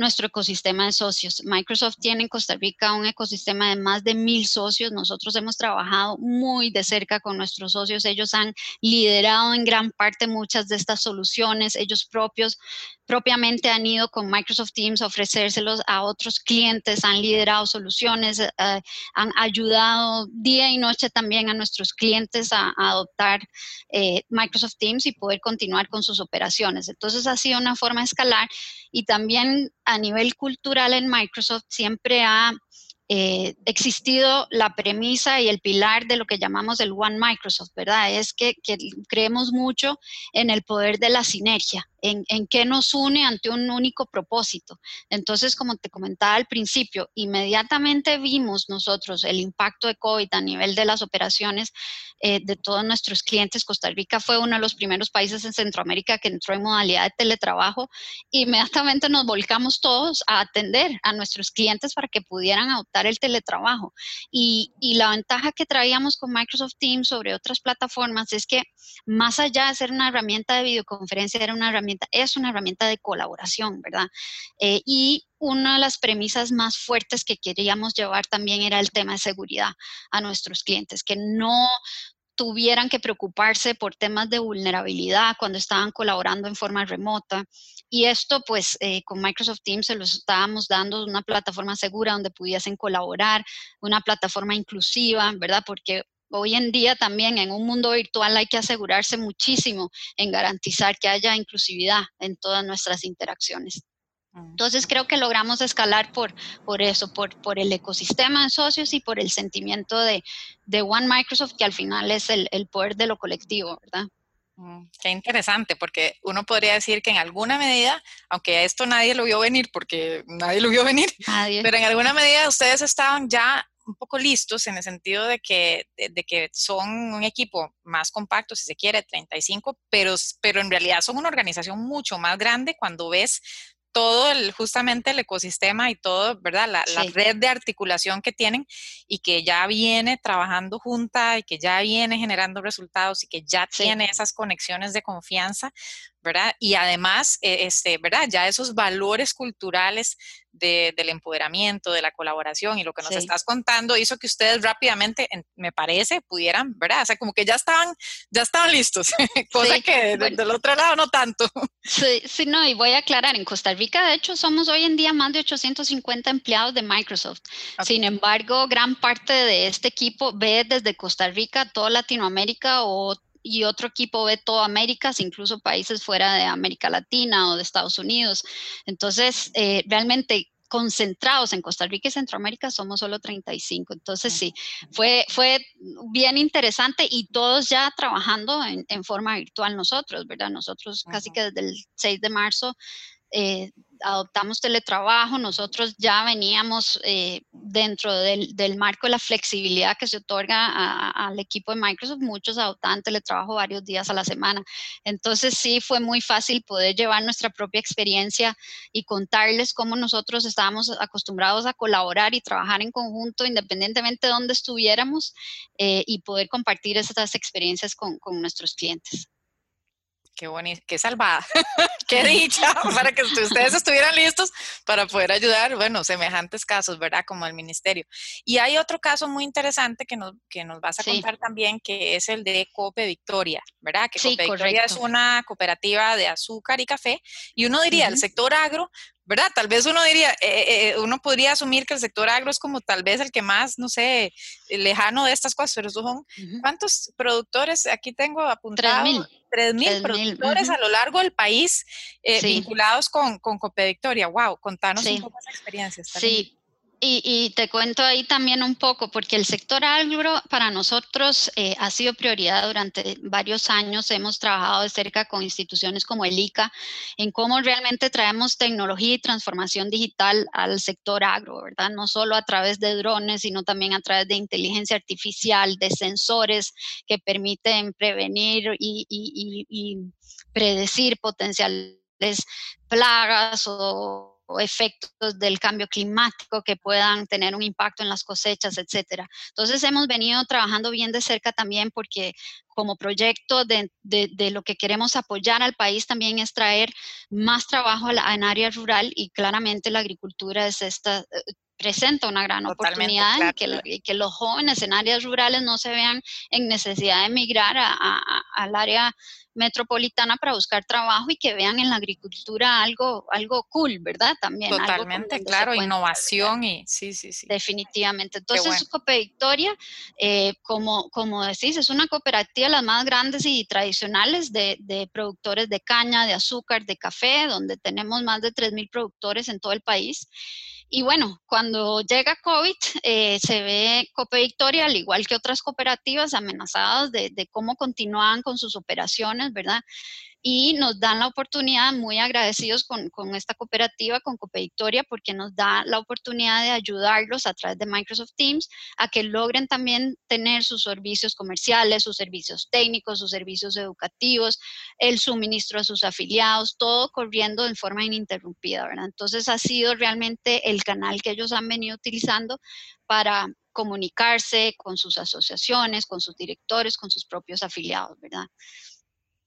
nuestro 0.00 0.28
ecosistema 0.28 0.86
de 0.86 0.92
socios. 0.92 1.42
Microsoft 1.44 1.96
tiene 2.00 2.22
en 2.22 2.28
Costa 2.28 2.56
Rica 2.56 2.94
un 2.94 3.04
ecosistema 3.04 3.68
de 3.68 3.76
más 3.76 4.02
de 4.02 4.14
mil 4.14 4.46
socios. 4.46 4.90
Nosotros 4.92 5.36
hemos 5.36 5.58
trabajado 5.58 6.16
muy 6.16 6.70
de 6.70 6.82
cerca 6.82 7.20
con 7.20 7.36
nuestros 7.36 7.72
socios. 7.72 8.06
Ellos 8.06 8.32
han 8.32 8.54
liderado 8.80 9.52
en 9.52 9.62
gran 9.64 9.90
parte 9.92 10.26
muchas 10.26 10.68
de 10.68 10.76
estas 10.76 11.02
soluciones. 11.02 11.76
Ellos 11.76 12.06
propios 12.06 12.58
propiamente 13.10 13.68
han 13.68 13.84
ido 13.84 14.08
con 14.08 14.30
Microsoft 14.30 14.70
Teams 14.72 15.02
a 15.02 15.06
ofrecérselos 15.06 15.82
a 15.88 16.02
otros 16.04 16.38
clientes, 16.38 17.04
han 17.04 17.20
liderado 17.20 17.66
soluciones, 17.66 18.38
eh, 18.38 18.50
han 19.14 19.32
ayudado 19.36 20.28
día 20.30 20.70
y 20.70 20.78
noche 20.78 21.10
también 21.10 21.50
a 21.50 21.54
nuestros 21.54 21.92
clientes 21.92 22.52
a, 22.52 22.72
adoptar 22.78 23.40
eh, 23.92 24.22
Microsoft 24.28 24.76
Teams 24.78 25.06
y 25.06 25.12
poder 25.12 25.40
continuar 25.40 25.88
con 25.88 26.04
sus 26.04 26.20
operaciones. 26.20 26.88
Entonces 26.88 27.26
ha 27.26 27.36
sido 27.36 27.58
una 27.58 27.74
forma 27.74 28.00
de 28.00 28.04
escalar 28.04 28.48
y 28.92 29.02
también 29.02 29.72
a 29.90 29.98
nivel 29.98 30.36
cultural 30.36 30.92
en 30.92 31.08
Microsoft 31.08 31.64
siempre 31.68 32.22
ha 32.22 32.52
eh, 33.08 33.54
existido 33.64 34.46
la 34.50 34.76
premisa 34.76 35.40
y 35.40 35.48
el 35.48 35.58
pilar 35.58 36.06
de 36.06 36.16
lo 36.16 36.26
que 36.26 36.38
llamamos 36.38 36.78
el 36.78 36.92
One 36.92 37.18
Microsoft, 37.18 37.70
¿verdad? 37.74 38.12
Es 38.12 38.32
que, 38.32 38.54
que 38.62 38.78
creemos 39.08 39.50
mucho 39.50 39.98
en 40.32 40.48
el 40.48 40.62
poder 40.62 40.98
de 40.98 41.10
la 41.10 41.24
sinergia 41.24 41.89
en, 42.02 42.24
en, 42.28 42.46
qué 42.46 42.64
nos 42.64 42.94
une 42.94 43.24
ante 43.24 43.50
un 43.50 43.70
único 43.70 44.06
propósito. 44.06 44.78
Entonces, 45.08 45.56
como 45.56 45.76
te 45.76 45.90
comentaba 45.90 46.34
al 46.34 46.46
principio, 46.46 47.10
inmediatamente 47.14 48.18
vimos 48.18 48.66
nosotros 48.68 49.24
el 49.24 49.40
impacto 49.40 49.88
de 49.88 49.96
COVID 49.96 50.28
a 50.32 50.40
nivel 50.40 50.74
de 50.74 50.84
las 50.84 51.02
operaciones 51.02 51.72
eh, 52.20 52.40
de 52.42 52.56
todos 52.56 52.84
nuestros 52.84 53.22
clientes. 53.22 53.64
Costa 53.64 53.90
Rica 53.90 54.20
fue 54.20 54.38
uno 54.38 54.56
de 54.56 54.60
los 54.60 54.74
primeros 54.74 55.10
países 55.10 55.44
en 55.44 55.52
Centroamérica 55.52 56.18
que 56.18 56.28
entró 56.28 56.54
en 56.54 56.62
modalidad 56.62 57.04
de 57.04 57.14
teletrabajo. 57.16 57.88
Inmediatamente 58.30 59.08
nos 59.08 59.24
volcamos 59.24 59.80
todos 59.80 60.22
a 60.26 60.40
atender 60.40 60.98
a 61.02 61.12
nuestros 61.12 61.50
clientes 61.50 61.94
para 61.94 62.08
que 62.08 62.20
pudieran 62.20 62.70
adoptar 62.70 63.06
el 63.06 63.18
teletrabajo. 63.18 63.94
Y, 64.30 64.72
y 64.80 64.94
la 64.94 65.10
ventaja 65.10 65.52
que 65.52 65.66
traíamos 65.66 66.16
con 66.16 66.32
Microsoft 66.32 66.74
Teams 66.78 67.08
sobre 67.08 67.34
otras 67.34 67.60
plataformas 67.60 68.32
es 68.32 68.46
que 68.46 68.64
más 69.06 69.38
allá 69.38 69.68
de 69.68 69.74
ser 69.74 69.90
una 69.90 70.08
herramienta 70.08 70.56
de 70.56 70.64
videoconferencia, 70.64 71.42
era 71.42 71.54
una 71.54 71.70
herramienta 71.70 71.89
es 72.10 72.36
una 72.36 72.50
herramienta 72.50 72.86
de 72.86 72.98
colaboración, 72.98 73.80
¿verdad? 73.80 74.08
Eh, 74.58 74.80
y 74.84 75.24
una 75.38 75.74
de 75.74 75.80
las 75.80 75.98
premisas 75.98 76.52
más 76.52 76.76
fuertes 76.76 77.24
que 77.24 77.36
queríamos 77.36 77.94
llevar 77.94 78.26
también 78.26 78.62
era 78.62 78.80
el 78.80 78.90
tema 78.90 79.12
de 79.12 79.18
seguridad 79.18 79.72
a 80.10 80.20
nuestros 80.20 80.62
clientes, 80.62 81.02
que 81.02 81.16
no 81.16 81.68
tuvieran 82.40 82.88
que 82.88 83.00
preocuparse 83.00 83.74
por 83.74 83.94
temas 83.96 84.30
de 84.30 84.38
vulnerabilidad 84.38 85.36
cuando 85.38 85.58
estaban 85.58 85.90
colaborando 85.90 86.48
en 86.48 86.56
forma 86.56 86.86
remota. 86.86 87.44
Y 87.90 88.06
esto, 88.06 88.40
pues, 88.46 88.78
eh, 88.80 89.02
con 89.02 89.20
Microsoft 89.20 89.58
Teams 89.62 89.86
se 89.86 89.94
los 89.94 90.14
estábamos 90.14 90.66
dando 90.66 91.04
una 91.04 91.20
plataforma 91.20 91.76
segura 91.76 92.12
donde 92.12 92.30
pudiesen 92.30 92.76
colaborar, 92.76 93.44
una 93.82 94.00
plataforma 94.00 94.54
inclusiva, 94.54 95.30
¿verdad? 95.36 95.62
Porque 95.66 96.04
hoy 96.30 96.54
en 96.54 96.72
día 96.72 96.96
también 96.96 97.38
en 97.38 97.50
un 97.50 97.66
mundo 97.66 97.90
virtual 97.92 98.36
hay 98.36 98.46
que 98.46 98.58
asegurarse 98.58 99.16
muchísimo 99.16 99.90
en 100.16 100.30
garantizar 100.30 100.98
que 100.98 101.08
haya 101.08 101.36
inclusividad 101.36 102.02
en 102.18 102.36
todas 102.36 102.64
nuestras 102.64 103.04
interacciones. 103.04 103.82
Entonces 104.32 104.86
creo 104.86 105.08
que 105.08 105.16
logramos 105.16 105.60
escalar 105.60 106.12
por, 106.12 106.32
por 106.64 106.82
eso, 106.82 107.12
por, 107.12 107.34
por 107.42 107.58
el 107.58 107.72
ecosistema 107.72 108.44
de 108.44 108.50
socios 108.50 108.94
y 108.94 109.00
por 109.00 109.18
el 109.18 109.30
sentimiento 109.30 109.98
de, 109.98 110.22
de 110.66 110.82
One 110.82 111.08
Microsoft, 111.08 111.54
que 111.58 111.64
al 111.64 111.72
final 111.72 112.10
es 112.12 112.30
el, 112.30 112.48
el 112.52 112.68
poder 112.68 112.94
de 112.94 113.08
lo 113.08 113.18
colectivo, 113.18 113.76
¿verdad? 113.82 114.06
Mm, 114.60 114.90
qué 115.00 115.08
interesante, 115.08 115.74
porque 115.74 116.18
uno 116.22 116.44
podría 116.44 116.74
decir 116.74 117.00
que 117.00 117.10
en 117.10 117.16
alguna 117.16 117.56
medida, 117.56 118.02
aunque 118.28 118.64
esto 118.64 118.84
nadie 118.84 119.14
lo 119.14 119.24
vio 119.24 119.40
venir, 119.40 119.70
porque 119.72 120.22
nadie 120.26 120.60
lo 120.60 120.68
vio 120.68 120.84
venir, 120.84 121.10
pero 121.62 121.78
en 121.78 121.84
alguna 121.84 122.12
medida 122.12 122.46
ustedes 122.46 122.82
estaban 122.82 123.30
ya 123.30 123.66
un 123.90 123.96
poco 123.96 124.18
listos 124.18 124.66
en 124.66 124.76
el 124.76 124.82
sentido 124.82 125.26
de 125.26 125.38
que, 125.38 125.86
de, 125.96 126.24
que 126.24 126.48
son 126.52 126.88
un 127.14 127.22
equipo 127.22 127.74
más 127.82 128.10
compacto, 128.10 128.56
si 128.56 128.64
se 128.64 128.76
quiere, 128.76 129.02
35, 129.02 129.78
pero, 129.90 130.14
pero 130.40 130.60
en 130.60 130.70
realidad 130.70 131.00
son 131.00 131.18
una 131.18 131.28
organización 131.28 131.78
mucho 131.80 132.18
más 132.18 132.38
grande 132.38 132.76
cuando 132.78 133.08
ves 133.10 133.40
todo 133.92 134.30
el, 134.30 134.52
justamente 134.52 135.10
el 135.10 135.18
ecosistema 135.18 135.90
y 135.90 135.96
todo, 135.96 136.40
¿verdad? 136.40 136.68
La, 136.68 136.84
red 137.12 137.36
de 137.36 137.48
articulación 137.48 138.22
que 138.22 138.32
tienen 138.32 138.66
y 139.06 139.18
que 139.18 139.42
ya 139.42 139.66
viene 139.66 140.18
trabajando 140.22 140.78
junta 140.78 141.38
y 141.38 141.42
que 141.42 141.58
ya 141.58 141.80
viene 141.80 142.18
generando 142.18 142.62
resultados 142.62 143.24
y 143.24 143.26
que 143.26 143.42
ya 143.42 143.66
tiene 143.66 144.04
esas 144.04 144.32
conexiones 144.32 144.92
de 144.92 145.02
confianza, 145.02 145.72
¿verdad? 146.22 146.54
Y 146.58 146.74
además, 146.74 147.38
eh, 147.40 147.66
este, 147.66 147.98
¿verdad? 147.98 148.26
Ya 148.28 148.48
esos 148.48 148.74
valores 148.74 149.34
culturales 149.34 150.16
del 150.52 151.08
empoderamiento, 151.08 151.92
de 151.92 152.02
la 152.02 152.10
colaboración 152.10 152.78
y 152.78 152.84
lo 152.84 152.92
que 152.92 153.02
nos 153.02 153.12
estás 153.12 153.44
contando 153.44 153.96
hizo 153.96 154.16
que 154.18 154.26
ustedes 154.26 154.62
rápidamente, 154.62 155.28
me 155.56 155.72
parece, 155.72 156.20
pudieran, 156.22 156.74
¿verdad? 156.76 157.02
O 157.02 157.06
sea, 157.06 157.16
como 157.16 157.32
que 157.32 157.44
ya 157.44 157.54
estaban, 157.54 157.94
ya 158.30 158.42
estaban 158.42 158.72
listos, 158.72 159.12
cosa 159.52 159.80
que 159.80 160.16
del 160.16 160.50
otro 160.50 160.74
lado 160.74 160.96
no 160.96 161.08
tanto. 161.08 161.48
Sí, 161.82 162.22
sí, 162.26 162.46
no, 162.46 162.66
y 162.66 162.74
voy 162.74 162.90
a 162.90 162.98
aclarar, 162.98 163.36
en 163.36 163.44
Costa 163.44 163.72
Rica, 163.72 164.06
de 164.06 164.14
hecho, 164.14 164.36
somos 164.36 164.68
hoy 164.68 164.84
en 164.84 164.96
día 164.96 165.12
más 165.12 165.32
de 165.32 165.40
850 165.40 166.30
empleados 166.30 166.74
de 166.74 166.82
Microsoft. 166.82 167.40
Sin 167.84 168.04
embargo, 168.04 168.68
gran 168.68 168.96
parte 168.96 169.32
de 169.32 169.66
este 169.66 169.88
equipo 169.88 170.32
ve 170.32 170.64
desde 170.68 170.94
Costa 170.94 171.28
Rica, 171.28 171.70
toda 171.72 171.88
Latinoamérica 171.90 172.84
o 172.84 173.16
y 173.42 173.64
otro 173.64 173.88
equipo 173.88 174.24
ve 174.24 174.36
todo 174.36 174.62
América, 174.62 175.12
incluso 175.18 175.60
países 175.60 176.02
fuera 176.02 176.34
de 176.34 176.44
América 176.44 176.90
Latina 176.90 177.50
o 177.50 177.56
de 177.56 177.62
Estados 177.62 177.98
Unidos. 177.98 178.44
Entonces, 178.86 179.50
eh, 179.54 179.84
realmente 179.86 180.50
concentrados 180.70 181.52
en 181.52 181.62
Costa 181.62 181.88
Rica 181.88 182.08
y 182.08 182.12
Centroamérica 182.12 182.70
somos 182.70 183.00
solo 183.00 183.18
35. 183.18 183.92
Entonces 183.92 184.32
sí, 184.32 184.54
fue, 184.92 185.26
fue 185.28 185.58
bien 186.12 186.38
interesante 186.38 187.08
y 187.10 187.26
todos 187.26 187.68
ya 187.68 187.92
trabajando 187.96 188.64
en, 188.64 188.84
en 188.88 189.02
forma 189.02 189.36
virtual 189.36 189.76
nosotros, 189.76 190.28
¿verdad? 190.28 190.48
Nosotros 190.48 191.04
casi 191.10 191.32
que 191.32 191.50
desde 191.50 191.60
el 191.60 191.74
6 191.96 192.20
de 192.20 192.28
marzo 192.30 192.76
eh, 193.30 193.70
adoptamos 194.02 194.60
teletrabajo, 194.60 195.38
nosotros 195.38 195.94
ya 195.98 196.24
veníamos 196.24 197.00
eh, 197.04 197.42
dentro 197.52 198.12
del, 198.14 198.76
marco 198.76 199.06
de 199.06 199.12
la 199.12 199.18
flexibilidad 199.18 199.96
que 199.98 200.06
se 200.06 200.18
otorga 200.18 201.10
al 201.10 201.38
equipo 201.38 201.74
de 201.74 201.80
Microsoft, 201.80 202.20
muchos 202.20 202.58
adoptaban 202.58 203.02
teletrabajo 203.02 203.54
varios 203.54 203.84
días 203.84 204.08
a 204.10 204.14
la 204.14 204.24
semana. 204.24 204.62
Entonces 205.04 205.56
sí 205.56 205.80
fue 205.80 206.00
muy 206.00 206.20
fácil 206.20 206.62
poder 206.62 206.94
llevar 206.94 207.22
nuestra 207.22 207.50
propia 207.50 207.80
experiencia 207.80 208.56
y 208.92 209.04
contarles 209.04 209.74
cómo 209.74 209.96
nosotros 209.96 210.44
estábamos 210.44 210.90
acostumbrados 211.00 211.66
a 211.66 211.74
colaborar 211.74 212.34
y 212.34 212.40
trabajar 212.40 212.82
en 212.82 212.90
conjunto 212.90 213.44
independientemente 213.44 214.26
de 214.26 214.32
dónde 214.32 214.52
estuviéramos 214.52 215.34
eh, 215.78 216.04
y 216.06 216.20
poder 216.22 216.48
compartir 216.48 216.96
esas 216.96 217.34
experiencias 217.34 217.94
con 217.94 218.18
nuestros 218.40 218.74
clientes. 218.74 219.28
Qué 220.40 220.48
bonito, 220.48 220.80
qué 220.86 220.98
salvada, 220.98 221.46
qué 222.08 222.24
dicha 222.24 222.72
para 222.94 223.12
que 223.12 223.22
ustedes 223.24 223.74
estuvieran 223.74 224.16
listos 224.16 224.50
para 224.86 225.06
poder 225.06 225.32
ayudar, 225.32 225.76
bueno, 225.76 226.02
semejantes 226.02 226.64
casos, 226.64 226.98
¿verdad? 226.98 227.26
Como 227.26 227.44
el 227.44 227.52
ministerio. 227.52 228.06
Y 228.46 228.56
hay 228.56 228.78
otro 228.78 228.98
caso 228.98 229.28
muy 229.28 229.44
interesante 229.44 230.06
que 230.06 230.16
nos, 230.16 230.32
que 230.48 230.64
nos 230.64 230.80
vas 230.80 230.98
a 230.98 231.04
contar 231.04 231.36
también, 231.36 231.78
que 231.78 232.16
es 232.16 232.30
el 232.30 232.42
de 232.42 232.66
Cope 232.72 233.04
Victoria, 233.04 233.62
¿verdad? 233.80 234.08
Que 234.10 234.18
Cope 234.18 234.46
Victoria 234.46 234.84
es 234.84 234.96
una 234.96 235.42
cooperativa 235.46 236.16
de 236.16 236.28
azúcar 236.28 236.80
y 236.80 236.86
café. 236.86 237.20
Y 237.54 237.66
uno 237.66 237.82
diría, 237.82 238.08
el 238.08 238.16
sector 238.16 238.54
agro 238.54 238.90
¿verdad? 239.30 239.46
Tal 239.54 239.68
vez 239.68 239.86
uno 239.86 240.02
diría, 240.02 240.32
eh, 240.32 240.36
eh, 240.42 240.88
eh, 240.88 240.98
uno 240.98 241.18
podría 241.18 241.52
asumir 241.52 241.86
que 241.86 241.94
el 241.94 242.00
sector 242.00 242.28
agro 242.28 242.50
es 242.50 242.58
como 242.58 242.80
tal 242.80 243.04
vez 243.04 243.20
el 243.20 243.30
que 243.30 243.42
más, 243.42 243.78
no 243.78 243.88
sé, 243.88 244.34
lejano 244.68 245.24
de 245.24 245.32
estas 245.32 245.54
cosas, 245.54 245.72
pero 245.76 245.88
son, 245.88 246.26
¿cuántos 246.60 247.12
productores? 247.16 247.86
Aquí 247.86 248.12
tengo 248.12 248.40
apuntado. 248.42 249.06
3.000. 249.52 249.74
mil 249.74 250.02
productores 250.02 250.68
a 250.68 250.78
lo 250.78 250.88
largo 250.88 251.20
del 251.20 251.32
país 251.32 251.84
vinculados 252.42 253.08
con, 253.08 253.38
con 253.38 253.58
Copedictoria. 253.58 254.26
Wow, 254.26 254.58
contanos 254.58 255.06
un 255.06 255.20
poco 255.20 255.38
esa 255.40 255.50
experiencia. 255.50 256.02
Sí, 256.02 256.59
y, 257.02 257.50
te 257.56 257.70
cuento 257.70 258.02
ahí 258.02 258.24
también 258.24 258.62
un 258.62 258.74
poco, 258.74 259.10
porque 259.10 259.36
el 259.36 259.46
sector 259.46 259.82
agro 259.84 260.34
para 260.50 260.70
nosotros 260.70 261.50
eh, 261.56 261.74
ha 261.78 261.90
sido 261.90 262.12
prioridad 262.12 262.66
durante 262.66 263.16
varios 263.22 263.70
años. 263.70 264.10
Hemos 264.10 264.38
trabajado 264.38 264.82
de 264.82 264.90
cerca 264.90 265.24
con 265.24 265.42
instituciones 265.42 266.04
como 266.04 266.26
el 266.26 266.38
ICA 266.38 266.70
en 267.16 267.30
cómo 267.32 267.60
realmente 267.62 268.10
traemos 268.10 268.58
tecnología 268.58 269.14
y 269.14 269.18
transformación 269.18 269.88
digital 269.88 270.46
al 270.52 270.78
sector 270.78 271.24
agro, 271.24 271.62
¿verdad? 271.62 271.88
No 271.88 272.06
solo 272.06 272.36
a 272.36 272.42
través 272.42 272.78
de 272.80 272.94
drones, 272.96 273.40
sino 273.42 273.62
también 273.62 273.94
a 273.94 274.00
través 274.00 274.28
de 274.28 274.34
inteligencia 274.34 274.96
artificial, 274.96 275.76
de 275.76 275.90
sensores 275.90 276.74
que 277.06 277.18
permiten 277.18 277.94
prevenir 277.94 278.76
y, 278.78 279.06
y 279.08 279.96
predecir 280.52 281.18
potenciales 281.18 281.96
plagas 282.88 283.66
o 283.66 284.29
efectos 284.58 285.38
del 285.38 285.60
cambio 285.60 285.86
climático 285.86 286.62
que 286.62 286.76
puedan 286.76 287.26
tener 287.26 287.54
un 287.54 287.62
impacto 287.62 288.02
en 288.02 288.08
las 288.08 288.24
cosechas, 288.24 288.78
etcétera. 288.78 289.28
Entonces 289.50 289.82
hemos 289.84 290.06
venido 290.06 290.44
trabajando 290.44 290.90
bien 290.90 291.12
de 291.12 291.20
cerca 291.20 291.52
también 291.52 291.90
porque 291.90 292.32
como 292.68 292.96
proyecto 292.96 293.64
de, 293.64 293.90
de, 294.02 294.50
lo 294.50 294.62
que 294.62 294.76
queremos 294.76 295.14
apoyar 295.14 295.62
al 295.62 295.74
país 295.74 296.06
también 296.06 296.38
es 296.38 296.54
traer 296.54 296.90
más 297.28 297.66
trabajo 297.66 298.10
en 298.10 298.44
área 298.44 298.70
rural 298.70 299.12
y 299.14 299.30
claramente 299.30 299.90
la 299.90 299.98
agricultura 299.98 300.66
es 300.66 300.80
esta, 300.80 301.20
eh, 301.20 301.52
presenta 301.80 302.28
una 302.28 302.42
gran 302.42 302.66
oportunidad 302.66 303.40
en 303.40 303.52
que, 303.54 304.00
que, 304.04 304.14
los 304.14 304.34
jóvenes 304.34 304.82
en 304.82 304.92
áreas 304.92 305.22
rurales 305.24 305.62
no 305.62 305.78
se 305.78 305.88
vean 305.88 306.20
en 306.50 306.68
necesidad 306.68 307.20
de 307.20 307.26
emigrar 307.26 307.74
al 307.78 308.74
área 308.76 309.16
metropolitana 309.54 310.36
para 310.36 310.52
buscar 310.52 310.84
trabajo 310.84 311.26
y 311.30 311.36
que 311.36 311.54
vean 311.54 311.78
en 311.78 311.88
la 311.88 311.96
agricultura 311.96 312.82
algo, 312.82 313.26
algo 313.30 313.64
cool, 313.70 313.98
¿verdad? 314.00 314.34
También. 314.40 314.70
Totalmente, 314.70 315.42
claro, 315.42 315.74
innovación 315.74 316.62
y 316.64 316.84
sí, 316.86 317.14
sí, 317.14 317.32
sí. 317.32 317.46
Definitivamente. 317.48 318.38
Entonces, 318.38 318.86
Cope 318.88 319.18
Victoria, 319.18 319.74
eh, 320.18 320.52
como, 320.62 321.08
como 321.10 321.44
decís, 321.44 321.78
es 321.78 321.88
una 321.88 322.06
cooperativa 322.08 322.66
de 322.66 322.72
las 322.72 322.82
más 322.82 323.06
grandes 323.06 323.46
y 323.46 323.64
tradicionales 323.64 324.52
de, 324.52 324.76
de 324.80 325.08
productores 325.10 325.68
de 325.70 325.80
caña, 325.80 326.26
de 326.26 326.34
azúcar, 326.34 326.84
de 326.84 326.96
café, 326.98 327.46
donde 327.48 327.78
tenemos 327.78 328.22
más 328.22 328.42
de 328.42 328.52
3.000 328.52 328.90
productores 328.90 329.48
en 329.48 329.60
todo 329.60 329.72
el 329.72 329.80
país. 329.80 330.28
Y 330.92 331.02
bueno, 331.02 331.40
cuando 331.46 332.00
llega 332.00 332.36
COVID, 332.42 332.74
eh, 333.04 333.38
se 333.38 333.62
ve 333.62 334.08
Cope 334.12 334.38
Victoria, 334.38 334.86
al 334.86 334.96
igual 334.96 335.24
que 335.24 335.36
otras 335.36 335.62
cooperativas, 335.62 336.34
amenazadas 336.34 337.12
de, 337.12 337.30
de 337.30 337.46
cómo 337.46 337.76
continúan 337.76 338.42
con 338.42 338.58
sus 338.58 338.74
operaciones, 338.74 339.52
¿verdad? 339.52 339.82
Y 340.42 340.74
nos 340.74 340.98
dan 340.98 341.18
la 341.18 341.26
oportunidad, 341.26 341.92
muy 341.92 342.18
agradecidos 342.18 342.84
con, 342.84 343.10
con 343.10 343.34
esta 343.34 343.54
cooperativa, 343.54 344.20
con 344.20 344.36
Cope 344.36 344.60
Victoria, 344.60 345.04
porque 345.04 345.34
nos 345.34 345.54
da 345.54 345.84
la 345.84 345.98
oportunidad 345.98 346.62
de 346.62 346.70
ayudarlos 346.70 347.46
a 347.46 347.52
través 347.52 347.78
de 347.78 347.86
Microsoft 347.86 348.32
Teams 348.36 348.68
a 348.96 349.08
que 349.08 349.22
logren 349.22 349.66
también 349.66 350.16
tener 350.28 350.64
sus 350.64 350.82
servicios 350.84 351.34
comerciales, 351.34 352.04
sus 352.04 352.16
servicios 352.16 352.68
técnicos, 352.70 353.18
sus 353.18 353.30
servicios 353.30 353.76
educativos, 353.76 354.58
el 354.98 355.18
suministro 355.18 355.80
a 355.80 355.84
sus 355.84 356.04
afiliados, 356.04 356.76
todo 356.78 357.10
corriendo 357.10 357.66
en 357.66 357.76
forma 357.76 358.04
ininterrumpida, 358.04 358.86
¿verdad? 358.86 359.06
Entonces 359.06 359.48
ha 359.48 359.58
sido 359.58 359.94
realmente 359.94 360.70
el 360.70 360.82
canal 360.84 361.20
que 361.20 361.30
ellos 361.30 361.52
han 361.52 361.68
venido 361.68 361.96
utilizando 361.96 362.58
para 363.06 363.46
comunicarse 363.72 364.74
con 364.76 364.96
sus 364.96 365.18
asociaciones, 365.18 366.06
con 366.06 366.20
sus 366.20 366.36
directores, 366.36 366.96
con 366.96 367.10
sus 367.10 367.24
propios 367.24 367.62
afiliados, 367.62 368.18
¿verdad? 368.20 368.46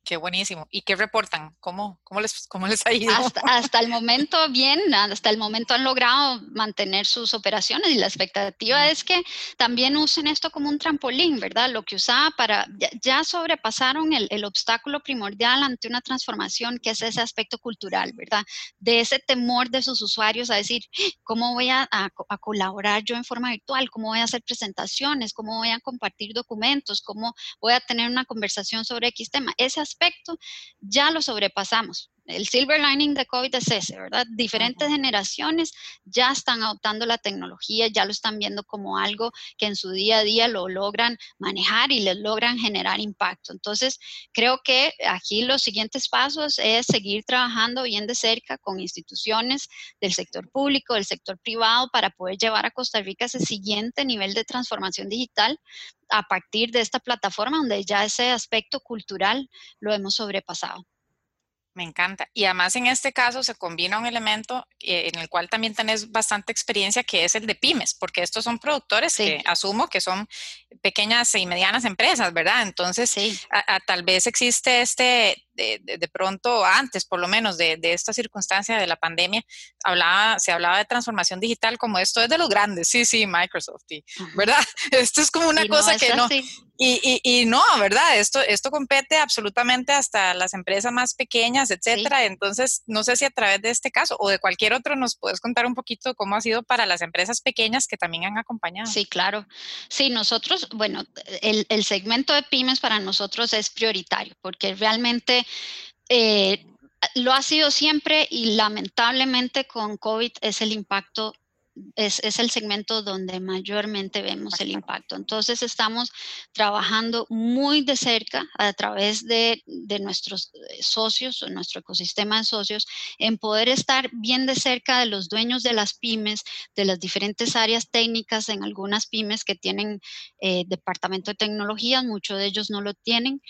Qué 0.06 0.18
buenísimo. 0.18 0.68
¿Y 0.70 0.82
qué 0.82 0.98
reportan? 0.98 1.56
¿Cómo, 1.62 1.98
cómo, 2.04 2.20
les, 2.20 2.46
cómo 2.50 2.68
les 2.68 2.86
ha 2.86 2.92
ido? 2.92 3.14
Hasta, 3.44 3.80
el 3.80 3.88
momento 3.88 4.38
bien, 4.50 4.94
hasta 4.94 5.30
el 5.30 5.38
momento 5.38 5.74
han 5.74 5.86
logrado 5.86 6.42
mantener 6.52 7.06
sus 7.06 7.34
operaciones 7.34 7.90
y 7.90 7.96
la 7.96 8.08
expectativa 8.08 8.90
es 8.90 9.06
que 9.06 9.24
también 9.56 9.96
usen 9.96 10.28
esto 10.28 10.52
como 10.52 10.68
un 10.68 10.78
trampolín, 10.78 11.40
¿verdad? 11.40 11.70
Lo 11.70 11.84
que 11.84 11.96
usaba 11.96 12.32
para, 12.32 12.68
ya, 13.02 13.24
sobrepasaron 13.24 14.12
el, 14.12 14.28
el, 14.30 14.44
obstáculo 14.44 15.00
primordial 15.00 15.64
ante 15.64 15.88
una 15.88 16.02
transformación 16.02 16.80
que 16.84 16.90
es 16.90 17.02
ese 17.02 17.22
aspecto 17.22 17.58
cultural, 17.58 18.12
¿verdad? 18.14 18.44
De 18.80 19.00
ese 19.00 19.20
temor 19.20 19.70
de 19.70 19.82
sus 19.82 20.02
usuarios 20.02 20.50
a 20.50 20.56
decir, 20.56 20.84
¿cómo 21.24 21.54
voy 21.54 21.70
a, 21.70 21.88
a, 21.90 22.10
a 22.28 22.38
colaborar 22.40 23.04
yo 23.06 23.16
en 23.16 23.24
forma 23.24 23.52
virtual? 23.52 23.90
¿Cómo 23.90 24.08
voy 24.08 24.20
a 24.20 24.26
hacer 24.26 24.44
presentaciones? 24.44 25.32
¿Cómo 25.32 25.60
voy 25.60 25.70
a 25.70 25.80
compartir 25.80 26.34
documentos? 26.34 27.02
¿Cómo 27.02 27.34
voy 27.62 27.72
a 27.72 27.80
tener 27.80 28.10
una 28.10 28.26
conversación 28.26 28.84
sobre 28.84 29.08
X 29.08 29.32
tema? 29.32 29.54
Ese 29.58 29.80
aspecto 29.94 30.38
ya 30.82 31.12
lo 31.12 31.22
sobrepasamos. 31.22 32.13
El 32.26 32.48
silver 32.48 32.80
lining 32.80 33.14
de 33.16 33.26
COVID 33.26 33.54
es 33.56 33.70
ese, 33.70 34.00
¿verdad? 34.00 34.26
Diferentes 34.30 34.88
generaciones 34.88 35.74
ya 36.06 36.32
están 36.32 36.64
adoptando 36.64 37.06
la 37.06 37.18
tecnología, 37.18 37.88
ya 37.88 38.06
lo 38.06 38.12
están 38.12 38.40
viendo 38.40 38.64
como 38.64 38.98
algo 38.98 39.32
que 39.58 39.66
en 39.66 39.76
su 39.76 39.92
día 39.92 40.20
a 40.20 40.24
día 40.24 40.48
lo 40.48 40.70
logran 40.70 41.18
manejar 41.38 41.92
y 41.92 42.00
les 42.00 42.16
logran 42.16 42.58
generar 42.58 43.02
impacto. 43.02 43.52
Entonces, 43.52 44.00
creo 44.32 44.62
que 44.64 44.94
aquí 45.06 45.44
los 45.44 45.64
siguientes 45.64 46.08
pasos 46.08 46.60
es 46.60 46.86
seguir 46.86 47.26
trabajando 47.26 47.84
bien 47.84 48.08
de 48.08 48.16
cerca 48.16 48.58
con 48.58 48.80
instituciones 48.80 49.68
del 50.00 50.14
sector 50.14 50.50
público, 50.50 50.94
del 50.94 51.06
sector 51.06 51.38
privado, 51.40 51.90
para 51.92 52.10
poder 52.10 52.38
llevar 52.38 52.66
a 52.66 52.72
Costa 52.72 53.02
Rica 53.02 53.26
ese 53.26 53.40
siguiente 53.40 54.06
nivel 54.06 54.34
de 54.34 54.46
transformación 54.46 55.10
digital 55.10 55.60
a 56.10 56.24
partir 56.24 56.72
de 56.72 56.80
esta 56.80 57.00
plataforma 57.00 57.58
donde 57.58 57.84
ya 57.84 58.06
ese 58.06 58.32
aspecto 58.32 58.80
cultural 58.80 59.50
lo 59.82 59.94
hemos 59.94 60.16
sobrepasado. 60.16 60.86
Me 61.76 61.84
encanta. 61.84 62.30
Y 62.34 62.46
además 62.46 62.76
en 62.76 62.88
este 62.88 63.14
caso 63.14 63.42
se 63.44 63.56
combina 63.56 63.98
un 63.98 64.06
elemento 64.06 64.68
eh, 64.80 65.10
en 65.12 65.20
el 65.20 65.28
cual 65.28 65.50
también 65.50 65.74
tenés 65.74 66.12
bastante 66.12 66.52
experiencia, 66.52 67.04
que 67.04 67.26
es 67.26 67.34
el 67.36 67.48
de 67.48 67.56
pymes, 67.56 67.96
porque 67.96 68.22
estos 68.22 68.44
son 68.44 68.60
productores 68.60 69.16
que 69.18 69.42
asumo 69.46 69.88
que 69.88 70.00
son 70.00 70.28
pequeñas 70.82 71.34
y 71.36 71.46
medianas 71.46 71.86
empresas, 71.86 72.32
¿verdad? 72.32 72.62
Entonces, 72.62 73.10
sí. 73.10 73.40
tal 73.88 74.04
vez 74.04 74.28
existe 74.28 74.82
este 74.82 75.43
de, 75.54 76.10
pronto 76.12 76.66
antes, 76.66 77.06
por 77.06 77.20
lo 77.20 77.28
menos, 77.28 77.58
de, 77.58 77.80
esta 77.82 78.14
circunstancia 78.14 78.78
de 78.78 78.88
la 78.88 78.96
pandemia, 78.96 79.42
hablaba, 79.84 80.40
se 80.40 80.52
hablaba 80.52 80.78
de 80.78 80.86
transformación 80.86 81.40
digital 81.40 81.78
como 81.78 82.00
esto 82.00 82.22
es 82.22 82.30
de 82.30 82.38
los 82.38 82.50
grandes, 82.50 82.90
sí, 82.90 83.06
sí, 83.06 83.26
Microsoft, 83.28 83.84
¿verdad? 84.36 84.58
Esto 84.92 85.22
es 85.22 85.32
como 85.32 85.50
una 85.50 85.68
cosa 85.68 85.98
que 85.98 86.16
no... 86.16 86.28
Y, 86.76 87.22
y, 87.24 87.46
no, 87.46 87.62
¿verdad? 87.80 88.18
Esto, 88.18 88.42
esto 88.42 88.72
compete 88.72 89.18
absolutamente 89.18 89.94
hasta 89.94 90.34
las 90.34 90.56
empresas 90.56 90.92
más 90.92 91.14
pequeñas, 91.14 91.70
etcétera. 91.70 92.26
Entonces, 92.26 92.82
no 92.88 93.04
sé 93.04 93.16
si 93.16 93.26
a 93.26 93.30
través 93.30 93.62
de 93.62 93.70
este 93.70 93.92
caso 93.92 94.18
o 94.20 94.28
de 94.28 94.40
cualquier 94.40 94.74
otro 94.74 94.96
nos 94.96 95.16
puedes 95.16 95.40
contar 95.40 95.68
un 95.68 95.76
poquito 95.76 96.16
cómo 96.16 96.36
ha 96.36 96.42
sido 96.42 96.64
para 96.64 96.88
las 96.88 97.02
empresas 97.02 97.42
pequeñas 97.42 97.86
que 97.86 97.96
también 97.96 98.26
han 98.26 98.40
acompañado. 98.40 98.92
Sí, 98.92 99.06
claro. 99.06 99.46
Sí, 99.88 100.10
nosotros, 100.10 100.68
bueno, 100.74 101.06
el, 101.42 101.68
el 101.70 101.84
segmento 101.84 102.34
de 102.34 102.42
pymes 102.42 102.80
para 102.80 103.00
nosotros 103.00 103.54
es 103.54 103.70
prioritario 103.70 104.36
porque 104.42 104.76
realmente 104.76 105.43
eh, 106.10 106.66
lo 107.16 107.34
ha 107.34 107.42
sido 107.42 107.72
siempre 107.72 108.28
y 108.30 108.56
lamentablemente 108.56 109.66
con 109.66 109.98
COVID 109.98 110.32
es 110.42 110.62
el 110.62 110.72
impacto 110.72 111.34
es, 111.96 112.40
el 112.40 112.50
segmento 112.50 113.02
donde 113.02 113.40
mayormente 113.40 114.22
vemos 114.22 114.60
el 114.60 114.72
impacto. 114.72 115.16
Entonces 115.16 115.62
estamos 115.64 116.12
trabajando 116.52 117.26
muy 117.30 117.82
de 117.84 117.96
cerca 117.96 118.46
a 118.58 118.74
través 118.74 119.26
de, 119.26 119.62
de 119.66 120.00
nuestros 120.00 120.52
eh, 120.54 120.82
socios 120.82 121.42
o 121.42 121.50
nuestro 121.50 121.82
ecosistema 121.82 122.38
de 122.38 122.44
socios 122.44 122.86
en 123.18 123.38
poder 123.38 123.70
estar 123.70 124.10
bien 124.14 124.46
de 124.46 124.56
cerca 124.56 125.00
de 125.00 125.06
los 125.08 125.30
dueños 125.30 125.64
de 125.64 125.74
las 125.74 125.94
pymes, 125.94 126.44
de 126.76 126.86
las 126.86 127.00
diferentes 127.00 127.56
áreas 127.56 127.90
técnicas 127.90 128.50
en 128.50 128.64
algunas 128.64 129.08
pymes 129.08 129.44
que 129.44 129.56
tienen 129.56 130.00
eh, 130.42 130.64
departamento 130.68 131.32
de 131.32 131.36
tecnología, 131.36 132.04
muchos 132.04 132.38
de 132.38 132.46
ellos 132.46 132.70
no 132.70 132.82
lo 132.82 132.94
tienen. 132.94 133.42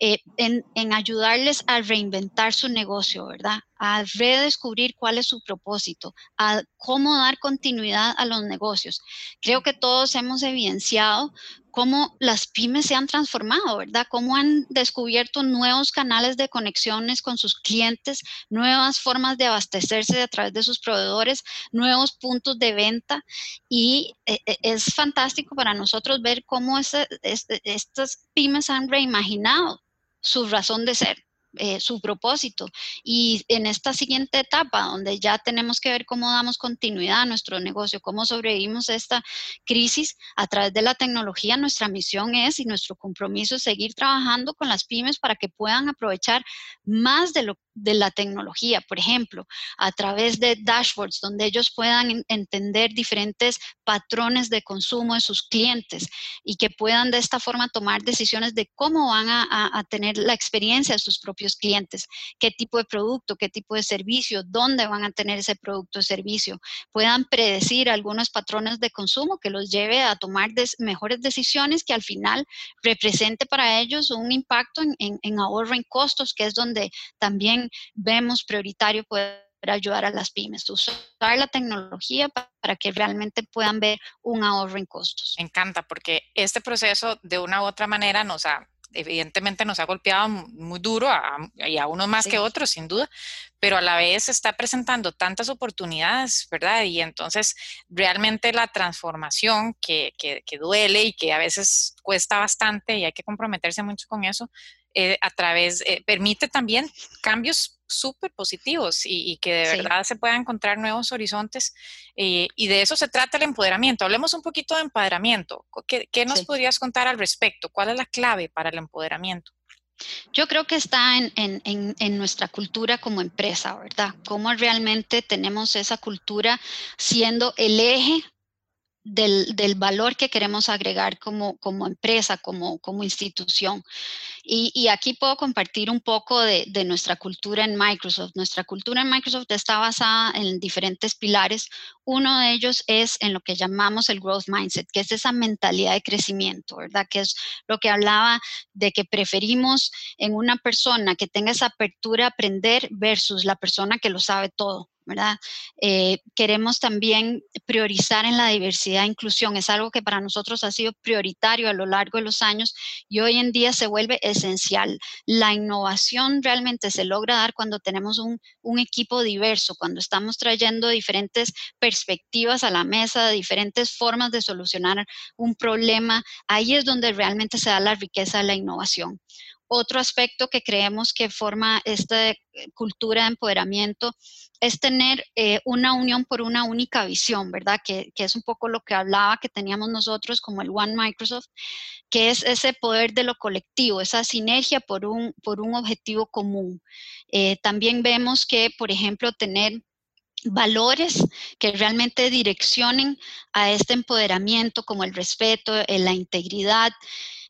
Eh, 0.00 0.18
en, 0.36 0.64
en, 0.74 0.92
ayudarles 0.92 1.62
a 1.68 1.80
reinventar 1.80 2.52
su 2.52 2.68
negocio, 2.68 3.26
¿verdad? 3.26 3.60
A 3.86 4.02
redescubrir 4.14 4.94
cuál 4.96 5.18
es 5.18 5.26
su 5.26 5.42
propósito, 5.42 6.14
a 6.38 6.62
cómo 6.78 7.14
dar 7.18 7.38
continuidad 7.38 8.14
a 8.16 8.24
los 8.24 8.42
negocios. 8.44 9.02
Creo 9.42 9.62
que 9.62 9.74
todos 9.74 10.14
hemos 10.14 10.42
evidenciado 10.42 11.34
cómo 11.70 12.16
las 12.20 12.46
pymes 12.46 12.86
se 12.86 12.94
han 12.94 13.08
transformado, 13.08 13.78
¿verdad? 13.78 14.06
Cómo 14.08 14.36
han 14.36 14.64
descubierto 14.70 15.42
nuevos 15.42 15.90
canales 15.90 16.36
de 16.36 16.48
conexiones 16.48 17.20
con 17.20 17.36
sus 17.36 17.56
clientes, 17.56 18.22
nuevas 18.48 19.00
formas 19.00 19.36
de 19.36 19.46
abastecerse 19.46 20.22
a 20.22 20.28
través 20.28 20.52
de 20.52 20.62
sus 20.62 20.78
proveedores, 20.78 21.42
nuevos 21.72 22.12
puntos 22.12 22.58
de 22.60 22.72
venta. 22.74 23.24
Y 23.68 24.14
eh, 24.24 24.38
eh, 24.46 24.56
es 24.62 24.84
fantástico 24.94 25.56
para 25.56 25.74
nosotros 25.74 26.22
ver 26.22 26.44
cómo 26.46 26.78
estas 26.78 28.28
pymes 28.32 28.70
han 28.70 28.88
reimaginado 28.88 29.82
su 30.20 30.46
razón 30.46 30.84
de 30.86 30.94
ser. 30.94 31.23
Eh, 31.56 31.78
su 31.78 32.00
propósito. 32.00 32.66
Y 33.04 33.44
en 33.48 33.66
esta 33.66 33.92
siguiente 33.92 34.40
etapa, 34.40 34.82
donde 34.82 35.20
ya 35.20 35.38
tenemos 35.38 35.78
que 35.78 35.90
ver 35.90 36.04
cómo 36.04 36.30
damos 36.30 36.58
continuidad 36.58 37.22
a 37.22 37.26
nuestro 37.26 37.60
negocio, 37.60 38.00
cómo 38.00 38.26
sobrevivimos 38.26 38.88
a 38.88 38.94
esta 38.96 39.22
crisis 39.64 40.16
a 40.34 40.48
través 40.48 40.72
de 40.72 40.82
la 40.82 40.94
tecnología, 40.94 41.56
nuestra 41.56 41.88
misión 41.88 42.34
es 42.34 42.58
y 42.58 42.64
nuestro 42.64 42.96
compromiso 42.96 43.56
es 43.56 43.62
seguir 43.62 43.94
trabajando 43.94 44.54
con 44.54 44.68
las 44.68 44.84
pymes 44.84 45.18
para 45.18 45.36
que 45.36 45.48
puedan 45.48 45.88
aprovechar 45.88 46.44
más 46.84 47.32
de 47.32 47.94
la 47.94 48.10
tecnología, 48.10 48.80
por 48.80 48.98
ejemplo, 48.98 49.46
a 49.78 49.92
través 49.92 50.40
de 50.40 50.56
dashboards 50.60 51.20
donde 51.20 51.44
ellos 51.44 51.72
puedan 51.74 52.24
entender 52.28 52.92
diferentes 52.94 53.58
patrones 53.84 54.50
de 54.50 54.62
consumo 54.62 55.14
de 55.14 55.20
sus 55.20 55.42
clientes 55.42 56.08
y 56.42 56.56
que 56.56 56.70
puedan 56.70 57.10
de 57.10 57.18
esta 57.18 57.38
forma 57.38 57.68
tomar 57.68 58.02
decisiones 58.02 58.54
de 58.54 58.70
cómo 58.74 59.08
van 59.08 59.28
a, 59.28 59.84
tener 59.90 60.16
la 60.16 60.32
experiencia 60.32 60.94
de 60.94 60.98
sus 60.98 61.18
propios 61.18 61.43
clientes, 61.56 62.06
qué 62.38 62.50
tipo 62.50 62.78
de 62.78 62.84
producto, 62.84 63.36
qué 63.36 63.48
tipo 63.48 63.74
de 63.74 63.82
servicio, 63.82 64.42
dónde 64.42 64.86
van 64.86 65.04
a 65.04 65.12
tener 65.12 65.38
ese 65.38 65.56
producto 65.56 65.98
o 65.98 66.02
servicio, 66.02 66.60
puedan 66.92 67.24
predecir 67.26 67.90
algunos 67.90 68.30
patrones 68.30 68.80
de 68.80 68.90
consumo 68.90 69.38
que 69.38 69.50
los 69.50 69.70
lleve 69.70 70.02
a 70.02 70.16
tomar 70.16 70.50
mejores 70.78 71.20
decisiones 71.20 71.84
que 71.84 71.94
al 71.94 72.02
final 72.02 72.46
represente 72.82 73.46
para 73.46 73.80
ellos 73.80 74.10
un 74.10 74.32
impacto 74.32 74.82
en, 74.82 75.18
en 75.22 75.38
ahorro 75.38 75.74
en 75.74 75.84
costos, 75.88 76.34
que 76.34 76.46
es 76.46 76.54
donde 76.54 76.90
también 77.18 77.70
vemos 77.94 78.44
prioritario 78.44 79.04
poder 79.04 79.44
ayudar 79.72 80.04
a 80.04 80.10
las 80.10 80.30
pymes, 80.30 80.68
usar 80.68 80.94
la 81.20 81.46
tecnología 81.46 82.28
para 82.28 82.76
que 82.76 82.92
realmente 82.92 83.42
puedan 83.42 83.80
ver 83.80 83.98
un 84.22 84.44
ahorro 84.44 84.78
en 84.78 84.86
costos. 84.86 85.34
Me 85.38 85.44
encanta 85.44 85.82
porque 85.82 86.22
este 86.34 86.60
proceso 86.60 87.18
de 87.22 87.38
una 87.38 87.62
u 87.62 87.64
otra 87.64 87.86
manera 87.86 88.24
nos 88.24 88.46
ha, 88.46 88.68
evidentemente 88.94 89.64
nos 89.64 89.78
ha 89.80 89.84
golpeado 89.84 90.28
muy 90.28 90.80
duro 90.80 91.08
a, 91.08 91.38
y 91.56 91.78
a 91.78 91.86
unos 91.86 92.08
más 92.08 92.26
que 92.26 92.38
otros, 92.38 92.70
sin 92.70 92.88
duda, 92.88 93.10
pero 93.60 93.76
a 93.76 93.80
la 93.80 93.96
vez 93.96 94.28
está 94.28 94.52
presentando 94.54 95.12
tantas 95.12 95.48
oportunidades, 95.48 96.46
¿verdad? 96.50 96.84
Y 96.84 97.00
entonces 97.00 97.54
realmente 97.88 98.52
la 98.52 98.68
transformación 98.68 99.74
que, 99.80 100.12
que, 100.18 100.42
que 100.46 100.58
duele 100.58 101.04
y 101.04 101.12
que 101.12 101.32
a 101.32 101.38
veces 101.38 101.96
cuesta 102.02 102.38
bastante 102.38 102.96
y 102.96 103.04
hay 103.04 103.12
que 103.12 103.22
comprometerse 103.22 103.82
mucho 103.82 104.06
con 104.08 104.24
eso, 104.24 104.50
eh, 104.96 105.18
a 105.20 105.30
través, 105.30 105.82
eh, 105.86 106.04
permite 106.06 106.46
también 106.46 106.88
cambios 107.20 107.80
súper 107.86 108.32
positivos 108.32 109.02
y, 109.04 109.38
que 109.38 109.52
de 109.52 109.76
verdad 109.76 110.04
se 110.04 110.16
puedan 110.16 110.40
encontrar 110.40 110.78
nuevos 110.78 111.12
horizontes. 111.12 111.74
Eh, 112.16 112.48
y 112.56 112.68
de 112.68 112.82
eso 112.82 112.96
se 112.96 113.08
trata 113.08 113.36
el 113.36 113.44
empoderamiento. 113.44 114.04
Hablemos 114.04 114.34
un 114.34 114.42
poquito 114.42 114.74
de 114.74 114.82
empoderamiento. 114.82 115.66
¿Qué, 115.86 116.26
nos 116.26 116.44
podrías 116.44 116.78
contar 116.78 117.06
al 117.06 117.18
respecto? 117.18 117.68
¿Cuál 117.68 117.90
es 117.90 117.96
la 117.96 118.06
clave 118.06 118.48
para 118.48 118.70
el 118.70 118.78
empoderamiento? 118.78 119.52
Yo 120.32 120.48
creo 120.48 120.64
que 120.64 120.74
está 120.74 121.16
en, 121.16 121.32
en, 121.34 122.18
nuestra 122.18 122.48
cultura 122.48 122.98
como 122.98 123.20
empresa, 123.20 123.76
¿verdad? 123.76 124.14
Cómo 124.26 124.52
realmente 124.52 125.22
tenemos 125.22 125.76
esa 125.76 125.98
cultura 125.98 126.60
siendo 126.98 127.54
el 127.56 127.78
eje 127.78 128.24
del, 129.04 129.74
valor 129.76 130.16
que 130.16 130.30
queremos 130.30 130.68
agregar 130.68 131.18
como, 131.18 131.58
empresa, 131.86 132.38
como, 132.38 132.80
institución. 133.04 133.84
Y, 134.42 134.72
y, 134.74 134.88
aquí 134.88 135.14
puedo 135.14 135.36
compartir 135.36 135.90
un 135.90 136.00
poco 136.00 136.40
de, 136.40 136.64
de, 136.68 136.84
nuestra 136.84 137.16
cultura 137.16 137.64
en 137.64 137.76
Microsoft. 137.76 138.32
Nuestra 138.34 138.64
cultura 138.64 139.02
en 139.02 139.10
Microsoft 139.10 139.46
está 139.50 139.78
basada 139.78 140.32
en 140.34 140.58
diferentes 140.58 141.14
pilares. 141.14 141.68
Uno 142.04 142.40
de 142.40 142.52
ellos 142.52 142.82
es 142.86 143.16
en 143.20 143.32
lo 143.32 143.40
que 143.40 143.54
llamamos 143.54 144.08
el 144.08 144.20
growth 144.20 144.48
mindset, 144.48 144.88
que 144.90 145.00
es 145.00 145.12
esa 145.12 145.32
mentalidad 145.32 145.92
de 145.92 146.02
crecimiento, 146.02 146.76
¿verdad? 146.76 147.06
Que 147.08 147.20
es 147.20 147.36
lo 147.68 147.78
que 147.78 147.90
hablaba 147.90 148.40
de 148.72 148.92
que 148.92 149.04
preferimos 149.04 149.92
en 150.18 150.34
una 150.34 150.56
persona 150.56 151.14
que 151.14 151.26
tenga 151.26 151.52
esa 151.52 151.66
apertura 151.66 152.26
a 152.26 152.28
aprender 152.28 152.88
versus 152.90 153.44
la 153.44 153.56
persona 153.56 153.98
que 153.98 154.10
lo 154.10 154.18
sabe 154.18 154.48
todo. 154.48 154.90
¿Verdad? 155.06 155.36
Eh, 155.80 156.18
queremos 156.34 156.80
también 156.80 157.42
priorizar 157.66 158.24
en 158.24 158.36
la 158.36 158.48
diversidad 158.48 159.04
e 159.04 159.08
inclusión. 159.08 159.56
Es 159.56 159.70
algo 159.70 159.90
que 159.90 160.02
para 160.02 160.20
nosotros 160.20 160.64
ha 160.64 160.72
sido 160.72 160.92
prioritario 161.02 161.68
a 161.68 161.72
lo 161.72 161.86
largo 161.86 162.18
de 162.18 162.24
los 162.24 162.42
años 162.42 162.74
y 163.08 163.20
hoy 163.20 163.36
en 163.36 163.52
día 163.52 163.72
se 163.72 163.86
vuelve 163.86 164.18
esencial. 164.22 164.98
La 165.26 165.52
innovación 165.52 166.42
realmente 166.42 166.90
se 166.90 167.04
logra 167.04 167.36
dar 167.36 167.52
cuando 167.54 167.78
tenemos 167.78 168.18
un, 168.18 168.38
un 168.62 168.78
equipo 168.78 169.22
diverso, 169.22 169.74
cuando 169.78 170.00
estamos 170.00 170.38
trayendo 170.38 170.88
diferentes 170.88 171.52
perspectivas 171.78 172.64
a 172.64 172.70
la 172.70 172.84
mesa, 172.84 173.30
diferentes 173.30 173.96
formas 173.96 174.30
de 174.30 174.42
solucionar 174.42 175.04
un 175.36 175.54
problema. 175.54 176.22
Ahí 176.48 176.74
es 176.74 176.84
donde 176.84 177.12
realmente 177.12 177.58
se 177.58 177.70
da 177.70 177.80
la 177.80 177.94
riqueza 177.94 178.38
de 178.38 178.44
la 178.44 178.54
innovación. 178.54 179.20
Otro 179.76 179.98
aspecto 179.98 180.46
que 180.46 180.62
creemos 180.62 181.12
que 181.12 181.28
forma 181.28 181.82
esta 181.84 182.30
eh, 182.30 182.36
cultura 182.74 183.22
de 183.22 183.30
empoderamiento 183.30 184.12
es 184.60 184.78
tener 184.78 185.24
eh, 185.34 185.60
una 185.64 185.94
unión 185.94 186.24
por 186.24 186.42
una 186.42 186.62
única 186.62 187.04
visión, 187.06 187.50
¿verdad? 187.50 187.80
Que, 187.84 188.12
es 188.14 188.36
un 188.36 188.42
poco 188.42 188.68
lo 188.68 188.82
que 188.82 188.94
hablaba 188.94 189.38
que 189.38 189.48
teníamos 189.48 189.88
nosotros 189.88 190.40
como 190.40 190.62
el 190.62 190.70
One 190.70 190.94
Microsoft, 190.94 191.46
que 192.08 192.30
es 192.30 192.44
ese 192.44 192.72
poder 192.72 193.14
de 193.14 193.24
lo 193.24 193.34
colectivo, 193.34 194.00
esa 194.00 194.22
sinergia 194.22 194.78
por 194.78 195.06
un, 195.06 195.34
por 195.42 195.60
un 195.60 195.74
objetivo 195.74 196.26
común. 196.26 196.80
Eh, 197.32 197.56
también 197.60 198.04
vemos 198.04 198.46
que, 198.46 198.70
por 198.78 198.92
ejemplo, 198.92 199.32
tener 199.32 199.82
valores 200.44 201.24
que 201.58 201.72
realmente 201.72 202.30
direccionen 202.30 203.18
a 203.52 203.72
este 203.72 203.94
empoderamiento 203.94 204.84
como 204.84 205.02
el 205.02 205.14
respeto, 205.14 205.72
la 205.88 206.12
integridad, 206.12 206.92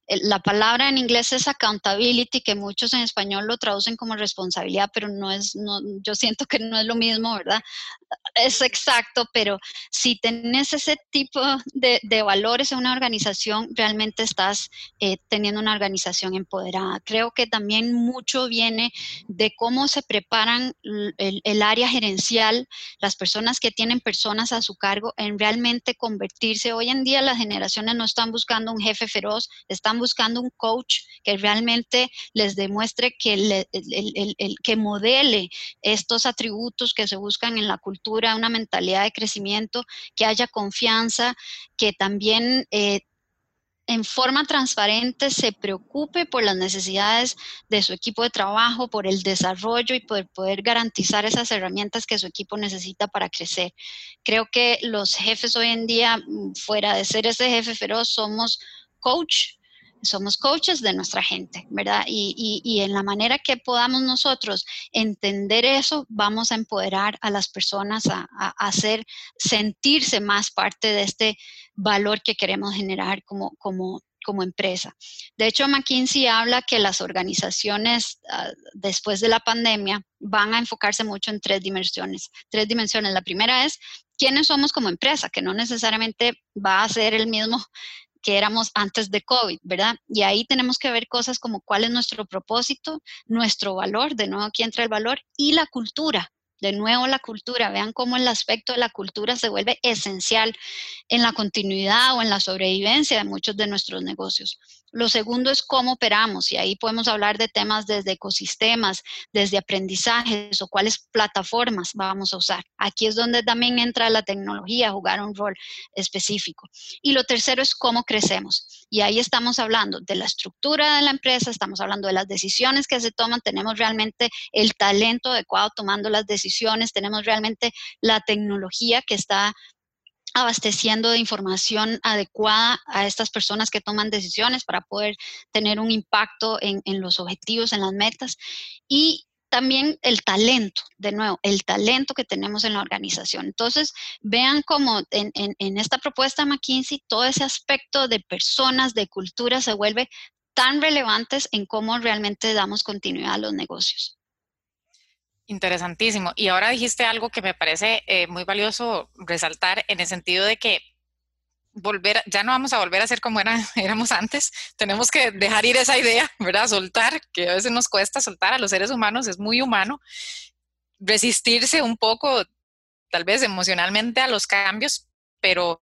la 0.06 0.38
palabra 0.38 0.88
en 0.88 0.98
inglés 0.98 1.32
es 1.32 1.48
accountability, 1.48 2.42
que 2.42 2.54
muchos 2.54 2.92
en 2.92 3.00
español 3.00 3.46
lo 3.46 3.56
traducen 3.56 3.96
como 3.96 4.16
responsabilidad, 4.16 4.90
pero 4.92 5.08
no 5.08 5.30
es, 5.32 5.56
no, 5.56 5.80
yo 6.02 6.14
siento 6.14 6.44
que 6.44 6.58
no 6.58 6.78
es 6.78 6.84
lo 6.84 6.94
mismo, 6.94 7.34
¿verdad? 7.34 7.62
Es 8.34 8.60
exacto, 8.60 9.26
pero 9.32 9.58
si 9.90 10.16
tienes 10.16 10.72
ese 10.72 10.96
tipo 11.10 11.40
de, 11.72 12.00
valores 12.22 12.72
en 12.72 12.78
una 12.78 12.92
organización, 12.92 13.68
realmente 13.74 14.22
estás 14.22 14.70
eh, 15.00 15.18
teniendo 15.28 15.60
una 15.60 15.72
organización 15.72 16.34
empoderada. 16.34 17.00
Creo 17.00 17.32
que 17.32 17.46
también 17.46 17.92
mucho 17.92 18.48
viene 18.48 18.92
de 19.26 19.54
cómo 19.56 19.88
se 19.88 20.02
preparan 20.02 20.74
el, 20.82 21.40
el 21.44 21.62
área 21.62 21.88
gerencial, 21.88 22.68
las 22.98 23.16
personas 23.16 23.58
que 23.60 23.70
tienen 23.70 24.00
personas 24.00 24.52
a 24.52 24.62
su 24.62 24.76
cargo, 24.76 25.12
en 25.16 25.38
realmente 25.38 25.94
convertirse. 25.94 26.72
Hoy 26.72 26.88
en 26.90 27.04
día 27.04 27.20
las 27.20 27.38
generaciones 27.38 27.94
no 27.94 28.04
están 28.04 28.30
buscando 28.30 28.72
un 28.72 28.80
jefe 28.80 29.08
feroz, 29.08 29.48
están 29.68 29.93
buscando 29.98 30.40
un 30.40 30.50
coach 30.56 31.00
que 31.22 31.36
realmente 31.36 32.10
les 32.32 32.56
demuestre 32.56 33.14
que, 33.18 33.34
el, 33.34 34.56
que 34.62 34.76
modele 34.76 35.48
estos 35.82 36.26
atributos 36.26 36.94
que 36.94 37.08
se 37.08 37.16
buscan 37.16 37.58
en 37.58 37.68
la 37.68 37.78
cultura, 37.78 38.36
una 38.36 38.48
mentalidad 38.48 39.04
de 39.04 39.12
crecimiento, 39.12 39.84
que 40.14 40.26
haya 40.26 40.46
confianza, 40.46 41.34
que 41.76 41.92
también... 41.92 42.66
Eh, 42.70 43.00
en 43.86 44.04
forma 44.04 44.44
transparente 44.44 45.30
se 45.30 45.52
preocupe 45.52 46.26
por 46.26 46.42
las 46.42 46.56
necesidades 46.56 47.36
de 47.68 47.82
su 47.82 47.92
equipo 47.92 48.22
de 48.22 48.30
trabajo, 48.30 48.88
por 48.88 49.06
el 49.06 49.22
desarrollo 49.22 49.94
y 49.94 50.00
poder, 50.00 50.28
poder 50.28 50.62
garantizar 50.62 51.26
esas 51.26 51.50
herramientas 51.50 52.06
que 52.06 52.18
su 52.18 52.26
equipo 52.26 52.56
necesita 52.56 53.08
para 53.08 53.28
crecer. 53.28 53.74
Creo 54.22 54.46
que 54.50 54.78
los 54.82 55.14
jefes 55.14 55.54
hoy 55.56 55.68
en 55.68 55.86
día, 55.86 56.16
mm, 56.16 56.54
fuera 56.54 56.94
de 56.94 57.04
ser 57.04 57.26
ese 57.26 57.50
jefe 57.50 57.74
feroz, 57.74 58.08
somos 58.08 58.58
coach 59.00 59.56
somos 60.04 60.36
coaches 60.36 60.80
de 60.80 60.92
nuestra 60.92 61.22
gente, 61.22 61.66
¿verdad? 61.70 62.04
Y, 62.06 62.80
en 62.80 62.92
la 62.92 63.02
manera 63.02 63.38
que 63.38 63.56
podamos 63.56 64.02
nosotros 64.02 64.64
entender 64.92 65.64
eso, 65.64 66.06
vamos 66.08 66.52
a 66.52 66.56
empoderar 66.56 67.18
a 67.20 67.30
las 67.30 67.48
personas 67.48 68.06
a, 68.06 68.28
hacer 68.58 69.04
sentirse 69.38 70.20
más 70.20 70.50
parte 70.50 70.88
de 70.88 71.02
este 71.02 71.38
valor 71.74 72.22
que 72.22 72.34
queremos 72.34 72.74
generar 72.74 73.22
como, 73.24 73.54
como, 73.58 74.02
como 74.24 74.42
empresa. 74.42 74.96
De 75.36 75.46
hecho, 75.46 75.68
McKinsey 75.68 76.26
habla 76.26 76.62
que 76.62 76.78
las 76.78 77.00
organizaciones 77.00 78.20
ah, 78.30 78.50
después 78.72 79.20
de 79.20 79.28
la 79.28 79.40
pandemia 79.40 80.02
van 80.18 80.54
a 80.54 80.58
enfocarse 80.58 81.04
mucho 81.04 81.30
en 81.30 81.40
tres 81.40 81.60
dimensiones. 81.60 82.30
Tres 82.50 82.68
dimensiones. 82.68 83.12
La 83.12 83.22
primera 83.22 83.64
es 83.64 83.78
quiénes 84.16 84.46
somos 84.46 84.72
como 84.72 84.88
empresa, 84.88 85.28
que 85.28 85.42
no 85.42 85.54
necesariamente 85.54 86.34
va 86.54 86.82
a 86.82 86.88
ser 86.88 87.14
el 87.14 87.26
mismo 87.26 87.64
que 88.24 88.38
éramos 88.38 88.70
antes 88.74 89.10
de 89.10 89.22
COVID, 89.22 89.58
¿verdad? 89.62 89.96
Y 90.08 90.22
ahí 90.22 90.44
tenemos 90.46 90.78
que 90.78 90.90
ver 90.90 91.06
cosas 91.06 91.38
como 91.38 91.60
cuál 91.60 91.84
es 91.84 91.90
nuestro 91.90 92.24
propósito, 92.24 93.02
nuestro 93.26 93.74
valor, 93.74 94.16
de 94.16 94.26
nuevo 94.26 94.44
aquí 94.44 94.62
entra 94.62 94.82
el 94.82 94.88
valor, 94.88 95.20
y 95.36 95.52
la 95.52 95.66
cultura, 95.66 96.32
de 96.60 96.72
nuevo 96.72 97.06
la 97.06 97.18
cultura, 97.18 97.70
vean 97.70 97.92
cómo 97.92 98.16
el 98.16 98.26
aspecto 98.26 98.72
de 98.72 98.78
la 98.78 98.88
cultura 98.88 99.36
se 99.36 99.50
vuelve 99.50 99.78
esencial 99.82 100.56
en 101.08 101.22
la 101.22 101.32
continuidad 101.32 102.16
o 102.16 102.22
en 102.22 102.30
la 102.30 102.40
sobrevivencia 102.40 103.18
de 103.18 103.24
muchos 103.24 103.56
de 103.56 103.66
nuestros 103.66 104.02
negocios. 104.02 104.58
Lo 104.94 105.08
segundo 105.08 105.50
es 105.50 105.64
cómo 105.64 105.94
operamos 105.94 106.52
y 106.52 106.56
ahí 106.56 106.76
podemos 106.76 107.08
hablar 107.08 107.36
de 107.36 107.48
temas 107.48 107.84
desde 107.84 108.12
ecosistemas, 108.12 109.02
desde 109.32 109.58
aprendizajes 109.58 110.62
o 110.62 110.68
cuáles 110.68 111.08
plataformas 111.10 111.90
vamos 111.94 112.32
a 112.32 112.36
usar. 112.36 112.62
Aquí 112.78 113.06
es 113.06 113.16
donde 113.16 113.42
también 113.42 113.80
entra 113.80 114.08
la 114.08 114.22
tecnología 114.22 114.88
a 114.88 114.92
jugar 114.92 115.20
un 115.20 115.34
rol 115.34 115.56
específico. 115.96 116.68
Y 117.02 117.10
lo 117.10 117.24
tercero 117.24 117.60
es 117.60 117.74
cómo 117.74 118.04
crecemos. 118.04 118.86
Y 118.88 119.00
ahí 119.00 119.18
estamos 119.18 119.58
hablando 119.58 119.98
de 119.98 120.14
la 120.14 120.26
estructura 120.26 120.94
de 120.94 121.02
la 121.02 121.10
empresa, 121.10 121.50
estamos 121.50 121.80
hablando 121.80 122.06
de 122.06 122.14
las 122.14 122.28
decisiones 122.28 122.86
que 122.86 123.00
se 123.00 123.10
toman, 123.10 123.40
tenemos 123.40 123.76
realmente 123.76 124.30
el 124.52 124.74
talento 124.74 125.30
adecuado 125.30 125.70
tomando 125.74 126.08
las 126.08 126.24
decisiones, 126.24 126.92
tenemos 126.92 127.24
realmente 127.24 127.72
la 128.00 128.20
tecnología 128.20 129.02
que 129.04 129.16
está 129.16 129.52
abasteciendo 130.34 131.10
de 131.10 131.18
información 131.18 132.00
adecuada 132.02 132.80
a 132.86 133.06
estas 133.06 133.30
personas 133.30 133.70
que 133.70 133.80
toman 133.80 134.10
decisiones 134.10 134.64
para 134.64 134.80
poder 134.82 135.16
tener 135.52 135.78
un 135.78 135.90
impacto 135.92 136.58
en, 136.60 136.82
los 137.00 137.20
objetivos, 137.20 137.72
en 137.72 137.80
las 137.80 137.92
metas. 137.92 138.36
Y 138.88 139.26
también 139.48 139.96
el 140.02 140.24
talento, 140.24 140.82
de 140.98 141.12
nuevo, 141.12 141.38
el 141.42 141.64
talento 141.64 142.14
que 142.14 142.24
tenemos 142.24 142.64
en 142.64 142.72
la 142.72 142.80
organización. 142.80 143.46
Entonces, 143.46 143.92
vean 144.20 144.62
cómo 144.66 145.02
en, 145.12 145.30
en, 145.34 145.78
esta 145.78 145.98
propuesta 145.98 146.44
McKinsey 146.44 147.04
todo 147.06 147.24
ese 147.24 147.44
aspecto 147.44 148.08
de 148.08 148.18
personas, 148.18 148.94
de 148.94 149.06
cultura, 149.06 149.60
se 149.60 149.74
vuelve 149.74 150.08
tan 150.54 150.82
relevantes 150.82 151.48
en 151.52 151.66
cómo 151.66 151.98
realmente 151.98 152.52
damos 152.54 152.82
continuidad 152.82 153.34
a 153.34 153.38
los 153.38 153.52
negocios. 153.52 154.18
Interesantísimo. 155.46 156.32
Y 156.36 156.48
ahora 156.48 156.70
dijiste 156.70 157.04
algo 157.04 157.28
que 157.28 157.42
me 157.42 157.54
parece 157.54 158.02
eh, 158.06 158.26
muy 158.28 158.44
valioso 158.44 159.10
resaltar 159.14 159.84
en 159.88 160.00
el 160.00 160.06
sentido 160.06 160.44
de 160.44 160.56
que 160.56 160.80
volver, 161.74 162.22
ya 162.26 162.42
no 162.44 162.52
vamos 162.52 162.72
a 162.72 162.78
volver 162.78 163.02
a 163.02 163.06
ser 163.06 163.20
como 163.20 163.40
era, 163.40 163.58
éramos 163.76 164.12
antes. 164.12 164.50
Tenemos 164.76 165.10
que 165.10 165.32
dejar 165.32 165.64
ir 165.66 165.76
esa 165.76 165.98
idea, 165.98 166.30
¿verdad? 166.38 166.68
Soltar, 166.68 167.20
que 167.32 167.48
a 167.50 167.54
veces 167.54 167.72
nos 167.72 167.88
cuesta 167.88 168.20
soltar 168.20 168.54
a 168.54 168.58
los 168.58 168.70
seres 168.70 168.90
humanos, 168.90 169.28
es 169.28 169.38
muy 169.38 169.60
humano. 169.60 170.00
Resistirse 170.98 171.82
un 171.82 171.96
poco, 171.98 172.44
tal 173.10 173.24
vez 173.24 173.42
emocionalmente, 173.42 174.20
a 174.20 174.28
los 174.28 174.46
cambios, 174.46 175.08
pero 175.40 175.82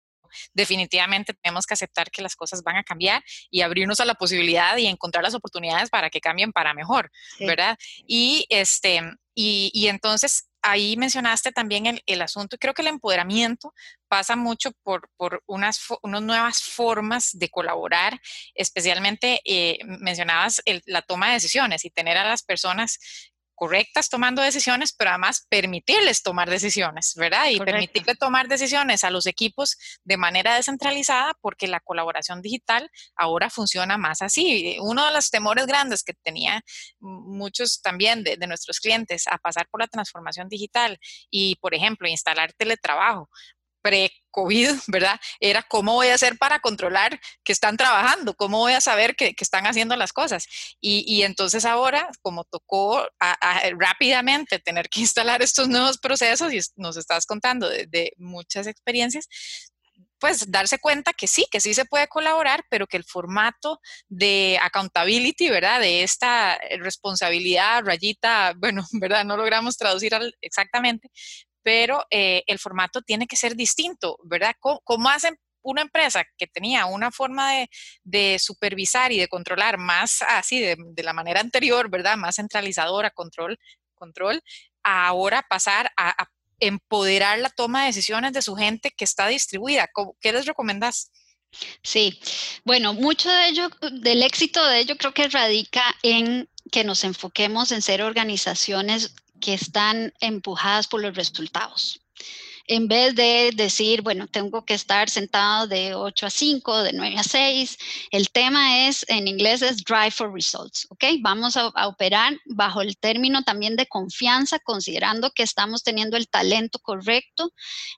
definitivamente 0.55 1.35
tenemos 1.35 1.66
que 1.66 1.75
aceptar 1.75 2.11
que 2.11 2.23
las 2.23 2.37
cosas 2.37 2.62
van 2.62 2.77
a 2.77 2.85
cambiar 2.85 3.23
y 3.51 3.62
abrirnos 3.62 3.99
a 3.99 4.05
la 4.05 4.14
posibilidad 4.14 4.77
y 4.77 4.87
encontrar 4.87 5.25
las 5.25 5.35
oportunidades 5.35 5.90
para 5.90 6.09
que 6.09 6.20
cambien 6.20 6.53
para 6.53 6.73
mejor, 6.73 7.11
¿verdad? 7.40 7.77
Y 8.07 8.46
este, 8.49 9.03
y, 9.42 9.88
entonces 9.88 10.50
ahí 10.62 10.96
mencionaste 10.96 11.53
también 11.53 12.00
el, 12.05 12.22
asunto, 12.22 12.57
y 12.57 12.59
creo 12.59 12.74
que 12.74 12.83
el 12.83 12.88
empoderamiento 12.88 13.72
pasa 14.09 14.37
mucho 14.37 14.72
por, 14.83 15.09
unas, 15.46 15.81
nuevas 16.03 16.62
formas 16.62 17.31
de 17.33 17.48
colaborar, 17.48 18.20
especialmente 18.55 19.40
eh, 19.44 19.79
mencionabas 19.85 20.61
la 20.85 21.00
toma 21.03 21.29
de 21.29 21.35
decisiones 21.35 21.85
y 21.85 21.90
tener 21.90 22.18
a 22.18 22.29
las 22.29 22.42
personas 22.42 22.98
correctas 23.61 24.09
tomando 24.09 24.40
decisiones, 24.40 24.94
pero 24.96 25.11
además 25.11 25.46
permitirles 25.51 26.23
tomar 26.23 26.49
decisiones, 26.49 27.12
¿verdad? 27.14 27.51
Y 27.51 27.59
permitirle 27.59 28.14
tomar 28.14 28.49
decisiones 28.49 29.05
a 29.05 29.11
los 29.11 29.27
equipos 29.27 29.77
de 30.03 30.16
manera 30.16 30.55
descentralizada 30.57 31.35
porque 31.42 31.68
la 31.68 31.81
colaboración 31.81 32.40
digital 32.40 32.88
ahora 33.16 33.51
funciona 33.51 33.99
más 33.99 34.23
así. 34.23 34.79
Uno 34.81 35.05
de 35.05 35.12
los 35.12 35.29
temores 35.29 35.66
grandes 35.66 36.03
que 36.03 36.14
tenía 36.14 36.62
muchos 37.01 37.83
también 37.83 38.25
de, 38.25 38.38
de 38.38 38.46
nuestros 38.46 38.81
clientes 38.81 39.27
a 39.27 39.37
pasar 39.37 39.68
por 39.70 39.83
la 39.83 39.88
transformación 39.88 40.49
digital 40.49 40.99
y, 41.31 41.57
por 41.57 41.75
ejemplo, 41.75 42.09
instalar 42.09 42.55
teletrabajo 42.55 43.29
pre-COVID, 43.82 44.70
¿verdad? 44.88 45.20
Era 45.40 45.62
cómo 45.62 45.94
voy 45.94 46.08
a 46.08 46.14
hacer 46.14 46.38
para 46.38 46.60
controlar 46.60 47.20
que 47.44 47.52
están 47.52 47.76
trabajando, 47.76 48.34
cómo 48.34 48.58
voy 48.58 48.72
a 48.72 48.80
saber 48.80 49.16
que, 49.16 49.34
están 49.40 49.66
haciendo 49.66 49.96
las 49.96 50.12
cosas. 50.12 50.46
Y, 50.80 51.22
entonces 51.22 51.64
ahora, 51.64 52.08
como 52.22 52.44
tocó 52.44 53.06
rápidamente 53.78 54.58
tener 54.58 54.88
que 54.88 55.00
instalar 55.00 55.42
estos 55.42 55.68
nuevos 55.68 55.98
procesos, 55.98 56.52
y 56.52 56.60
nos 56.76 56.96
estás 56.96 57.26
contando 57.26 57.68
de, 57.68 58.12
muchas 58.16 58.66
experiencias, 58.66 59.28
pues 60.20 60.50
darse 60.50 60.78
cuenta 60.78 61.12
que 61.14 61.26
sí, 61.26 61.46
que 61.50 61.60
sí 61.60 61.72
se 61.74 61.86
puede 61.86 62.06
colaborar, 62.06 62.64
pero 62.68 62.86
que 62.86 62.98
el 62.98 63.04
formato 63.04 63.80
de 64.08 64.58
accountability, 64.62 65.48
¿verdad? 65.48 65.80
De 65.80 66.02
esta 66.02 66.58
responsabilidad, 66.78 67.82
rayita, 67.82 68.52
bueno, 68.58 68.84
¿verdad? 68.92 69.24
No 69.24 69.36
logramos 69.36 69.76
traducir 69.76 70.12
exactamente, 70.42 71.10
pero 71.62 72.05
eh, 72.11 72.42
el 72.46 72.59
formato 72.59 73.03
tiene 73.03 73.27
que 73.27 73.37
ser 73.37 73.55
distinto, 73.55 74.16
¿verdad? 74.25 74.55
¿Cómo, 74.61 75.09
hacen 75.09 75.37
una 75.62 75.83
empresa 75.83 76.25
que 76.38 76.46
tenía 76.46 76.87
una 76.87 77.11
forma 77.11 77.53
de, 78.05 78.38
supervisar 78.38 79.12
y 79.12 79.18
de 79.18 79.29
controlar 79.29 79.79
más 79.79 80.23
así, 80.23 80.61
de, 80.61 80.77
la 81.03 81.12
manera 81.12 81.40
anterior, 81.40 81.90
¿verdad? 81.90 82.16
Más 82.16 82.37
centralizadora, 82.37 83.11
control, 83.11 83.59
control, 83.94 84.42
ahora 84.83 85.44
pasar 85.49 85.90
a, 85.96 86.15
empoderar 86.63 87.38
la 87.38 87.48
toma 87.48 87.81
de 87.81 87.87
decisiones 87.87 88.35
de 88.35 88.42
su 88.42 88.54
gente 88.54 88.90
que 88.90 89.04
está 89.04 89.29
distribuida. 89.29 89.88
¿Qué 90.21 90.31
les 90.31 90.44
recomendás? 90.44 91.11
Sí, 91.83 92.21
bueno, 92.65 92.94
mucho 92.94 93.31
de 93.31 93.48
ello, 93.48 93.71
del 94.02 94.23
éxito 94.23 94.65
de 94.67 94.81
ello 94.81 94.96
creo 94.96 95.13
que 95.13 95.29
radica 95.29 95.83
en 96.02 96.48
que 96.71 96.85
nos 96.85 97.02
enfoquemos 97.02 97.73
en 97.73 97.83
ser 97.83 98.02
organizaciones 98.02 99.15
que 99.40 99.54
están 99.54 100.12
empujadas 100.20 100.86
por 100.86 101.02
los 101.02 101.14
resultados 101.14 102.00
en 102.71 102.87
vez 102.87 103.16
de 103.16 103.50
decir, 103.52 104.00
bueno, 104.00 104.29
tengo 104.29 104.64
que 104.64 104.75
estar 104.75 105.10
sentado 105.10 105.66
de 105.66 105.96
8 105.96 106.27
a 106.27 106.31
5, 106.31 106.83
de 106.85 106.92
9 106.92 107.16
a 107.18 107.25
6. 107.25 107.77
El 108.12 108.31
tema 108.31 108.87
es, 108.87 109.04
en 109.08 109.27
inglés 109.27 109.60
es 109.60 109.83
drive 109.83 110.12
for 110.12 110.33
results, 110.33 110.87
¿ok? 110.88 111.04
Vamos 111.21 111.56
a, 111.56 111.73
operar 111.88 112.38
bajo 112.44 112.81
el 112.81 112.96
término 112.96 113.42
también 113.42 113.75
de 113.75 113.87
confianza, 113.87 114.60
considerando 114.60 115.33
que 115.33 115.42
estamos 115.42 115.83
teniendo 115.83 116.16
el 116.16 116.29
talento 116.29 116.79
correcto. 116.79 117.52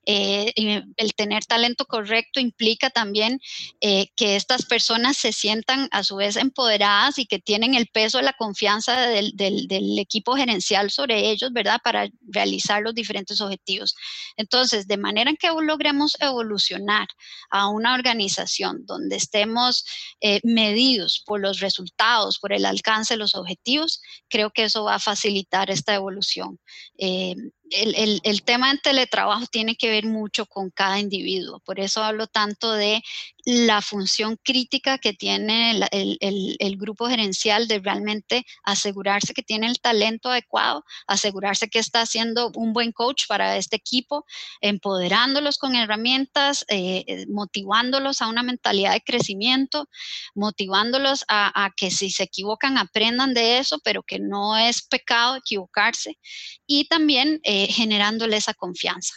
Eh, 0.06 0.54
el 0.96 1.14
tener 1.16 1.44
talento 1.44 1.84
correcto 1.84 2.40
implica 2.40 2.88
también 2.88 3.40
eh, 3.82 4.06
que 4.16 4.36
estas 4.36 4.64
personas 4.64 5.18
se 5.18 5.34
sientan 5.34 5.90
a 5.90 6.02
su 6.02 6.16
vez 6.16 6.36
empoderadas 6.36 7.18
y 7.18 7.26
que 7.26 7.38
tienen 7.38 7.74
el 7.74 7.88
peso 7.88 8.16
de 8.16 8.24
la 8.24 8.32
confianza 8.32 8.98
del, 9.02 9.36
del 9.36 9.98
equipo 9.98 10.34
gerencial 10.34 10.90
sobre 10.90 11.30
ellos, 11.30 11.52
¿verdad? 11.52 11.78
Para 11.84 12.08
realizar 12.26 12.80
los 12.80 12.94
diferentes 12.94 13.38
objetivos. 13.42 13.94
Entonces, 14.38 14.61
entonces, 14.62 14.86
de 14.86 14.96
manera 14.96 15.32
que 15.34 15.48
logremos 15.48 16.16
evolucionar 16.20 17.08
a 17.50 17.68
una 17.68 17.94
organización 17.94 18.86
donde 18.86 19.16
estemos 19.16 19.84
eh, 20.20 20.40
medidos 20.44 21.20
por 21.26 21.40
los 21.40 21.58
resultados, 21.58 22.38
por 22.38 22.52
el 22.52 22.64
alcance 22.64 23.14
de 23.14 23.18
los 23.18 23.34
objetivos, 23.34 24.00
creo 24.28 24.50
que 24.50 24.62
eso 24.62 24.84
va 24.84 24.94
a 24.94 25.00
facilitar 25.00 25.68
esta 25.68 25.96
evolución. 25.96 26.60
Eh, 26.96 27.34
el, 27.74 28.42
tema 28.42 28.68
del 28.68 28.80
teletrabajo 28.80 29.46
tiene 29.46 29.76
que 29.76 29.90
ver 29.90 30.06
mucho 30.06 30.46
con 30.46 30.70
cada 30.70 30.98
individuo. 30.98 31.60
Por 31.60 31.80
eso 31.80 32.02
hablo 32.02 32.26
tanto 32.26 32.72
de 32.72 33.02
la 33.44 33.82
función 33.82 34.38
crítica 34.42 34.98
que 34.98 35.12
tiene 35.12 35.80
el, 35.90 36.76
grupo 36.76 37.08
gerencial 37.08 37.68
de 37.68 37.78
realmente 37.78 38.44
asegurarse 38.64 39.34
que 39.34 39.42
tiene 39.42 39.66
el 39.66 39.80
talento 39.80 40.30
adecuado, 40.30 40.84
asegurarse 41.06 41.68
que 41.68 41.78
está 41.78 42.00
haciendo 42.02 42.50
un 42.54 42.72
buen 42.72 42.92
coach 42.92 43.24
para 43.28 43.56
este 43.56 43.76
equipo, 43.76 44.24
empoderándolos 44.60 45.58
con 45.58 45.76
herramientas, 45.76 46.64
eh, 46.68 47.04
eh, 47.06 47.26
motivándolos 47.28 48.20
a 48.20 48.28
una 48.28 48.42
mentalidad 48.42 48.92
de 48.92 49.00
crecimiento, 49.00 49.88
motivándolos 50.34 51.24
a, 51.28 51.64
a 51.64 51.70
que 51.70 51.90
si 51.90 52.10
se 52.10 52.24
equivocan 52.24 52.78
aprendan 52.78 53.34
de 53.34 53.58
eso, 53.58 53.78
pero 53.84 54.02
que 54.02 54.18
no 54.18 54.56
es 54.56 54.82
pecado 54.82 55.36
equivocarse. 55.36 56.18
Y 56.66 56.86
también 56.86 57.40
eh, 57.44 57.61
generándole 57.68 58.36
esa 58.36 58.54
confianza. 58.54 59.14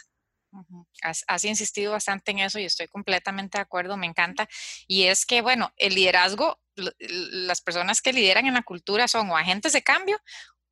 Has, 1.02 1.44
insistido 1.44 1.92
bastante 1.92 2.30
en 2.30 2.38
eso 2.38 2.58
y 2.58 2.64
estoy 2.64 2.86
completamente 2.88 3.58
de 3.58 3.62
acuerdo, 3.62 3.96
me 3.96 4.06
encanta. 4.06 4.48
Y 4.86 5.04
es 5.04 5.26
que, 5.26 5.42
bueno, 5.42 5.72
el 5.76 5.94
liderazgo, 5.94 6.58
las 6.74 7.60
personas 7.60 8.00
que 8.00 8.12
lideran 8.12 8.46
en 8.46 8.54
la 8.54 8.62
cultura 8.62 9.08
son 9.08 9.30
o 9.30 9.36
agentes 9.36 9.72
de 9.72 9.82
cambio 9.82 10.18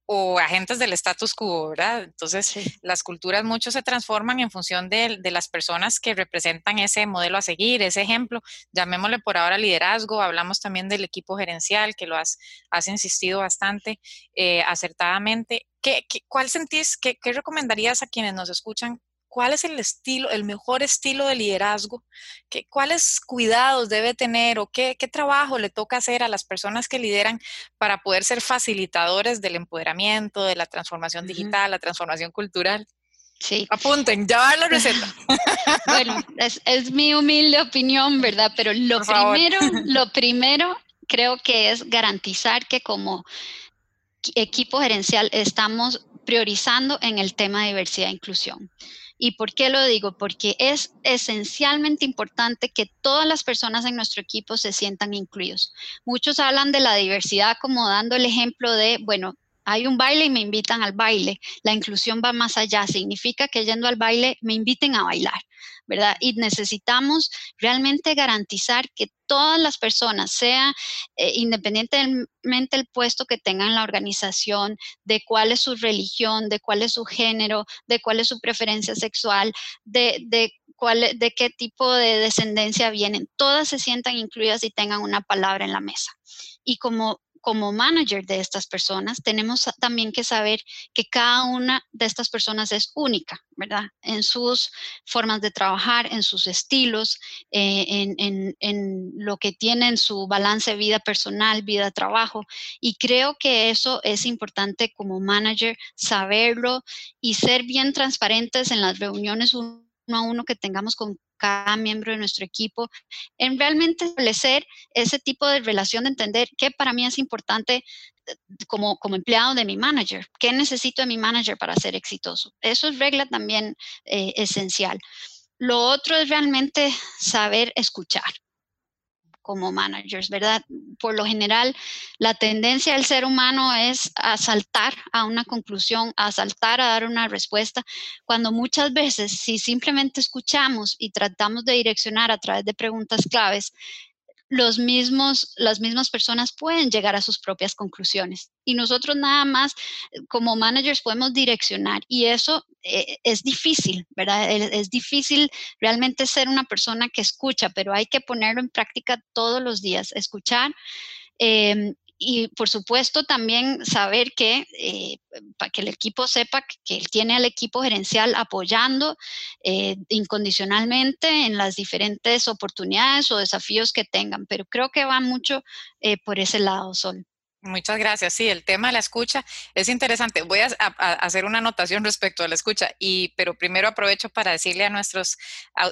o 0.07 0.39
agentes 0.39 0.79
del 0.79 0.93
status 0.93 1.35
quo, 1.35 1.71
¿verdad? 1.71 2.05
Entonces, 2.05 2.55
las 2.83 3.03
culturas 3.03 3.45
mucho 3.45 3.71
se 3.71 3.83
transforman 3.83 4.41
en 4.41 4.51
función 4.51 4.89
de, 4.91 5.19
las 5.31 5.49
personas 5.49 5.99
que 5.99 6.15
representan 6.15 6.79
ese 6.79 7.07
modelo 7.07 7.39
a 7.39 7.43
seguir, 7.43 7.83
ese 7.83 8.03
ejemplo. 8.03 8.43
Llamémosle 8.73 9.19
por 9.19 9.37
ahora 9.37 9.59
liderazgo. 9.59 10.21
Hablamos 10.21 10.61
también 10.61 10.89
del 10.89 11.05
equipo 11.05 11.37
gerencial, 11.37 11.95
que 11.97 12.07
lo 12.07 12.17
has, 12.17 12.39
has 12.71 12.87
insistido 12.89 13.41
bastante 13.41 13.99
eh, 14.35 14.63
acertadamente. 14.63 15.67
¿Qué, 15.85 16.07
cuál 16.29 16.49
sentís, 16.49 16.97
qué, 16.97 17.19
qué 17.23 17.33
recomendarías 17.35 18.03
a 18.03 18.07
quienes 18.07 18.33
nos 18.33 18.49
escuchan 18.49 19.01
cuál 19.35 19.53
es 19.53 19.65
el 19.65 19.81
estilo, 19.81 20.31
el 20.31 20.45
mejor 20.45 20.85
estilo 20.85 21.27
de 21.27 21.35
liderazgo, 21.35 22.05
¿Qué, 22.49 22.67
cuáles 22.71 23.19
cuidados 23.19 23.89
debe 23.89 24.15
tener 24.15 24.61
o 24.61 24.69
qué, 24.69 24.97
trabajo 25.13 25.59
le 25.59 25.71
toca 25.71 25.97
hacer 25.97 26.23
a 26.23 26.29
las 26.29 26.45
personas 26.45 26.87
que 26.87 27.01
lideran 27.01 27.41
para 27.77 27.99
poder 27.99 28.23
ser 28.23 28.41
facilitadores 28.41 29.41
del 29.41 29.57
empoderamiento, 29.57 30.45
de 30.45 30.55
la 30.55 30.67
transformación 30.67 31.27
digital, 31.27 31.73
la 31.73 31.81
transformación 31.81 32.31
cultural. 32.31 32.87
Sí. 33.41 33.67
Apunten, 33.71 34.29
ya 34.29 34.39
va 34.39 34.57
la 34.57 34.69
receta. 34.69 35.13
bueno, 35.87 36.23
es, 36.37 36.93
mi 36.93 37.13
humilde 37.13 37.61
opinión, 37.61 38.21
¿verdad? 38.21 38.53
Pero 38.57 38.73
lo 38.73 39.01
primero, 39.01 39.59
lo 39.85 40.13
primero 40.13 40.77
creo 41.09 41.39
que 41.39 41.73
es 41.73 41.91
garantizar 41.91 42.67
que 42.67 42.81
como 42.81 43.25
equipo 44.35 44.81
gerencial 44.81 45.29
estamos 45.33 46.07
priorizando 46.25 46.99
en 47.03 47.19
el 47.19 47.35
tema 47.35 47.63
de 47.63 47.69
diversidad 47.69 48.09
e 48.09 48.13
inclusión. 48.13 48.71
¿Y 49.17 49.33
por 49.33 49.55
qué 49.55 49.69
lo 49.71 49.85
digo? 49.85 50.19
Porque 50.19 50.57
es 50.59 50.93
esencialmente 51.03 52.05
importante 52.05 52.71
que 52.71 52.91
todas 53.01 53.27
las 53.27 53.45
personas 53.45 53.85
en 53.85 53.95
nuestro 53.95 54.21
equipo 54.21 54.57
se 54.57 54.73
sientan 54.73 55.15
incluidos. 55.15 55.73
Muchos 56.05 56.41
hablan 56.41 56.73
de 56.73 56.81
la 56.81 56.95
diversidad 56.97 57.57
como 57.61 57.89
dando 57.89 58.17
el 58.17 58.25
ejemplo 58.25 58.73
de, 58.73 58.99
bueno, 59.01 59.37
hay 59.65 59.87
un 59.87 59.97
baile 59.97 60.27
y 60.27 60.31
me 60.31 60.41
invitan 60.41 60.83
al 60.83 60.93
baile. 60.93 61.41
La 61.63 61.73
inclusión 61.73 62.21
va 62.25 62.33
más 62.33 62.57
allá, 62.57 62.87
significa 62.87 63.49
que 63.49 63.65
yendo 63.65 63.89
al 63.89 63.97
baile 63.97 64.39
me 64.41 64.55
inviten 64.55 64.95
a 64.95 65.05
bailar, 65.05 65.41
¿verdad? 65.87 66.17
Y 66.21 66.35
necesitamos 66.35 67.31
realmente 67.59 68.15
garantizar 68.15 68.87
que 68.95 69.09
todas 69.27 69.59
las 69.59 69.79
personas, 69.79 70.33
sea 70.33 70.75
eh, 71.17 71.33
independientemente 71.37 72.77
del 72.77 72.87
puesto 72.93 73.25
que 73.25 73.39
tengan 73.39 73.69
en 73.69 73.75
la 73.75 73.83
organización, 73.83 74.77
de 75.05 75.23
cuál 75.25 75.53
es 75.53 75.61
su 75.61 75.77
religión, 75.77 76.49
de 76.49 76.61
cuál 76.61 76.83
es 76.83 76.93
su 76.93 77.05
género, 77.05 77.65
de 77.87 78.01
cuál 78.01 78.21
es 78.21 78.29
su 78.29 78.41
preferencia 78.41 78.95
sexual, 78.95 79.53
de, 79.85 80.19
de 80.27 80.53
cuál, 80.77 81.19
de 81.19 81.31
qué 81.31 81.51
tipo 81.51 81.91
de 81.93 82.19
descendencia 82.19 82.91
vienen, 82.91 83.29
todas 83.37 83.69
se 83.69 83.79
sientan 83.79 84.17
incluidas 84.17 84.63
y 84.65 84.71
tengan 84.71 85.01
una 85.01 85.23
palabra 85.23 85.65
en 85.65 85.73
la 85.73 85.81
mesa. 85.81 86.13
Y 86.65 86.77
como 86.79 87.21
como 87.45 87.73
manager 87.73 88.25
de 88.25 88.41
estas 88.41 88.67
personas, 88.67 89.21
tenemos 89.23 89.69
también 89.79 90.13
que 90.13 90.25
saber 90.25 90.61
que 90.95 91.05
cada 91.05 91.45
una 91.45 91.83
de 91.93 92.07
estas 92.07 92.31
personas 92.31 92.73
es 92.73 92.91
única, 92.95 93.39
¿verdad? 93.51 93.85
En 94.01 94.23
sus 94.23 94.71
formas 95.05 95.43
de 95.43 95.51
trabajar, 95.51 96.11
en 96.11 96.23
sus 96.23 96.47
estilos, 96.47 97.21
eh, 97.51 97.85
en, 97.87 98.57
en, 98.59 99.13
lo 99.17 99.37
que 99.37 99.53
tienen 99.53 99.99
su 99.99 100.27
balance 100.27 100.75
vida 100.75 101.01
personal, 101.01 101.63
vida 101.63 101.91
trabajo. 101.91 102.45
Y 102.81 102.95
creo 102.95 103.37
que 103.39 103.69
eso 103.69 104.01
es 104.05 104.25
importante 104.25 104.95
como 104.97 105.21
manager, 105.21 105.77
saberlo 105.95 106.83
y 107.21 107.35
ser 107.35 107.65
bien 107.65 107.93
transparentes 107.93 108.71
en 108.71 108.81
las 108.81 108.99
reuniones 108.99 109.53
a 110.13 110.21
uno 110.23 110.45
que 110.45 110.57
tengamos 110.57 110.97
con 110.97 111.19
cada 111.37 111.77
miembro 111.77 112.13
de 112.13 112.19
nuestro 112.19 112.45
equipo, 112.45 112.89
en 113.39 113.59
realmente 113.59 114.05
establecer 114.05 114.67
ese 114.95 115.19
tipo 115.19 115.47
de 115.47 115.61
relación 115.61 116.05
de 116.05 116.11
entender 116.11 116.49
qué 116.57 116.71
para 116.71 116.93
mí 116.93 117.07
es 117.07 117.19
importante 117.19 117.85
eh, 118.27 118.37
como, 118.67 118.99
como 118.99 119.17
empleado 119.17 119.55
de 119.55 119.65
mi 119.65 119.77
manager, 119.77 120.27
qué 120.39 120.53
necesito 120.53 121.03
de 121.03 121.09
mi 121.09 121.19
manager 121.19 121.57
para 121.59 121.77
ser 121.77 121.95
exitoso. 121.95 122.53
Eso 122.61 122.89
es 122.89 122.99
regla 122.99 123.27
también 123.27 123.77
eh, 124.05 124.33
esencial. 124.37 124.99
Lo 125.59 125.81
otro 125.81 126.17
es 126.17 126.29
realmente 126.29 126.93
saber 127.19 127.73
escuchar 127.77 128.25
como 129.45 129.73
managers, 129.73 130.31
¿verdad? 130.31 130.63
Por 130.99 131.15
lo 131.15 131.27
general, 131.27 131.77
la 132.19 132.33
tendencia 132.33 132.95
del 132.95 133.05
ser 133.05 133.27
humano 133.27 133.75
es 133.75 134.11
a 134.17 134.39
saltar 134.39 134.95
a 135.13 135.27
una 135.27 135.45
conclusión, 135.45 136.15
a 136.17 136.33
saltar 136.33 136.81
a 136.81 136.87
dar 136.87 137.05
una 137.05 137.29
respuesta, 137.29 137.85
cuando 138.25 138.53
muchas 138.53 138.95
veces 138.95 139.33
si 139.33 139.59
simplemente 139.59 140.23
escuchamos 140.23 140.97
y 140.99 141.11
tratamos 141.11 141.67
de 141.67 141.75
direccionar 141.75 142.31
a 142.31 142.39
través 142.39 142.65
de 142.65 142.73
preguntas 142.73 143.29
claves, 143.31 143.75
los 144.49 144.79
mismos, 144.79 145.53
las 145.57 145.79
mismas 145.79 146.09
personas 146.09 146.55
pueden 146.57 146.91
llegar 146.91 147.15
a 147.15 147.21
sus 147.21 147.39
propias 147.39 147.75
conclusiones. 147.75 148.51
Y 148.65 148.75
nosotros 148.75 149.17
nada 149.17 149.45
más 149.45 149.75
eh, 150.13 150.21
como 150.29 150.57
managers 150.57 151.03
podemos 151.03 151.33
direccionar 151.33 152.03
y 152.09 152.27
eso 152.27 152.65
eh, 152.83 153.19
es 153.23 153.43
difícil, 153.43 154.07
¿verdad? 154.11 154.51
Es, 154.51 154.91
difícil 154.91 155.51
realmente 155.81 156.27
ser 156.27 156.49
una 156.49 156.65
persona 156.65 157.09
que 157.09 157.21
escucha, 157.21 157.71
pero 157.71 157.93
hay 157.93 158.07
que 158.07 158.21
ponerlo 158.21 158.61
en 158.61 158.69
práctica 158.69 159.23
todos 159.33 159.63
los 159.63 159.81
días, 159.83 160.13
escuchar. 160.13 160.75
Em, 161.39 161.95
y 162.19 162.49
por 162.49 162.69
supuesto 162.69 163.25
también 163.25 163.85
saber 163.85 164.33
que, 164.37 164.67
eh, 164.79 165.19
para 165.59 165.71
que 165.71 165.81
el 165.83 165.89
equipo 165.89 166.27
sepa 166.27 166.65
que, 166.85 166.97
él 166.97 167.09
tiene 167.11 167.37
al 167.37 167.45
equipo 167.45 167.83
gerencial 167.83 168.35
apoyando 168.37 169.17
eh, 169.63 169.97
incondicionalmente 170.09 171.47
en 171.47 171.57
las 171.57 171.77
diferentes 171.77 172.49
oportunidades 172.49 173.31
o 173.31 173.39
desafíos 173.39 173.93
que 173.93 174.05
tengan, 174.05 174.47
pero 174.47 174.65
creo 174.67 174.91
que 174.91 175.05
va 175.05 175.21
mucho 175.21 175.63
eh, 176.01 176.17
por 176.25 176.39
ese 176.39 176.59
lado, 176.61 176.95
Sol. 176.95 177.27
Muchas 177.65 177.99
gracias. 177.99 178.35
Sí, 178.35 178.47
el 178.51 178.63
tema 178.63 178.89
de 178.89 178.93
la 178.93 178.99
escucha 178.99 179.43
es 179.75 179.89
interesante. 179.89 180.43
Voy 180.43 180.59
a, 180.61 180.67
hacer 180.67 181.47
una 181.47 181.59
anotación 181.59 182.05
respecto 182.05 182.45
a 182.45 182.49
la 182.49 182.55
escucha, 182.55 182.91
y, 182.99 183.33
pero 183.39 183.55
primero 183.55 183.89
aprovecho 183.89 184.29
para 184.29 184.51
decirle 184.51 184.85
a, 184.85 184.91
nuestros, 184.91 185.39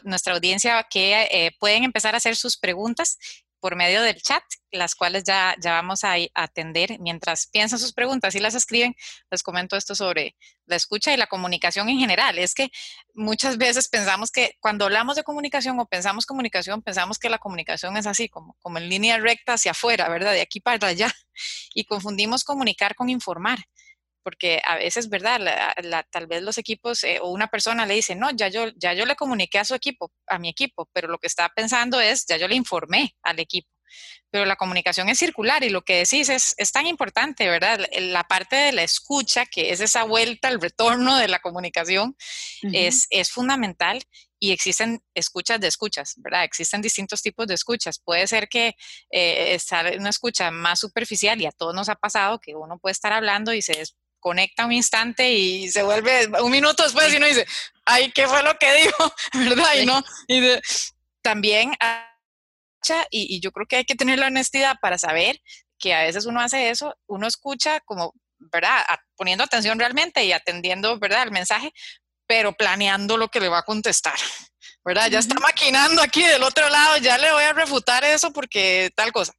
nuestra 0.03 0.35
audiencia 0.35 0.87
que 0.91 1.29
eh, 1.31 1.57
pueden 1.59 1.85
empezar 1.85 2.13
a 2.13 2.19
hacer 2.19 2.37
sus 2.37 2.59
preguntas 2.59 3.19
por 3.63 3.77
medio 3.77 4.03
del 4.03 4.21
chat, 4.21 4.43
las 4.73 4.97
cuales 4.97 5.23
ya, 5.23 5.55
ya 5.61 5.71
vamos 5.71 6.03
a, 6.03 6.15
atender. 6.35 6.99
Mientras 6.99 7.47
piensan 7.47 7.79
sus 7.79 7.93
preguntas 7.93 8.35
y 8.35 8.41
las 8.41 8.57
escriben, 8.57 8.97
les 9.31 9.45
comento 9.45 9.77
esto 9.77 9.95
sobre 9.95 10.37
la 10.67 10.75
escucha 10.75 11.15
y 11.15 11.17
la 11.17 11.29
comunicación 11.29 11.89
en 11.89 11.99
general. 11.99 12.41
Es 12.41 12.57
que 12.57 12.73
muchas 13.15 13.59
veces 13.59 13.89
pensamos 13.89 14.33
que 14.33 14.57
cuando 14.59 14.87
hablamos 14.87 15.15
de 15.15 15.23
comunicación 15.23 15.79
o 15.79 15.87
pensamos 15.87 16.27
comunicación, 16.27 16.83
pensamos 16.83 17.21
que 17.21 17.31
la 17.31 17.39
comunicación 17.39 17.97
es 17.97 18.09
así, 18.09 18.29
como, 18.29 18.57
como 18.61 18.79
en 18.79 18.89
línea 18.89 19.17
recta 19.19 19.53
hacia 19.53 19.71
afuera, 19.71 20.09
¿verdad? 20.09 20.33
De 20.33 20.41
aquí 20.41 20.59
para 20.59 20.85
allá. 20.89 21.15
Y 21.73 21.85
confundimos 21.85 22.43
comunicar 22.43 22.97
con 22.97 23.11
informar 23.11 23.61
porque 24.23 24.61
a 24.65 24.77
veces, 24.77 25.09
¿verdad? 25.09 25.41
tal 26.11 26.27
vez 26.27 26.43
los 26.43 26.59
equipos 26.59 27.05
eh, 27.05 27.19
o 27.21 27.31
una 27.31 27.49
persona 27.49 27.87
le 27.87 27.95
dice, 27.95 28.15
no, 28.15 28.31
ya 28.31 28.49
yo, 28.49 28.69
ya 28.77 28.93
yo 28.95 29.07
le 29.07 29.17
comuniqué 29.17 29.59
a 29.59 29.65
su 29.65 29.75
equipo, 29.75 30.13
a 30.27 30.39
mi 30.39 30.49
equipo, 30.49 30.89
pero 30.93 31.09
lo 31.09 31.19
que 31.19 31.27
está 31.27 31.49
pensando 31.51 32.01
es, 32.01 32.27
ya 32.27 32.37
yo 32.37 32.49
le 32.49 32.55
informé 32.55 33.17
al 33.23 33.39
equipo. 33.39 33.69
Pero 34.31 34.47
la 34.47 34.57
comunicación 34.57 35.11
es 35.11 35.19
circular 35.19 35.63
y 35.63 35.69
lo 35.69 35.83
que 35.83 35.99
decís 35.99 36.31
es, 36.31 36.55
es 36.57 36.73
tan 36.73 36.87
importante, 36.87 37.49
¿verdad? 37.49 37.81
La 37.99 38.25
parte 38.25 38.57
de 38.57 38.73
la 38.73 38.83
escucha, 38.83 39.45
que 39.45 39.71
es 39.71 39.81
esa 39.81 40.05
vuelta, 40.05 40.49
el 40.49 40.61
retorno 40.61 41.19
de 41.19 41.29
la 41.29 41.41
comunicación, 41.41 42.17
es, 42.73 43.07
es 43.11 43.31
fundamental 43.31 44.03
y 44.43 44.51
existen 44.51 45.01
escuchas 45.15 45.61
de 45.61 45.69
escuchas, 45.69 46.15
¿verdad? 46.17 46.43
Existen 46.43 46.83
distintos 46.83 47.23
tipos 47.23 47.47
de 47.47 47.55
escuchas. 47.55 48.01
Puede 48.01 48.27
ser 48.27 48.49
que 48.49 48.75
eh, 49.11 49.57
una 49.97 50.11
escucha 50.11 50.51
más 50.51 50.81
superficial 50.81 51.41
y 51.41 51.47
a 51.47 51.53
todos 51.53 51.73
nos 51.75 51.89
ha 51.89 51.95
pasado 51.95 52.41
que 52.41 52.57
uno 52.57 52.77
puede 52.81 52.91
estar 52.91 53.13
hablando 53.13 53.53
y 53.53 53.63
se 53.63 53.81
conecta 54.23 54.65
un 54.65 54.73
instante 54.73 55.33
y 55.33 55.69
se 55.69 55.83
vuelve 55.83 56.29
un 56.41 56.51
minuto 56.51 56.85
después 56.85 57.13
y 57.13 57.17
uno 57.17 57.27
dice, 57.27 57.45
ay, 57.85 58.13
¿qué 58.13 58.27
fue 58.29 58.43
lo 58.43 58.57
que 58.57 58.73
dijo? 58.75 59.15
¿Verdad? 59.35 59.75
Y 59.81 59.85
no, 59.85 60.03
y 60.29 60.59
también, 61.21 61.73
y, 63.11 63.37
y 63.37 63.41
yo 63.41 63.51
creo 63.51 63.67
que 63.67 63.77
hay 63.77 63.85
que 63.85 63.97
tener 63.97 64.19
la 64.19 64.29
honestidad 64.29 64.77
para 64.81 64.97
saber 64.97 65.41
que 65.79 65.93
a 65.93 66.03
veces 66.03 66.25
uno 66.25 66.41
hace 66.41 66.71
eso, 66.71 66.95
uno 67.09 67.27
escucha 67.27 67.81
como, 67.81 68.15
¿verdad? 68.39 68.85
Poniendo 69.17 69.45
atención 69.45 69.79
realmente 69.79 70.25
y 70.25 70.33
atendiendo, 70.33 70.99
¿verdad? 70.99 71.25
El 71.25 71.33
mensaje, 71.33 71.73
pero 72.27 72.53
planeando 72.53 73.17
lo 73.17 73.29
que 73.29 73.41
le 73.41 73.49
va 73.49 73.59
a 73.59 73.65
contestar. 73.65 74.15
¿Verdad? 74.85 75.11
Ya 75.11 75.19
está 75.19 75.35
maquinando 75.41 76.03
aquí 76.03 76.23
del 76.23 76.43
otro 76.43 76.69
lado, 76.69 76.97
ya 76.99 77.19
le 77.19 77.33
voy 77.33 77.45
a 77.45 77.53
refutar 77.53 78.05
eso 78.05 78.33
porque 78.33 78.91
tal 78.97 79.13
cosa. 79.13 79.33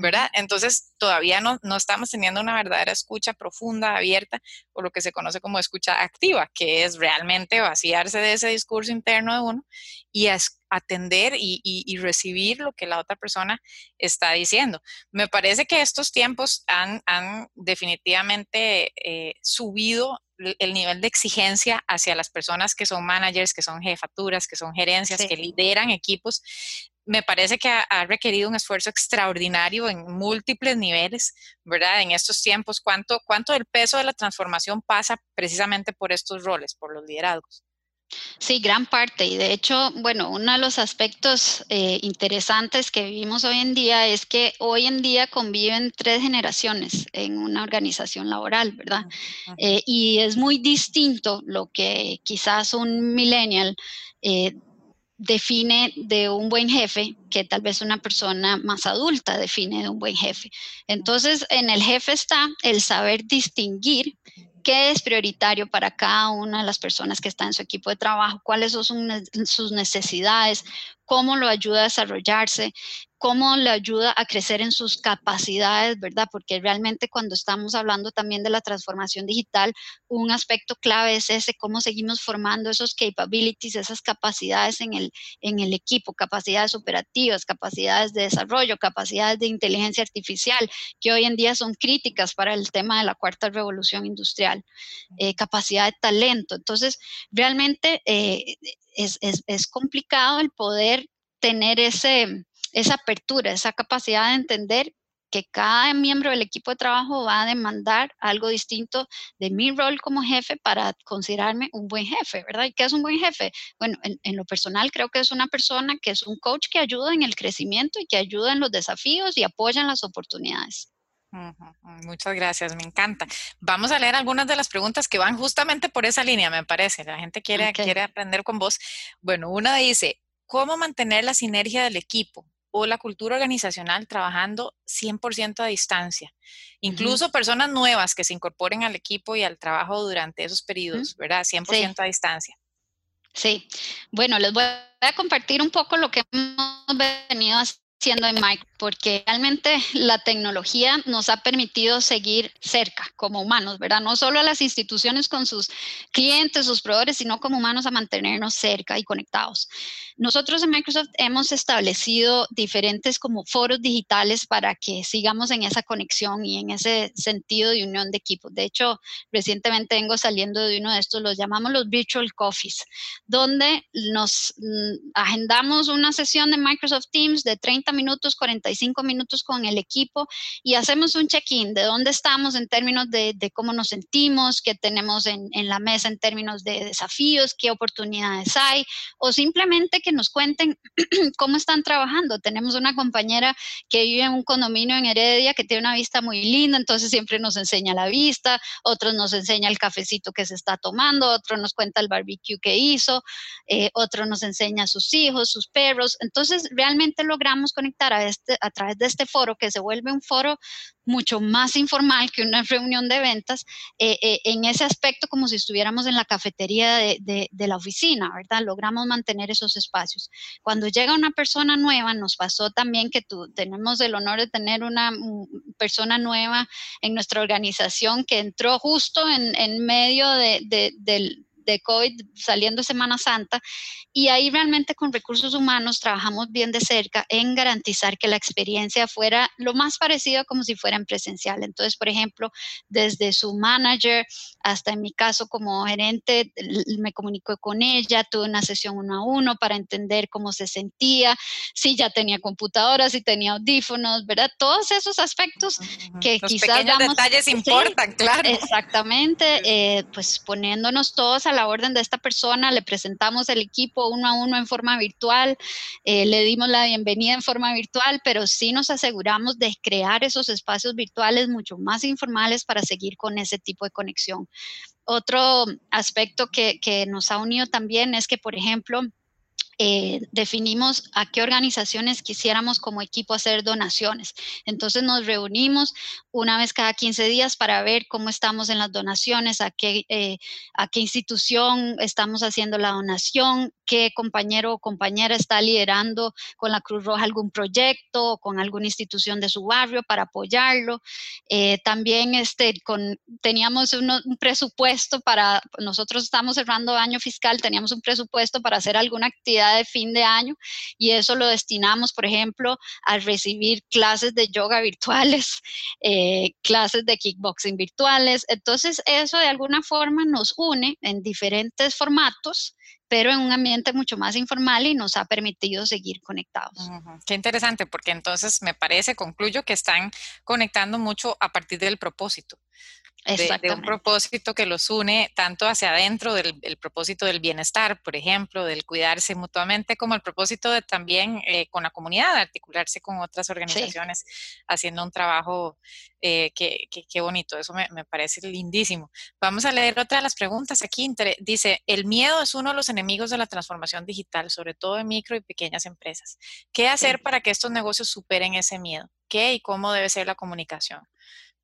¿Verdad? 0.00 0.30
Entonces 0.32 0.94
todavía 0.98 1.40
no, 1.40 1.58
no, 1.62 1.76
estamos 1.76 2.10
teniendo 2.10 2.40
una 2.40 2.54
verdadera 2.54 2.90
escucha 2.90 3.34
profunda, 3.34 3.96
abierta, 3.96 4.40
o 4.72 4.82
lo 4.82 4.90
que 4.90 5.02
se 5.02 5.12
conoce 5.12 5.40
como 5.40 5.58
escucha 5.58 6.02
activa, 6.02 6.50
que 6.54 6.84
es 6.84 6.96
realmente 6.96 7.60
vaciarse 7.60 8.18
de 8.18 8.32
ese 8.32 8.48
discurso 8.48 8.92
interno 8.92 9.34
de 9.34 9.40
uno 9.40 9.66
y 10.10 10.28
atender 10.70 11.34
y, 11.36 11.60
y, 11.62 11.96
recibir 11.98 12.60
lo 12.60 12.72
que 12.72 12.86
la 12.86 12.98
otra 12.98 13.16
persona 13.16 13.60
está 13.98 14.32
diciendo. 14.32 14.80
Me 15.12 15.28
parece 15.28 15.66
que 15.66 15.82
estos 15.82 16.12
tiempos 16.12 16.64
han, 16.66 17.02
han 17.06 17.48
definitivamente 17.54 18.92
eh, 19.04 19.34
subido 19.42 20.18
el 20.58 20.72
nivel 20.72 21.00
de 21.00 21.08
exigencia 21.08 21.82
hacia 21.86 22.14
las 22.14 22.30
personas 22.30 22.74
que 22.74 22.86
son 22.86 23.04
managers, 23.04 23.52
que 23.52 23.62
son 23.62 23.82
jefaturas, 23.82 24.46
que 24.46 24.56
son 24.56 24.72
gerencias, 24.74 25.20
que 25.26 25.36
lideran 25.36 25.90
equipos, 25.90 26.42
me 27.06 27.22
parece 27.22 27.58
que 27.58 27.68
ha, 27.68 28.06
requerido 28.06 28.48
un 28.48 28.54
esfuerzo 28.54 28.90
extraordinario 28.90 29.88
en 29.88 30.02
múltiples 30.12 30.76
niveles, 30.76 31.34
¿verdad? 31.64 32.02
En 32.02 32.12
estos 32.12 32.42
tiempos, 32.42 32.80
¿cuánto, 32.80 33.20
¿cuánto 33.24 33.52
del 33.52 33.66
peso 33.66 33.98
de 33.98 34.04
la 34.04 34.12
transformación 34.12 34.82
pasa 34.82 35.16
precisamente 35.34 35.92
por 35.92 36.12
estos 36.12 36.44
roles, 36.44 36.74
por 36.74 36.94
los 36.94 37.04
liderazgos? 37.04 37.64
Sí, 38.38 38.58
gran 38.58 38.86
parte. 38.86 39.26
Y 39.26 39.36
de 39.36 39.52
hecho, 39.52 39.92
bueno, 39.96 40.30
uno 40.30 40.52
de 40.52 40.58
los 40.58 40.78
aspectos 40.78 41.64
eh, 41.68 41.98
interesantes 42.02 42.90
que 42.90 43.04
vivimos 43.04 43.44
hoy 43.44 43.58
en 43.58 43.74
día 43.74 44.06
es 44.08 44.26
que 44.26 44.54
hoy 44.58 44.86
en 44.86 45.02
día 45.02 45.26
conviven 45.26 45.92
tres 45.96 46.20
generaciones 46.22 47.06
en 47.12 47.38
una 47.38 47.62
organización 47.62 48.28
laboral, 48.28 48.72
¿verdad? 48.72 49.04
Eh, 49.58 49.82
y 49.86 50.18
es 50.18 50.36
muy 50.36 50.58
distinto 50.58 51.42
lo 51.44 51.70
que 51.72 52.20
quizás 52.24 52.74
un 52.74 53.14
millennial 53.14 53.76
eh, 54.22 54.54
define 55.20 55.92
de 55.96 56.30
un 56.30 56.48
buen 56.48 56.70
jefe 56.70 57.14
que 57.28 57.44
tal 57.44 57.60
vez 57.60 57.82
una 57.82 57.98
persona 57.98 58.56
más 58.56 58.86
adulta 58.86 59.36
define 59.36 59.82
de 59.82 59.90
un 59.90 59.98
buen 59.98 60.16
jefe. 60.16 60.50
Entonces, 60.86 61.46
en 61.50 61.68
el 61.68 61.82
jefe 61.82 62.12
está 62.12 62.48
el 62.62 62.80
saber 62.80 63.26
distinguir 63.26 64.16
qué 64.62 64.90
es 64.90 65.02
prioritario 65.02 65.66
para 65.66 65.90
cada 65.90 66.30
una 66.30 66.60
de 66.60 66.64
las 66.64 66.78
personas 66.78 67.20
que 67.20 67.28
está 67.28 67.44
en 67.44 67.52
su 67.52 67.60
equipo 67.60 67.90
de 67.90 67.96
trabajo, 67.96 68.40
cuáles 68.42 68.72
son 68.72 69.10
sus 69.44 69.72
necesidades, 69.72 70.64
cómo 71.10 71.34
lo 71.34 71.48
ayuda 71.48 71.80
a 71.80 71.84
desarrollarse, 71.90 72.72
cómo 73.18 73.56
le 73.56 73.68
ayuda 73.68 74.14
a 74.16 74.24
crecer 74.26 74.60
en 74.60 74.70
sus 74.70 74.96
capacidades, 74.96 75.98
¿verdad? 75.98 76.28
Porque 76.30 76.60
realmente 76.60 77.08
cuando 77.08 77.34
estamos 77.34 77.74
hablando 77.74 78.12
también 78.12 78.44
de 78.44 78.50
la 78.50 78.60
transformación 78.60 79.26
digital, 79.26 79.74
un 80.06 80.30
aspecto 80.30 80.76
clave 80.76 81.16
es 81.16 81.28
ese, 81.28 81.54
cómo 81.54 81.80
seguimos 81.80 82.22
formando 82.22 82.70
esos 82.70 82.94
capabilities, 82.94 83.74
esas 83.74 84.02
capacidades 84.02 84.80
en 84.80 84.94
el, 84.94 85.10
en 85.40 85.58
el 85.58 85.74
equipo, 85.74 86.14
capacidades 86.14 86.76
operativas, 86.76 87.44
capacidades 87.44 88.12
de 88.12 88.22
desarrollo, 88.22 88.76
capacidades 88.76 89.40
de 89.40 89.48
inteligencia 89.48 90.04
artificial, 90.04 90.70
que 91.00 91.10
hoy 91.10 91.24
en 91.24 91.34
día 91.34 91.56
son 91.56 91.74
críticas 91.74 92.34
para 92.34 92.54
el 92.54 92.70
tema 92.70 93.00
de 93.00 93.06
la 93.06 93.16
cuarta 93.16 93.50
revolución 93.50 94.06
industrial, 94.06 94.62
eh, 95.18 95.34
capacidad 95.34 95.86
de 95.86 95.96
talento. 96.00 96.54
Entonces, 96.54 97.00
realmente 97.32 98.00
eh, 98.06 98.54
es, 98.94 99.18
es, 99.20 99.42
es 99.46 99.66
complicado 99.66 100.40
el 100.40 100.50
poder 100.50 101.06
tener 101.40 101.80
ese, 101.80 102.44
esa 102.72 102.94
apertura, 102.94 103.52
esa 103.52 103.72
capacidad 103.72 104.28
de 104.28 104.34
entender 104.34 104.92
que 105.30 105.44
cada 105.44 105.94
miembro 105.94 106.30
del 106.30 106.42
equipo 106.42 106.72
de 106.72 106.76
trabajo 106.76 107.24
va 107.24 107.42
a 107.42 107.46
demandar 107.46 108.12
algo 108.18 108.48
distinto 108.48 109.06
de 109.38 109.50
mi 109.50 109.70
rol 109.70 110.00
como 110.00 110.22
jefe 110.22 110.56
para 110.56 110.92
considerarme 111.04 111.68
un 111.72 111.88
buen 111.88 112.04
jefe, 112.04 112.44
¿verdad? 112.44 112.64
¿Y 112.64 112.72
qué 112.72 112.84
es 112.84 112.92
un 112.92 113.02
buen 113.02 113.18
jefe? 113.18 113.52
Bueno, 113.78 113.96
en, 114.02 114.36
lo 114.36 114.44
personal 114.44 114.90
creo 114.90 115.08
que 115.08 115.20
es 115.20 115.30
una 115.30 115.46
persona 115.46 115.96
que 116.02 116.10
es 116.10 116.24
un 116.24 116.36
coach 116.38 116.66
que 116.70 116.78
ayuda 116.78 117.14
en 117.14 117.22
el 117.22 117.36
crecimiento 117.36 118.00
y 118.00 118.06
que 118.06 118.16
ayuda 118.16 118.52
en 118.52 118.60
los 118.60 118.70
desafíos 118.70 119.36
y 119.36 119.44
apoya 119.44 119.80
en 119.80 119.86
las 119.86 120.02
oportunidades. 120.02 120.90
Muchas 122.02 122.34
gracias, 122.34 122.74
me 122.74 122.82
encanta. 122.82 123.26
Vamos 123.60 123.92
a 123.92 123.98
leer 123.98 124.16
algunas 124.16 124.46
de 124.46 124.56
las 124.56 124.68
preguntas 124.68 125.06
que 125.08 125.18
van 125.18 125.36
justamente 125.36 125.88
por 125.88 126.04
esa 126.06 126.24
línea, 126.24 126.50
me 126.50 126.64
parece. 126.64 127.04
La 127.04 127.18
gente 127.18 127.42
quiere, 127.42 127.72
quiere 127.72 128.00
aprender 128.00 128.42
con 128.42 128.58
vos. 128.58 128.78
Bueno, 129.20 129.50
una 129.50 129.76
dice, 129.76 130.20
¿cómo 130.46 130.76
mantener 130.76 131.24
la 131.24 131.34
sinergia 131.34 131.84
del 131.84 131.96
equipo? 131.96 132.46
o 132.72 132.86
la 132.86 132.98
cultura 132.98 133.36
organizacional 133.36 134.06
trabajando 134.06 134.76
100% 134.86 135.60
a 135.60 135.66
distancia. 135.66 136.32
Incluso 136.80 137.30
personas 137.30 137.70
nuevas 137.70 138.14
que 138.14 138.24
se 138.24 138.34
incorporen 138.34 138.84
al 138.84 138.94
equipo 138.94 139.36
y 139.36 139.42
al 139.42 139.58
trabajo 139.58 140.02
durante 140.02 140.44
esos 140.44 140.62
periodos, 140.62 141.16
¿verdad? 141.16 141.44
100% 141.44 141.94
a 141.98 142.04
distancia. 142.04 142.56
Sí, 143.32 143.68
bueno, 144.10 144.38
les 144.38 144.52
voy 144.52 144.64
a 144.64 145.12
compartir 145.14 145.62
un 145.62 145.70
poco 145.70 145.96
lo 145.96 146.10
que 146.10 146.22
hemos 146.32 146.86
venido 147.28 147.58
haciendo 147.58 147.79
en 148.06 148.40
Mike 148.40 148.64
porque 148.78 149.22
realmente 149.26 149.76
la 149.92 150.18
tecnología 150.18 151.02
nos 151.04 151.28
ha 151.28 151.36
permitido 151.42 152.00
seguir 152.00 152.50
cerca 152.58 153.04
como 153.14 153.42
humanos, 153.42 153.78
¿verdad? 153.78 154.00
No 154.00 154.16
solo 154.16 154.40
a 154.40 154.42
las 154.42 154.62
instituciones 154.62 155.28
con 155.28 155.44
sus 155.44 155.68
clientes, 156.10 156.64
sus 156.64 156.80
proveedores, 156.80 157.18
sino 157.18 157.38
como 157.40 157.58
humanos 157.58 157.84
a 157.84 157.90
mantenernos 157.90 158.54
cerca 158.54 158.98
y 158.98 159.04
conectados. 159.04 159.68
Nosotros 160.16 160.62
en 160.62 160.70
Microsoft 160.70 161.08
hemos 161.18 161.52
establecido 161.52 162.46
diferentes 162.50 163.18
como 163.18 163.44
foros 163.44 163.82
digitales 163.82 164.46
para 164.46 164.74
que 164.74 165.04
sigamos 165.04 165.50
en 165.50 165.62
esa 165.62 165.82
conexión 165.82 166.44
y 166.46 166.58
en 166.58 166.70
ese 166.70 167.12
sentido 167.14 167.72
de 167.72 167.84
unión 167.84 168.10
de 168.10 168.18
equipos. 168.18 168.54
De 168.54 168.64
hecho, 168.64 168.98
recientemente 169.30 169.96
vengo 169.96 170.16
saliendo 170.16 170.60
de 170.60 170.78
uno 170.78 170.92
de 170.92 171.00
estos, 171.00 171.20
los 171.20 171.36
llamamos 171.36 171.72
los 171.72 171.88
virtual 171.90 172.32
coffees, 172.32 172.84
donde 173.26 173.84
nos 174.12 174.54
mm, 174.56 175.10
agendamos 175.12 175.88
una 175.88 176.12
sesión 176.12 176.50
de 176.50 176.56
Microsoft 176.56 177.06
Teams 177.12 177.42
de 177.42 177.58
30 177.58 177.89
minutos, 177.92 178.36
40 178.36 178.70
minutos 179.04 179.42
con 179.42 179.64
el 179.64 179.78
equipo 179.78 180.26
y 180.62 180.74
hacemos 180.74 181.14
un 181.14 181.26
check-in 181.26 181.74
de 181.74 181.82
dónde 181.82 182.10
estamos 182.10 182.54
en 182.54 182.68
términos 182.68 183.10
de, 183.10 183.34
cómo 183.54 183.72
nos 183.72 183.88
sentimos, 183.88 184.62
qué 184.62 184.74
tenemos 184.74 185.26
en, 185.26 185.50
la 185.52 185.78
mesa 185.78 186.08
en 186.08 186.18
términos 186.18 186.64
de 186.64 186.84
desafíos, 186.84 187.54
qué 187.56 187.70
oportunidades 187.70 188.56
hay, 188.56 188.84
o 189.18 189.32
simplemente 189.32 190.00
que 190.00 190.12
nos 190.12 190.30
cuenten 190.30 190.78
cómo 191.38 191.56
están 191.56 191.82
trabajando. 191.82 192.38
Tenemos 192.38 192.74
una 192.74 192.94
compañera 192.94 193.56
que 193.88 194.04
vive 194.04 194.22
en 194.22 194.32
un 194.32 194.42
condominio 194.42 194.96
en 194.96 195.06
Heredia 195.06 195.54
que 195.54 195.64
tiene 195.64 195.82
una 195.82 195.94
vista 195.94 196.20
muy 196.20 196.42
linda, 196.42 196.76
entonces 196.76 197.10
siempre 197.10 197.38
nos 197.38 197.56
enseña 197.56 197.94
la 197.94 198.06
vista, 198.06 198.60
otros 198.82 199.14
nos 199.14 199.32
enseña 199.32 199.68
el 199.68 199.78
cafecito 199.78 200.32
que 200.32 200.46
se 200.46 200.54
está 200.54 200.76
tomando, 200.76 201.28
otro 201.28 201.56
nos 201.56 201.74
cuenta 201.74 202.00
el 202.00 202.08
barbecue 202.08 202.58
que 202.60 202.76
hizo, 202.76 203.22
eh, 203.66 203.90
otro 203.94 204.26
nos 204.26 204.42
enseña 204.42 204.84
a 204.84 204.86
sus 204.86 205.12
hijos, 205.14 205.50
sus 205.50 205.68
perros. 205.68 206.16
Entonces 206.20 206.68
realmente 206.70 207.24
logramos 207.24 207.72
conectar 207.80 208.12
a, 208.12 208.24
este, 208.24 208.56
a 208.60 208.70
través 208.70 208.98
de 208.98 209.06
este 209.06 209.26
foro, 209.26 209.56
que 209.56 209.70
se 209.70 209.80
vuelve 209.80 210.12
un 210.12 210.20
foro 210.20 210.58
mucho 211.06 211.40
más 211.40 211.76
informal 211.76 212.30
que 212.30 212.42
una 212.42 212.62
reunión 212.68 213.08
de 213.08 213.20
ventas, 213.20 213.64
eh, 213.98 214.18
eh, 214.22 214.40
en 214.44 214.64
ese 214.64 214.84
aspecto 214.84 215.26
como 215.28 215.48
si 215.48 215.56
estuviéramos 215.56 216.06
en 216.06 216.14
la 216.14 216.24
cafetería 216.24 216.96
de, 216.96 217.48
la 217.52 217.76
oficina, 217.76 218.30
¿verdad? 218.34 218.64
Logramos 218.64 219.06
mantener 219.06 219.50
esos 219.50 219.76
espacios. 219.76 220.30
Cuando 220.62 220.88
llega 220.88 221.14
una 221.14 221.30
persona 221.30 221.76
nueva, 221.76 222.14
nos 222.14 222.36
pasó 222.36 222.70
también 222.70 223.10
que 223.10 223.22
tú, 223.22 223.50
tenemos 223.54 224.00
el 224.00 224.14
honor 224.14 224.38
de 224.38 224.48
tener 224.48 224.82
una 224.82 225.10
mm, 225.10 225.74
persona 225.78 226.18
nueva 226.18 226.68
en 227.00 227.14
nuestra 227.14 227.40
organización 227.42 228.24
que 228.24 228.38
entró 228.38 228.78
justo 228.78 229.22
en, 229.28 229.84
medio 229.84 230.28
del 230.28 231.46
de 231.72 231.80
COVID 231.80 232.20
saliendo 232.34 232.82
Semana 232.82 233.18
Santa 233.18 233.60
y 234.12 234.28
ahí 234.28 234.50
realmente 234.50 234.94
con 234.94 235.12
recursos 235.12 235.54
humanos 235.54 236.00
trabajamos 236.00 236.48
bien 236.50 236.72
de 236.72 236.80
cerca 236.80 237.24
en 237.28 237.54
garantizar 237.54 238.18
que 238.18 238.28
la 238.28 238.36
experiencia 238.36 239.06
fuera 239.06 239.50
lo 239.56 239.74
más 239.74 239.98
parecido 239.98 240.44
como 240.44 240.64
si 240.64 240.74
fuera 240.74 240.96
en 240.96 241.04
presencial. 241.04 241.62
Entonces, 241.62 241.96
por 241.96 242.08
ejemplo, 242.08 242.50
desde 242.88 243.32
su 243.32 243.54
manager 243.54 244.26
hasta 244.62 244.92
en 244.92 245.00
mi 245.00 245.12
caso 245.12 245.46
como 245.48 245.84
gerente, 245.86 246.52
me 246.98 247.12
comunico 247.12 247.56
con 247.58 247.82
ella, 247.82 248.24
tuve 248.24 248.44
una 248.44 248.62
sesión 248.62 248.98
uno 248.98 249.14
a 249.14 249.24
uno 249.24 249.56
para 249.56 249.76
entender 249.76 250.28
cómo 250.28 250.52
se 250.52 250.66
sentía, 250.66 251.36
si 251.74 251.96
ya 251.96 252.10
tenía 252.10 252.38
computadora, 252.38 253.10
si 253.10 253.22
tenía 253.22 253.52
audífonos, 253.52 254.26
¿verdad? 254.26 254.50
Todos 254.58 254.90
esos 254.90 255.18
aspectos 255.18 255.78
que 256.20 256.38
Los 256.40 256.50
quizás... 256.50 256.78
Pequeños 256.78 256.98
detalles 256.98 257.48
importan, 257.48 258.12
claro. 258.12 258.48
Exactamente, 258.48 259.60
eh, 259.64 260.04
pues 260.12 260.38
poniéndonos 260.38 261.14
todos 261.14 261.46
a 261.46 261.52
la 261.52 261.59
orden 261.66 261.94
de 261.94 262.00
esta 262.00 262.18
persona, 262.18 262.70
le 262.70 262.82
presentamos 262.82 263.48
el 263.48 263.60
equipo 263.60 264.08
uno 264.08 264.28
a 264.28 264.32
uno 264.32 264.56
en 264.56 264.66
forma 264.66 264.98
virtual, 264.98 265.56
eh, 266.04 266.26
le 266.26 266.42
dimos 266.44 266.68
la 266.68 266.86
bienvenida 266.86 267.34
en 267.34 267.42
forma 267.42 267.74
virtual, 267.74 268.20
pero 268.24 268.46
sí 268.46 268.72
nos 268.72 268.90
aseguramos 268.90 269.58
de 269.58 269.74
crear 269.82 270.24
esos 270.24 270.48
espacios 270.48 270.94
virtuales 270.94 271.48
mucho 271.48 271.78
más 271.78 272.04
informales 272.04 272.64
para 272.64 272.82
seguir 272.82 273.16
con 273.16 273.38
ese 273.38 273.58
tipo 273.58 273.84
de 273.84 273.90
conexión. 273.90 274.48
Otro 275.04 275.66
aspecto 275.90 276.48
que, 276.48 276.78
que 276.80 277.06
nos 277.06 277.30
ha 277.30 277.38
unido 277.38 277.66
también 277.66 278.14
es 278.14 278.26
que, 278.26 278.38
por 278.38 278.54
ejemplo, 278.54 279.02
eh, 279.82 280.20
definimos 280.30 281.04
a 281.14 281.24
qué 281.24 281.42
organizaciones 281.42 282.20
quisiéramos 282.20 282.78
como 282.78 283.00
equipo 283.00 283.32
hacer 283.32 283.64
donaciones. 283.64 284.34
Entonces 284.66 285.02
nos 285.02 285.24
reunimos 285.24 285.94
una 286.32 286.58
vez 286.58 286.74
cada 286.74 286.92
15 286.92 287.24
días 287.30 287.56
para 287.56 287.82
ver 287.82 288.06
cómo 288.06 288.28
estamos 288.28 288.68
en 288.68 288.78
las 288.78 288.92
donaciones, 288.92 289.62
a 289.62 289.70
qué, 289.70 290.04
eh, 290.10 290.36
a 290.74 290.86
qué 290.86 291.00
institución 291.00 291.96
estamos 291.98 292.42
haciendo 292.42 292.76
la 292.76 292.90
donación, 292.90 293.72
qué 293.86 294.10
compañero 294.14 294.74
o 294.74 294.78
compañera 294.78 295.34
está 295.34 295.62
liderando 295.62 296.34
con 296.58 296.72
la 296.72 296.82
Cruz 296.82 297.02
Roja 297.02 297.24
algún 297.24 297.50
proyecto 297.50 298.32
o 298.32 298.38
con 298.38 298.60
alguna 298.60 298.84
institución 298.84 299.40
de 299.40 299.48
su 299.48 299.64
barrio 299.64 300.02
para 300.02 300.24
apoyarlo. 300.24 301.00
Eh, 301.48 301.78
también 301.84 302.34
este, 302.34 302.74
con, 302.84 303.18
teníamos 303.40 303.94
un 303.94 304.36
presupuesto 304.38 305.20
para, 305.20 305.62
nosotros 305.78 306.24
estamos 306.24 306.56
cerrando 306.56 306.94
año 306.94 307.18
fiscal, 307.18 307.62
teníamos 307.62 307.92
un 307.92 308.02
presupuesto 308.02 308.60
para 308.60 308.76
hacer 308.76 308.98
alguna 308.98 309.28
actividad 309.28 309.69
de 309.74 309.84
fin 309.84 310.12
de 310.12 310.22
año 310.22 310.54
y 310.98 311.10
eso 311.10 311.34
lo 311.34 311.46
destinamos, 311.46 312.12
por 312.12 312.26
ejemplo, 312.26 312.78
a 313.04 313.18
recibir 313.18 313.82
clases 313.90 314.34
de 314.34 314.48
yoga 314.48 314.80
virtuales, 314.80 315.60
eh, 316.00 316.52
clases 316.62 317.04
de 317.04 317.16
kickboxing 317.16 317.76
virtuales. 317.76 318.44
Entonces, 318.48 319.02
eso 319.06 319.38
de 319.38 319.48
alguna 319.48 319.82
forma 319.82 320.24
nos 320.24 320.54
une 320.56 320.96
en 321.00 321.22
diferentes 321.22 321.94
formatos 321.94 322.74
pero 323.10 323.32
en 323.32 323.40
un 323.40 323.50
ambiente 323.50 323.92
mucho 323.92 324.16
más 324.16 324.36
informal 324.36 324.86
y 324.86 324.94
nos 324.94 325.16
ha 325.16 325.24
permitido 325.24 325.84
seguir 325.84 326.20
conectados. 326.22 326.88
Qué 327.26 327.34
interesante, 327.34 327.84
porque 327.84 328.12
entonces 328.12 328.62
me 328.62 328.72
parece, 328.72 329.16
concluyo 329.16 329.64
que 329.64 329.72
están 329.72 330.12
conectando 330.44 330.96
mucho 330.96 331.36
a 331.40 331.48
partir 331.48 331.80
del 331.80 331.98
propósito 331.98 332.56
de, 333.24 333.72
un 333.72 333.82
propósito 333.82 334.54
que 334.54 334.66
los 334.66 334.88
une 334.90 335.30
tanto 335.34 335.66
hacia 335.68 335.90
adentro 335.90 336.34
del 336.34 336.78
propósito 336.80 337.26
del 337.26 337.40
bienestar, 337.40 338.02
por 338.02 338.16
ejemplo, 338.16 338.64
del 338.64 338.84
cuidarse 338.84 339.34
mutuamente, 339.34 339.96
como 339.96 340.14
el 340.14 340.22
propósito 340.22 340.70
de 340.70 340.82
también 340.82 341.42
eh, 341.46 341.68
con 341.68 341.82
la 341.82 341.90
comunidad, 341.90 342.34
articularse 342.36 343.00
con 343.00 343.18
otras 343.18 343.50
organizaciones, 343.50 344.24
haciendo 344.66 345.02
un 345.02 345.10
trabajo 345.10 345.78
eh, 346.22 346.50
que, 346.54 346.88
que, 346.90 347.20
bonito, 347.20 347.58
eso 347.58 347.72
me, 347.72 347.88
me, 347.90 348.04
parece 348.04 348.46
lindísimo. 348.46 349.10
Vamos 349.40 349.64
a 349.64 349.72
leer 349.72 349.98
otra 349.98 350.18
de 350.18 350.22
las 350.22 350.34
preguntas 350.34 350.82
aquí. 350.82 351.08
Dice, 351.38 351.82
el 351.86 352.04
miedo 352.06 352.42
es 352.42 352.54
uno 352.54 352.70
de 352.70 352.76
los 352.76 352.88
enemigos 352.88 353.30
de 353.30 353.38
la 353.38 353.46
transformación 353.46 354.04
digital, 354.06 354.50
sobre 354.50 354.74
todo 354.74 354.98
en 354.98 355.08
micro 355.08 355.36
y 355.36 355.40
pequeñas 355.40 355.86
empresas. 355.86 356.38
¿Qué 356.72 356.88
hacer 356.88 357.22
para 357.22 357.40
que 357.40 357.50
estos 357.50 357.70
negocios 357.70 358.08
superen 358.08 358.54
ese 358.54 358.78
miedo? 358.78 359.08
¿Qué 359.28 359.54
y 359.54 359.60
cómo 359.60 359.92
debe 359.92 360.08
ser 360.08 360.26
la 360.26 360.34
comunicación? 360.34 361.00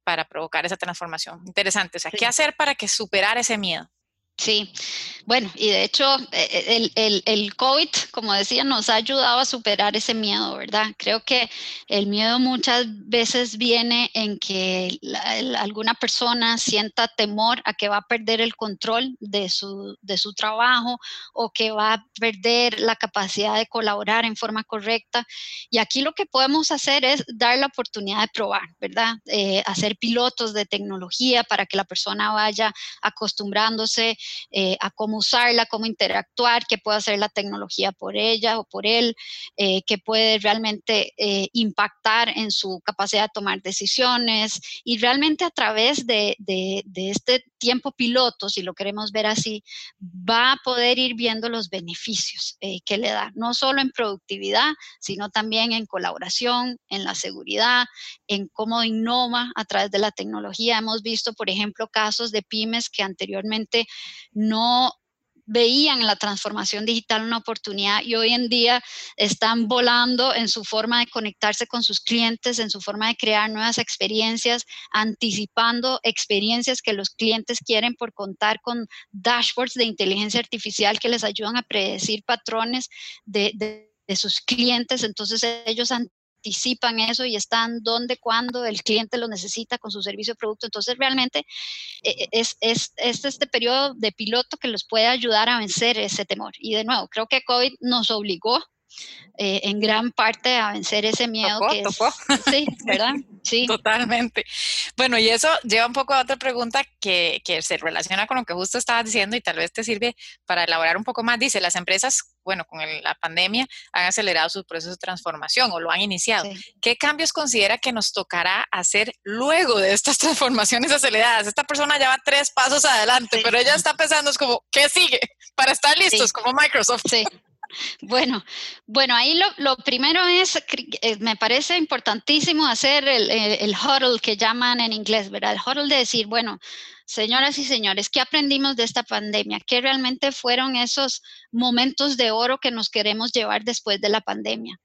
Para 0.06 0.24
provocar 0.24 0.64
esa 0.64 0.76
transformación. 0.76 1.42
Interesante. 1.44 1.96
O 1.96 2.00
sea, 2.00 2.12
¿qué 2.12 2.26
hacer 2.26 2.54
para 2.54 2.76
que 2.76 2.86
superar 2.86 3.38
ese 3.38 3.58
miedo? 3.58 3.90
Sí, 4.38 4.70
bueno, 5.24 5.50
y 5.56 5.70
de 5.70 5.82
hecho 5.84 6.04
eh, 6.30 6.90
el, 6.94 7.22
el, 7.24 7.56
COVID, 7.56 7.88
como 8.12 8.34
decía, 8.34 8.64
nos 8.64 8.90
ha 8.90 8.94
ayudado 8.96 9.40
a 9.40 9.44
superar 9.46 9.96
ese 9.96 10.14
miedo, 10.14 10.56
¿verdad? 10.56 10.92
Creo 10.98 11.24
que 11.24 11.50
el 11.88 12.06
miedo 12.06 12.38
muchas 12.38 12.84
veces 12.86 13.56
viene 13.56 14.10
en 14.14 14.38
que 14.38 15.00
alguna 15.58 15.94
persona 15.94 16.58
sienta 16.58 17.08
temor 17.08 17.62
a 17.64 17.72
que 17.72 17.88
va 17.88 17.96
a 17.96 18.06
perder 18.06 18.40
el 18.40 18.54
control 18.54 19.16
de 19.18 19.48
su, 19.48 19.96
de 20.02 20.18
su 20.18 20.34
trabajo 20.34 20.98
o 21.32 21.50
que 21.50 21.72
va 21.72 21.94
a 21.94 22.06
perder 22.20 22.78
la 22.78 22.94
capacidad 22.94 23.56
de 23.56 23.66
colaborar 23.66 24.24
en 24.26 24.36
forma 24.36 24.64
correcta. 24.64 25.26
Y 25.70 25.78
aquí 25.78 26.02
lo 26.02 26.12
que 26.12 26.26
podemos 26.26 26.70
hacer 26.70 27.04
es 27.04 27.24
dar 27.34 27.58
la 27.58 27.66
oportunidad 27.66 28.20
de 28.20 28.28
probar, 28.28 28.68
¿verdad? 28.78 29.14
Eh, 29.26 29.62
hacer 29.66 29.96
pilotos 29.96 30.52
de 30.52 30.66
tecnología 30.66 31.42
para 31.42 31.66
que 31.66 31.76
la 31.76 31.84
persona 31.84 32.32
vaya 32.32 32.72
acostumbrándose 33.02 34.16
eh, 34.50 34.76
a 34.80 34.90
cómo 34.90 35.18
usarla, 35.18 35.66
cómo 35.66 35.86
interactuar, 35.86 36.66
qué 36.66 36.78
puede 36.78 36.98
hacer 36.98 37.18
la 37.18 37.28
tecnología 37.28 37.92
por 37.92 38.16
ella 38.16 38.58
o 38.58 38.64
por 38.64 38.86
él, 38.86 39.16
eh, 39.56 39.82
qué 39.86 39.98
puede 39.98 40.38
realmente 40.38 41.12
eh, 41.16 41.48
impactar 41.52 42.28
en 42.28 42.50
su 42.50 42.80
capacidad 42.84 43.24
de 43.24 43.30
tomar 43.34 43.62
decisiones. 43.62 44.60
Y 44.84 44.98
realmente 44.98 45.44
a 45.44 45.50
través 45.50 46.06
de, 46.06 46.36
de, 46.38 46.84
este 47.10 47.44
tiempo 47.66 47.90
piloto, 47.90 48.48
si 48.48 48.62
lo 48.62 48.74
queremos 48.74 49.10
ver 49.10 49.26
así, 49.26 49.64
va 50.00 50.52
a 50.52 50.56
poder 50.62 51.00
ir 51.00 51.16
viendo 51.16 51.48
los 51.48 51.68
beneficios 51.68 52.56
que 52.60 52.96
le 52.96 53.10
da, 53.10 53.32
no 53.34 53.54
solo 53.54 53.80
en 53.80 53.90
productividad, 53.90 54.72
sino 55.00 55.30
también 55.30 55.72
en 55.72 55.84
colaboración, 55.84 56.78
en 56.88 57.02
la 57.02 57.16
seguridad, 57.16 57.86
en 58.28 58.46
cómo 58.52 58.84
innova 58.84 59.50
a 59.56 59.64
través 59.64 59.90
de 59.90 59.98
la 59.98 60.12
tecnología. 60.12 60.78
Hemos 60.78 61.02
visto, 61.02 61.32
por 61.32 61.50
ejemplo, 61.50 61.88
casos 61.88 62.30
de 62.30 62.42
pymes 62.42 62.88
que 62.88 63.02
anteriormente 63.02 63.86
no 64.30 64.92
veían 65.46 66.04
la 66.06 66.16
transformación 66.16 66.84
digital 66.84 67.22
una 67.22 67.38
oportunidad 67.38 68.02
y 68.02 68.16
hoy 68.16 68.32
en 68.32 68.48
día 68.48 68.82
están 69.16 69.68
volando 69.68 70.34
en 70.34 70.48
su 70.48 70.64
forma 70.64 71.00
de 71.00 71.06
conectarse 71.06 71.66
con 71.66 71.82
sus 71.82 72.00
clientes, 72.00 72.58
en 72.58 72.70
su 72.70 72.80
forma 72.80 73.08
de 73.08 73.16
crear 73.16 73.50
nuevas 73.50 73.78
experiencias, 73.78 74.64
anticipando 74.90 76.00
experiencias 76.02 76.82
que 76.82 76.92
los 76.92 77.10
clientes 77.10 77.60
quieren 77.64 77.94
por 77.94 78.12
contar 78.12 78.60
con 78.60 78.86
dashboards 79.12 79.74
de 79.74 79.84
inteligencia 79.84 80.40
artificial 80.40 80.98
que 80.98 81.08
les 81.08 81.24
ayudan 81.24 81.56
a 81.56 81.62
predecir 81.62 82.22
patrones 82.24 82.88
de, 83.24 83.52
de 84.06 84.16
sus 84.16 84.40
clientes. 84.40 85.02
Entonces 85.04 85.42
ellos 85.66 85.92
anticipan 86.46 87.00
eso 87.00 87.24
y 87.24 87.34
están 87.34 87.82
donde, 87.82 88.18
cuando 88.18 88.64
el 88.64 88.82
cliente 88.82 89.18
lo 89.18 89.26
necesita 89.26 89.78
con 89.78 89.90
su 89.90 90.00
servicio 90.00 90.34
o 90.34 90.36
producto. 90.36 90.66
Entonces, 90.66 90.96
realmente 90.96 91.40
eh, 92.02 92.14
eh, 92.18 92.28
es, 92.30 92.56
es, 92.60 92.92
es, 92.96 93.24
este 93.24 93.46
periodo 93.46 93.94
de 93.94 94.12
piloto 94.12 94.56
que 94.56 94.68
los 94.68 94.84
puede 94.84 95.06
ayudar 95.06 95.48
a 95.48 95.58
vencer 95.58 95.98
ese 95.98 96.24
temor. 96.24 96.52
Y 96.58 96.74
de 96.74 96.84
nuevo, 96.84 97.08
creo 97.08 97.26
que 97.26 97.42
COVID 97.42 97.74
nos 97.80 98.10
obligó 98.10 98.62
eh, 99.38 99.60
en 99.64 99.80
gran 99.80 100.12
parte 100.12 100.56
a 100.56 100.72
vencer 100.72 101.04
ese 101.04 101.28
miedo 101.28 101.60
que 101.70 101.82
sí, 102.50 102.66
¿verdad? 102.86 103.14
Sí. 103.42 103.66
Totalmente. 103.66 104.44
Bueno, 104.96 105.18
y 105.18 105.28
eso 105.28 105.48
lleva 105.62 105.86
un 105.86 105.92
poco 105.92 106.14
a 106.14 106.22
otra 106.22 106.36
pregunta 106.36 106.82
que, 107.00 107.42
que, 107.44 107.60
se 107.60 107.76
relaciona 107.76 108.26
con 108.26 108.38
lo 108.38 108.44
que 108.44 108.54
justo 108.54 108.78
estabas 108.78 109.04
diciendo 109.04 109.36
y 109.36 109.40
tal 109.40 109.56
vez 109.56 109.72
te 109.72 109.84
sirve 109.84 110.16
para 110.46 110.64
elaborar 110.64 110.96
un 110.96 111.04
poco 111.04 111.22
más. 111.22 111.38
Dice, 111.38 111.60
las 111.60 111.76
empresas, 111.76 112.34
bueno, 112.44 112.64
con 112.64 112.80
la 112.80 113.14
pandemia 113.14 113.66
han 113.92 114.06
acelerado 114.06 114.48
su 114.48 114.64
proceso 114.64 114.92
de 114.92 114.96
transformación 114.96 115.70
o 115.70 115.80
lo 115.80 115.90
han 115.90 116.00
iniciado. 116.00 116.48
¿Qué 116.80 116.96
cambios 116.96 117.32
considera 117.32 117.78
que 117.78 117.92
nos 117.92 118.12
tocará 118.12 118.66
hacer 118.72 119.12
luego 119.22 119.78
de 119.78 119.92
estas 119.92 120.16
transformaciones 120.18 120.90
aceleradas? 120.92 121.46
Esta 121.46 121.64
persona 121.64 121.98
ya 121.98 122.08
va 122.08 122.18
tres 122.24 122.50
pasos 122.50 122.84
adelante, 122.86 123.40
pero 123.44 123.58
ella 123.58 123.74
está 123.74 123.94
pensando, 123.94 124.30
es 124.30 124.38
como, 124.38 124.64
¿qué 124.70 124.88
sigue? 124.88 125.20
Para 125.54 125.72
estar 125.72 125.96
listos, 125.98 126.32
como 126.32 126.52
Microsoft. 126.58 127.02
Sí. 127.08 127.24
Bueno, 128.02 128.44
bueno, 128.86 129.14
ahí 129.14 129.40
lo, 129.58 129.76
primero 129.76 130.24
es, 130.26 130.56
eh, 130.56 131.16
me 131.20 131.36
parece 131.36 131.76
importantísimo 131.76 132.66
hacer 132.66 133.06
el, 133.08 133.30
el, 133.30 133.74
huddle 133.74 134.20
que 134.20 134.36
llaman 134.36 134.80
en 134.80 134.92
inglés, 134.92 135.30
¿verdad? 135.30 135.54
El 135.54 135.60
huddle 135.64 135.92
de 135.92 136.00
decir, 136.00 136.26
bueno, 136.26 136.58
señoras 137.04 137.58
y 137.58 137.64
señores, 137.64 138.10
¿qué 138.10 138.20
aprendimos 138.20 138.76
de 138.76 138.84
esta 138.84 139.02
pandemia? 139.02 139.60
¿Qué 139.66 139.80
realmente 139.80 140.32
fueron 140.32 140.76
esos 140.76 141.22
momentos 141.52 142.16
de 142.16 142.30
oro 142.30 142.58
que 142.58 142.70
nos 142.70 142.90
queremos 142.90 143.32
llevar 143.32 143.64
después 143.64 144.00
de 144.00 144.08
la 144.08 144.20
pandemia? 144.20 144.78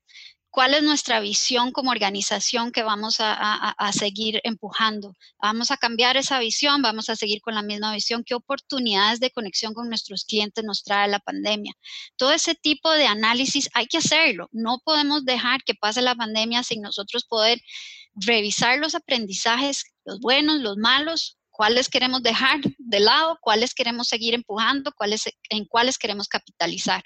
Cuál 0.52 0.74
es 0.74 0.84
nuestra 0.84 1.22
visión 1.22 1.72
como 1.72 1.92
organización 1.92 2.72
que 2.72 2.84
vamos 2.84 3.18
a, 3.20 3.92
seguir 3.94 4.42
empujando. 4.44 5.16
Vamos 5.42 5.72
a 5.72 5.78
cambiar 5.78 6.18
esa 6.18 6.40
visión, 6.40 6.82
vamos 6.82 7.10
a 7.10 7.16
seguir 7.16 7.42
con 7.42 7.56
la 7.56 7.62
misma 7.62 7.94
visión, 7.94 8.24
qué 8.26 8.36
oportunidades 8.36 9.20
de 9.20 9.32
conexión 9.32 9.74
con 9.74 9.88
nuestros 9.88 10.26
clientes 10.26 10.64
nos 10.64 10.84
trae 10.84 11.08
la 11.08 11.20
pandemia. 11.20 11.74
Todo 12.18 12.32
ese 12.32 12.54
tipo 12.54 12.92
de 12.92 13.08
análisis 13.08 13.70
hay 13.74 13.88
que 13.88 13.98
hacerlo. 13.98 14.50
No 14.52 14.80
podemos 14.84 15.24
dejar 15.24 15.64
que 15.64 15.74
pase 15.74 16.02
la 16.02 16.16
pandemia 16.16 16.64
sin 16.64 16.82
nosotros 16.82 17.26
poder 17.26 17.62
revisar 18.14 18.78
los 18.78 18.94
aprendizajes, 18.94 19.86
los 20.04 20.20
buenos, 20.20 20.60
los 20.60 20.76
malos, 20.78 21.38
cuáles 21.50 21.88
queremos 21.88 22.24
dejar 22.24 22.60
de 22.78 23.00
lado, 23.00 23.38
cuáles 23.40 23.74
queremos 23.74 24.08
seguir 24.10 24.34
empujando, 24.34 24.92
cuáles, 24.92 25.24
en 25.50 25.66
cuáles 25.66 25.98
queremos 25.98 26.28
capitalizar. 26.28 27.04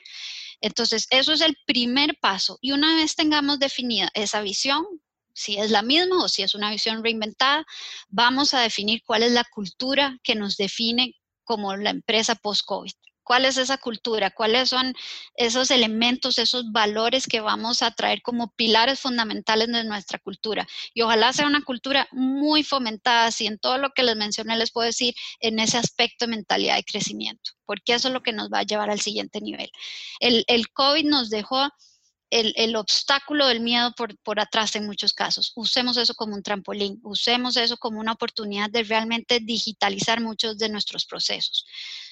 Entonces, 0.66 1.05
eso 1.11 1.32
es 1.32 1.41
el 1.41 1.55
primer 1.68 2.18
paso. 2.20 2.57
Y 2.59 2.72
una 2.72 2.95
vez 2.95 3.16
tengamos 3.16 3.59
definida 3.59 4.09
esa 4.16 4.41
visión, 4.41 4.84
si 5.32 5.57
es 5.57 5.70
la 5.70 5.84
misma 5.84 6.24
o 6.24 6.28
si 6.28 6.41
es 6.41 6.55
una 6.55 6.72
visión 6.72 7.03
reinventada, 7.03 7.68
vamos 8.07 8.55
a 8.55 8.61
definir 8.61 9.03
cuál 9.05 9.22
es 9.22 9.32
la 9.32 9.43
cultura 9.43 10.18
que 10.24 10.34
nos 10.34 10.57
define 10.57 11.13
como 11.43 11.76
la 11.76 11.91
empresa 11.91 12.34
post-COVID. 12.34 12.93
¿Cuál 13.26 13.45
es 13.45 13.57
esa 13.57 13.80
cultura? 13.80 14.30
¿Cuáles 14.30 14.69
son 14.69 14.93
esos 15.36 15.71
elementos, 15.71 16.38
esos 16.38 16.71
valores 16.71 17.26
que 17.26 17.41
vamos 17.41 17.82
a 17.82 17.89
traer 17.89 18.21
como 18.21 18.53
pilares 18.53 18.99
fundamentales 18.99 19.67
de 19.67 19.84
nuestra 19.84 20.19
cultura? 20.19 20.67
Y 20.93 21.01
ojalá 21.01 21.34
sea 21.34 21.47
una 21.47 21.63
cultura 21.63 22.07
muy 22.11 22.63
fomentada, 22.63 23.32
si 23.32 23.47
en 23.47 23.57
todo 23.57 23.80
lo 23.80 23.89
que 23.89 24.03
les 24.03 24.15
mencioné 24.15 24.55
les 24.55 24.71
puedo 24.71 24.86
decir, 24.86 25.15
en 25.39 25.57
ese 25.57 25.78
aspecto 25.78 26.26
de 26.26 26.36
mentalidad 26.36 26.78
y 26.78 26.84
crecimiento, 26.84 27.51
porque 27.65 27.95
eso 27.95 28.09
es 28.09 28.13
lo 28.13 28.21
que 28.21 28.32
nos 28.32 28.49
va 28.49 28.59
a 28.59 28.63
llevar 28.63 28.91
al 28.91 29.01
siguiente 29.01 29.41
nivel. 29.41 29.71
El, 30.19 30.43
el 30.47 30.69
COVID 30.69 31.05
nos 31.05 31.32
dejó 31.32 31.67
el, 32.30 32.76
obstáculo 32.76 33.47
del 33.47 33.61
miedo 33.61 33.93
por, 34.23 34.39
atrás 34.39 34.76
en 34.76 34.86
muchos 34.86 35.13
casos. 35.13 35.51
Usemos 35.55 35.97
eso 35.97 36.13
como 36.15 36.36
un 36.36 36.43
trampolín, 36.43 36.99
usemos 37.03 37.57
eso 37.57 37.78
como 37.78 37.99
una 37.99 38.13
oportunidad 38.13 38.69
de 38.69 38.84
realmente 38.84 39.39
digitalizar 39.39 40.21
muchos 40.21 40.57
de 40.57 40.69
nuestros 40.69 41.05
procesos. 41.05 41.65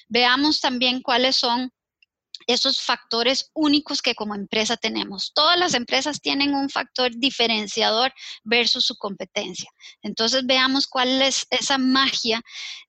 Veamos 0.08 0.60
también 0.60 1.02
cuáles 1.02 1.36
son 1.36 1.70
esos 2.46 2.82
factores 2.82 3.50
únicos 3.54 4.02
que 4.02 4.14
como 4.14 4.34
empresa 4.34 4.76
tenemos. 4.76 5.32
Todas 5.32 5.58
las 5.58 5.72
empresas 5.72 6.20
tienen 6.20 6.54
un 6.54 6.68
factor 6.68 7.10
diferenciador 7.16 8.12
versus 8.42 8.84
su 8.84 8.96
competencia. 8.96 9.70
Entonces 10.02 10.44
veamos 10.44 10.86
cuál 10.86 11.22
es 11.22 11.46
esa 11.50 11.78
magia 11.78 12.42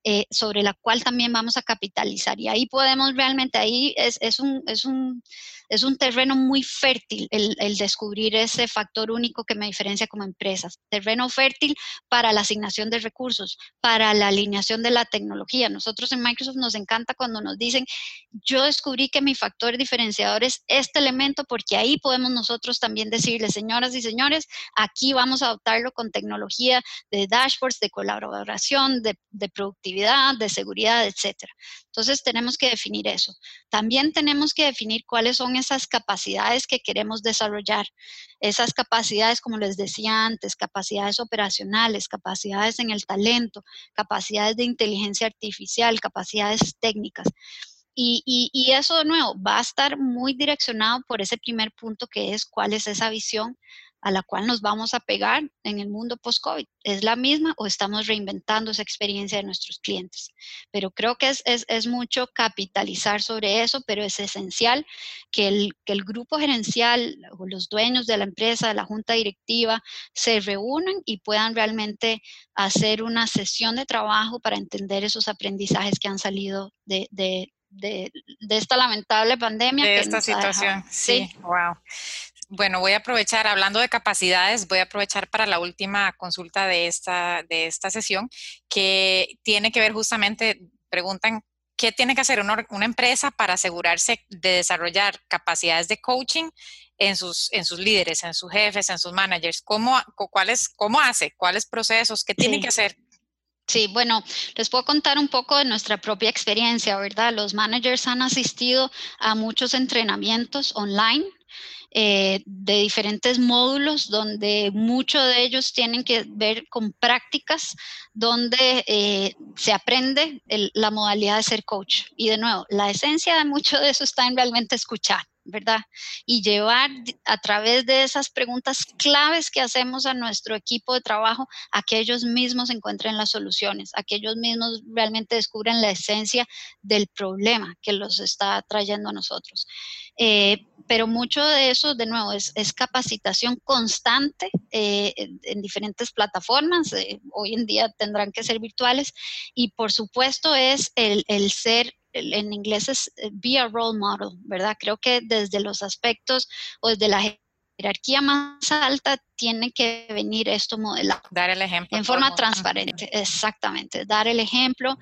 eh, 0.03 0.25
sobre 0.29 0.61
la 0.63 0.73
cual 0.73 1.03
también 1.03 1.31
vamos 1.31 1.57
a 1.57 1.61
capitalizar. 1.61 2.39
Y 2.39 2.47
ahí 2.47 2.65
podemos 2.65 3.15
realmente, 3.15 3.57
ahí 3.57 3.93
es, 3.97 4.17
es 4.19 4.39
un 4.39 5.21
es 5.69 5.83
un 5.83 5.97
terreno 5.97 6.35
muy 6.35 6.63
fértil 6.63 7.27
el, 7.31 7.77
descubrir 7.77 8.35
ese 8.35 8.67
factor 8.67 9.11
único 9.11 9.43
que 9.43 9.55
me 9.55 9.65
diferencia 9.65 10.07
como 10.07 10.23
empresa. 10.23 10.69
Terreno 10.89 11.29
fértil 11.29 11.75
para 12.07 12.31
la 12.33 12.41
asignación 12.41 12.89
de 12.89 12.99
recursos, 12.99 13.57
para 13.81 14.13
la 14.13 14.27
alineación 14.27 14.83
de 14.83 14.91
la 14.91 15.05
tecnología. 15.05 15.69
Nosotros 15.69 16.11
en 16.11 16.21
Microsoft 16.21 16.55
nos 16.55 16.75
encanta 16.75 17.13
cuando 17.13 17.41
nos 17.41 17.57
dicen, 17.57 17.85
yo 18.31 18.63
descubrí 18.63 19.09
que 19.09 19.21
mi 19.21 19.35
factor 19.35 19.77
diferenciador 19.77 20.43
es 20.43 20.63
este 20.67 20.99
elemento 20.99 21.43
porque 21.43 21.77
ahí 21.77 21.97
podemos 21.97 22.31
nosotros 22.31 22.79
también 22.79 23.09
decirles, 23.09 23.53
señoras 23.53 23.95
y 23.95 24.01
señores, 24.01 24.47
aquí 24.75 25.13
vamos 25.13 25.41
a 25.41 25.47
adoptarlo 25.47 25.91
con 25.91 26.11
tecnología 26.11 26.81
de 27.11 27.27
dashboards, 27.27 27.79
de 27.79 27.89
colaboración, 27.89 29.01
de, 29.01 29.17
de 29.29 29.49
productividad, 29.49 30.35
de 30.37 30.49
seguridad, 30.49 31.05
etcétera. 31.05 31.51
Entonces 31.87 32.23
tenemos 32.23 32.57
que 32.57 32.69
definir 32.69 33.07
eso. 33.07 33.33
También 33.69 34.11
tenemos 34.11 34.53
que 34.53 34.65
definir 34.65 35.03
cuáles 35.05 35.37
son 35.37 35.54
esas 35.55 35.87
capacidades 35.87 36.67
que 36.67 36.79
queremos 36.79 37.21
desarrollar. 37.21 37.85
Esas 38.39 38.73
capacidades, 38.73 39.41
como 39.41 39.57
les 39.57 39.77
decía 39.77 40.25
antes, 40.25 40.55
capacidades 40.55 41.19
operacionales, 41.19 42.07
capacidades 42.07 42.79
en 42.79 42.91
el 42.91 43.05
talento, 43.05 43.63
capacidades 43.93 44.55
de 44.55 44.63
inteligencia 44.63 45.27
artificial, 45.27 45.99
capacidades 45.99 46.75
técnicas. 46.79 47.27
Y, 47.97 48.71
eso 48.73 48.97
de 48.97 49.05
nuevo 49.05 49.35
va 49.41 49.57
a 49.57 49.61
estar 49.61 49.97
muy 49.97 50.33
direccionado 50.33 51.01
por 51.07 51.21
ese 51.21 51.37
primer 51.37 51.71
punto 51.71 52.07
que 52.07 52.33
es 52.33 52.45
cuál 52.45 52.73
es 52.73 52.87
esa 52.87 53.09
visión 53.09 53.57
a 54.05 54.11
la 54.11 54.21
cual 54.21 54.45
nos 54.45 54.61
vamos 54.61 54.93
a 54.93 54.99
pegar 54.99 55.49
en 55.63 55.79
el 55.79 55.89
mundo 55.89 56.15
post-COVID? 56.17 56.65
¿Es 56.83 57.03
la 57.03 57.15
misma 57.15 57.55
o 57.57 57.65
estamos 57.65 58.05
reinventando 58.05 58.69
esa 58.69 58.83
experiencia 58.83 59.39
de 59.39 59.43
nuestros 59.43 59.79
clientes? 59.79 60.29
Pero 60.69 60.91
creo 60.91 61.15
que 61.15 61.29
es, 61.29 61.41
es, 61.45 61.65
es 61.67 61.87
mucho 61.87 62.27
capitalizar 62.27 63.23
sobre 63.23 63.63
eso, 63.63 63.81
pero 63.87 64.03
es 64.03 64.19
esencial 64.19 64.85
que 65.31 65.47
el, 65.47 65.73
que 65.85 65.93
el 65.93 66.03
grupo 66.03 66.37
gerencial 66.37 67.17
o 67.39 67.47
los 67.47 67.67
dueños 67.67 68.05
de 68.05 68.17
la 68.17 68.25
empresa, 68.25 68.75
la 68.75 68.85
junta 68.85 69.13
directiva, 69.13 69.81
se 70.13 70.39
reúnan 70.39 71.01
y 71.03 71.21
puedan 71.21 71.55
realmente 71.55 72.21
hacer 72.53 73.01
una 73.01 73.25
sesión 73.25 73.75
de 73.75 73.87
trabajo 73.87 74.39
para 74.39 74.57
entender 74.57 75.03
esos 75.03 75.27
aprendizajes 75.27 75.97
que 75.99 76.09
han 76.09 76.19
salido 76.19 76.71
de, 76.85 77.07
de, 77.09 77.51
de, 77.69 78.11
de, 78.39 78.57
esta 78.57 78.77
lamentable 78.77 79.35
pandemia. 79.35 79.83
De 79.83 79.97
esta 79.97 80.21
situación, 80.21 80.83
sí, 80.91 81.27
wow. 81.41 81.73
Bueno, 82.47 82.79
voy 82.79 82.91
a 82.91 82.97
aprovechar, 82.97 83.47
hablando 83.47 83.79
de 83.79 83.89
capacidades, 83.89 84.67
voy 84.67 84.77
a 84.77 84.83
aprovechar 84.83 85.29
para 85.29 85.47
la 85.47 85.59
última 85.59 86.13
consulta 86.13 86.67
de 86.67 86.87
esta, 86.87 87.43
de 87.49 87.65
esta 87.65 87.89
sesión, 87.89 88.29
que 88.69 89.39
tiene 89.43 89.71
que 89.71 89.79
ver 89.79 89.93
justamente, 89.93 90.61
preguntan, 90.89 91.41
¿qué 91.75 91.91
tiene 91.91 92.13
que 92.13 92.21
hacer 92.21 92.39
una, 92.39 92.65
empresa 92.85 93.31
para 93.31 93.55
asegurarse 93.55 94.23
de 94.29 94.49
desarrollar 94.49 95.19
capacidades 95.27 95.87
de 95.87 95.99
coaching 95.99 96.49
en 96.97 97.15
sus, 97.15 97.51
en 97.51 97.65
sus 97.65 97.79
líderes, 97.79 98.23
en 98.23 98.35
sus 98.35 98.51
jefes, 98.51 98.89
en 98.91 98.99
sus 98.99 99.11
managers? 99.11 99.61
¿Cómo, 99.63 99.99
cuáles, 100.29 100.69
cómo 100.69 100.99
hace? 100.99 101.33
¿Cuáles 101.35 101.65
procesos? 101.65 102.23
¿Qué 102.23 102.35
tiene 102.35 102.59
que 102.59 102.67
hacer? 102.67 102.95
Sí, 103.67 103.87
bueno, 103.91 104.23
les 104.53 104.69
puedo 104.69 104.85
contar 104.85 105.17
un 105.17 105.27
poco 105.27 105.57
de 105.57 105.65
nuestra 105.65 105.97
propia 105.97 106.29
experiencia, 106.29 106.97
¿verdad? 106.97 107.33
Los 107.33 107.55
managers 107.55 108.05
han 108.05 108.21
asistido 108.21 108.91
a 109.17 109.33
muchos 109.33 109.73
entrenamientos 109.73 110.75
online 110.75 111.25
eh, 111.97 112.43
de 112.45 112.73
diferentes 112.81 113.39
módulos 113.39 114.09
donde 114.09 114.69
muchos 114.73 115.25
de 115.27 115.43
ellos 115.43 115.71
tienen 115.71 116.03
que 116.03 116.25
ver 116.27 116.67
con 116.67 116.91
prácticas 116.91 117.73
donde 118.13 118.83
eh, 118.85 119.33
se 119.55 119.71
aprende 119.71 120.43
la 120.73 120.91
modalidad 120.91 121.37
de 121.37 121.43
ser 121.43 121.63
coach. 121.63 122.03
Y 122.17 122.27
de 122.27 122.37
nuevo, 122.37 122.65
la 122.69 122.89
esencia 122.89 123.37
de 123.37 123.45
mucho 123.45 123.79
de 123.79 123.91
eso 123.91 124.03
está 124.03 124.27
en 124.27 124.35
realmente 124.35 124.75
escuchar. 124.75 125.21
¿verdad? 125.45 125.81
Y 126.25 126.41
llevar 126.41 126.89
a 127.23 127.37
través 127.37 127.85
de 127.85 128.03
esas 128.03 128.29
preguntas 128.29 128.85
claves 128.97 129.51
que 129.51 129.61
hacemos 129.61 130.07
a 130.07 130.15
nuestro 130.15 130.55
equipo 130.55 130.95
de 130.95 131.01
trabajo 131.01 131.47
a 131.71 131.83
que 131.83 131.99
ellos 131.99 132.23
mismos 132.23 132.71
encuentren 132.71 133.15
las 133.15 133.29
soluciones, 133.29 133.91
a 133.93 134.01
que 134.01 134.15
ellos 134.15 134.35
mismos 134.37 134.81
realmente 134.91 135.35
descubren 135.35 135.81
la 135.81 135.91
esencia 135.91 136.47
del 136.81 137.07
problema 137.07 137.75
que 137.81 137.93
los 137.93 138.19
está 138.19 138.63
trayendo 138.67 139.09
a 139.09 139.13
nosotros. 139.13 139.67
Eh, 140.17 140.65
pero 140.87 141.07
mucho 141.07 141.43
de 141.43 141.71
eso, 141.71 141.95
de 141.95 142.05
nuevo, 142.05 142.31
es, 142.31 142.53
capacitación 142.73 143.57
constante 143.63 144.49
eh, 144.71 145.13
en, 145.17 145.61
diferentes 145.61 146.11
plataformas. 146.11 146.93
Eh, 146.93 147.19
hoy 147.31 147.53
en 147.55 147.65
día 147.65 147.89
tendrán 147.97 148.31
que 148.31 148.43
ser 148.43 148.59
virtuales. 148.59 149.13
Y 149.53 149.71
por 149.71 149.91
supuesto 149.91 150.53
es 150.53 150.91
el, 150.95 151.23
el 151.27 151.51
ser 151.51 151.93
en 152.15 152.53
inglés 152.53 152.89
es 152.89 153.11
eh, 153.17 153.29
be 153.31 153.59
a 153.59 153.67
role 153.67 153.97
model, 153.99 154.37
¿verdad? 154.45 154.77
Creo 154.79 154.97
que 154.97 155.21
desde 155.21 155.59
los 155.59 155.83
aspectos 155.83 156.47
o 156.81 156.89
desde 156.89 157.09
la 157.09 157.21
jerarquía 157.77 158.21
más 158.21 158.71
alta 158.71 159.17
tiene 159.35 159.71
que 159.71 160.07
venir 160.09 160.47
esto 160.47 160.77
modelado. 160.77 161.21
Dar 161.29 161.49
el 161.49 161.61
ejemplo. 161.61 161.97
En 161.97 162.05
forma 162.05 162.33
transparente, 162.35 163.09
exactamente. 163.11 164.05
Dar 164.05 164.27
el 164.27 164.39
ejemplo 164.39 164.97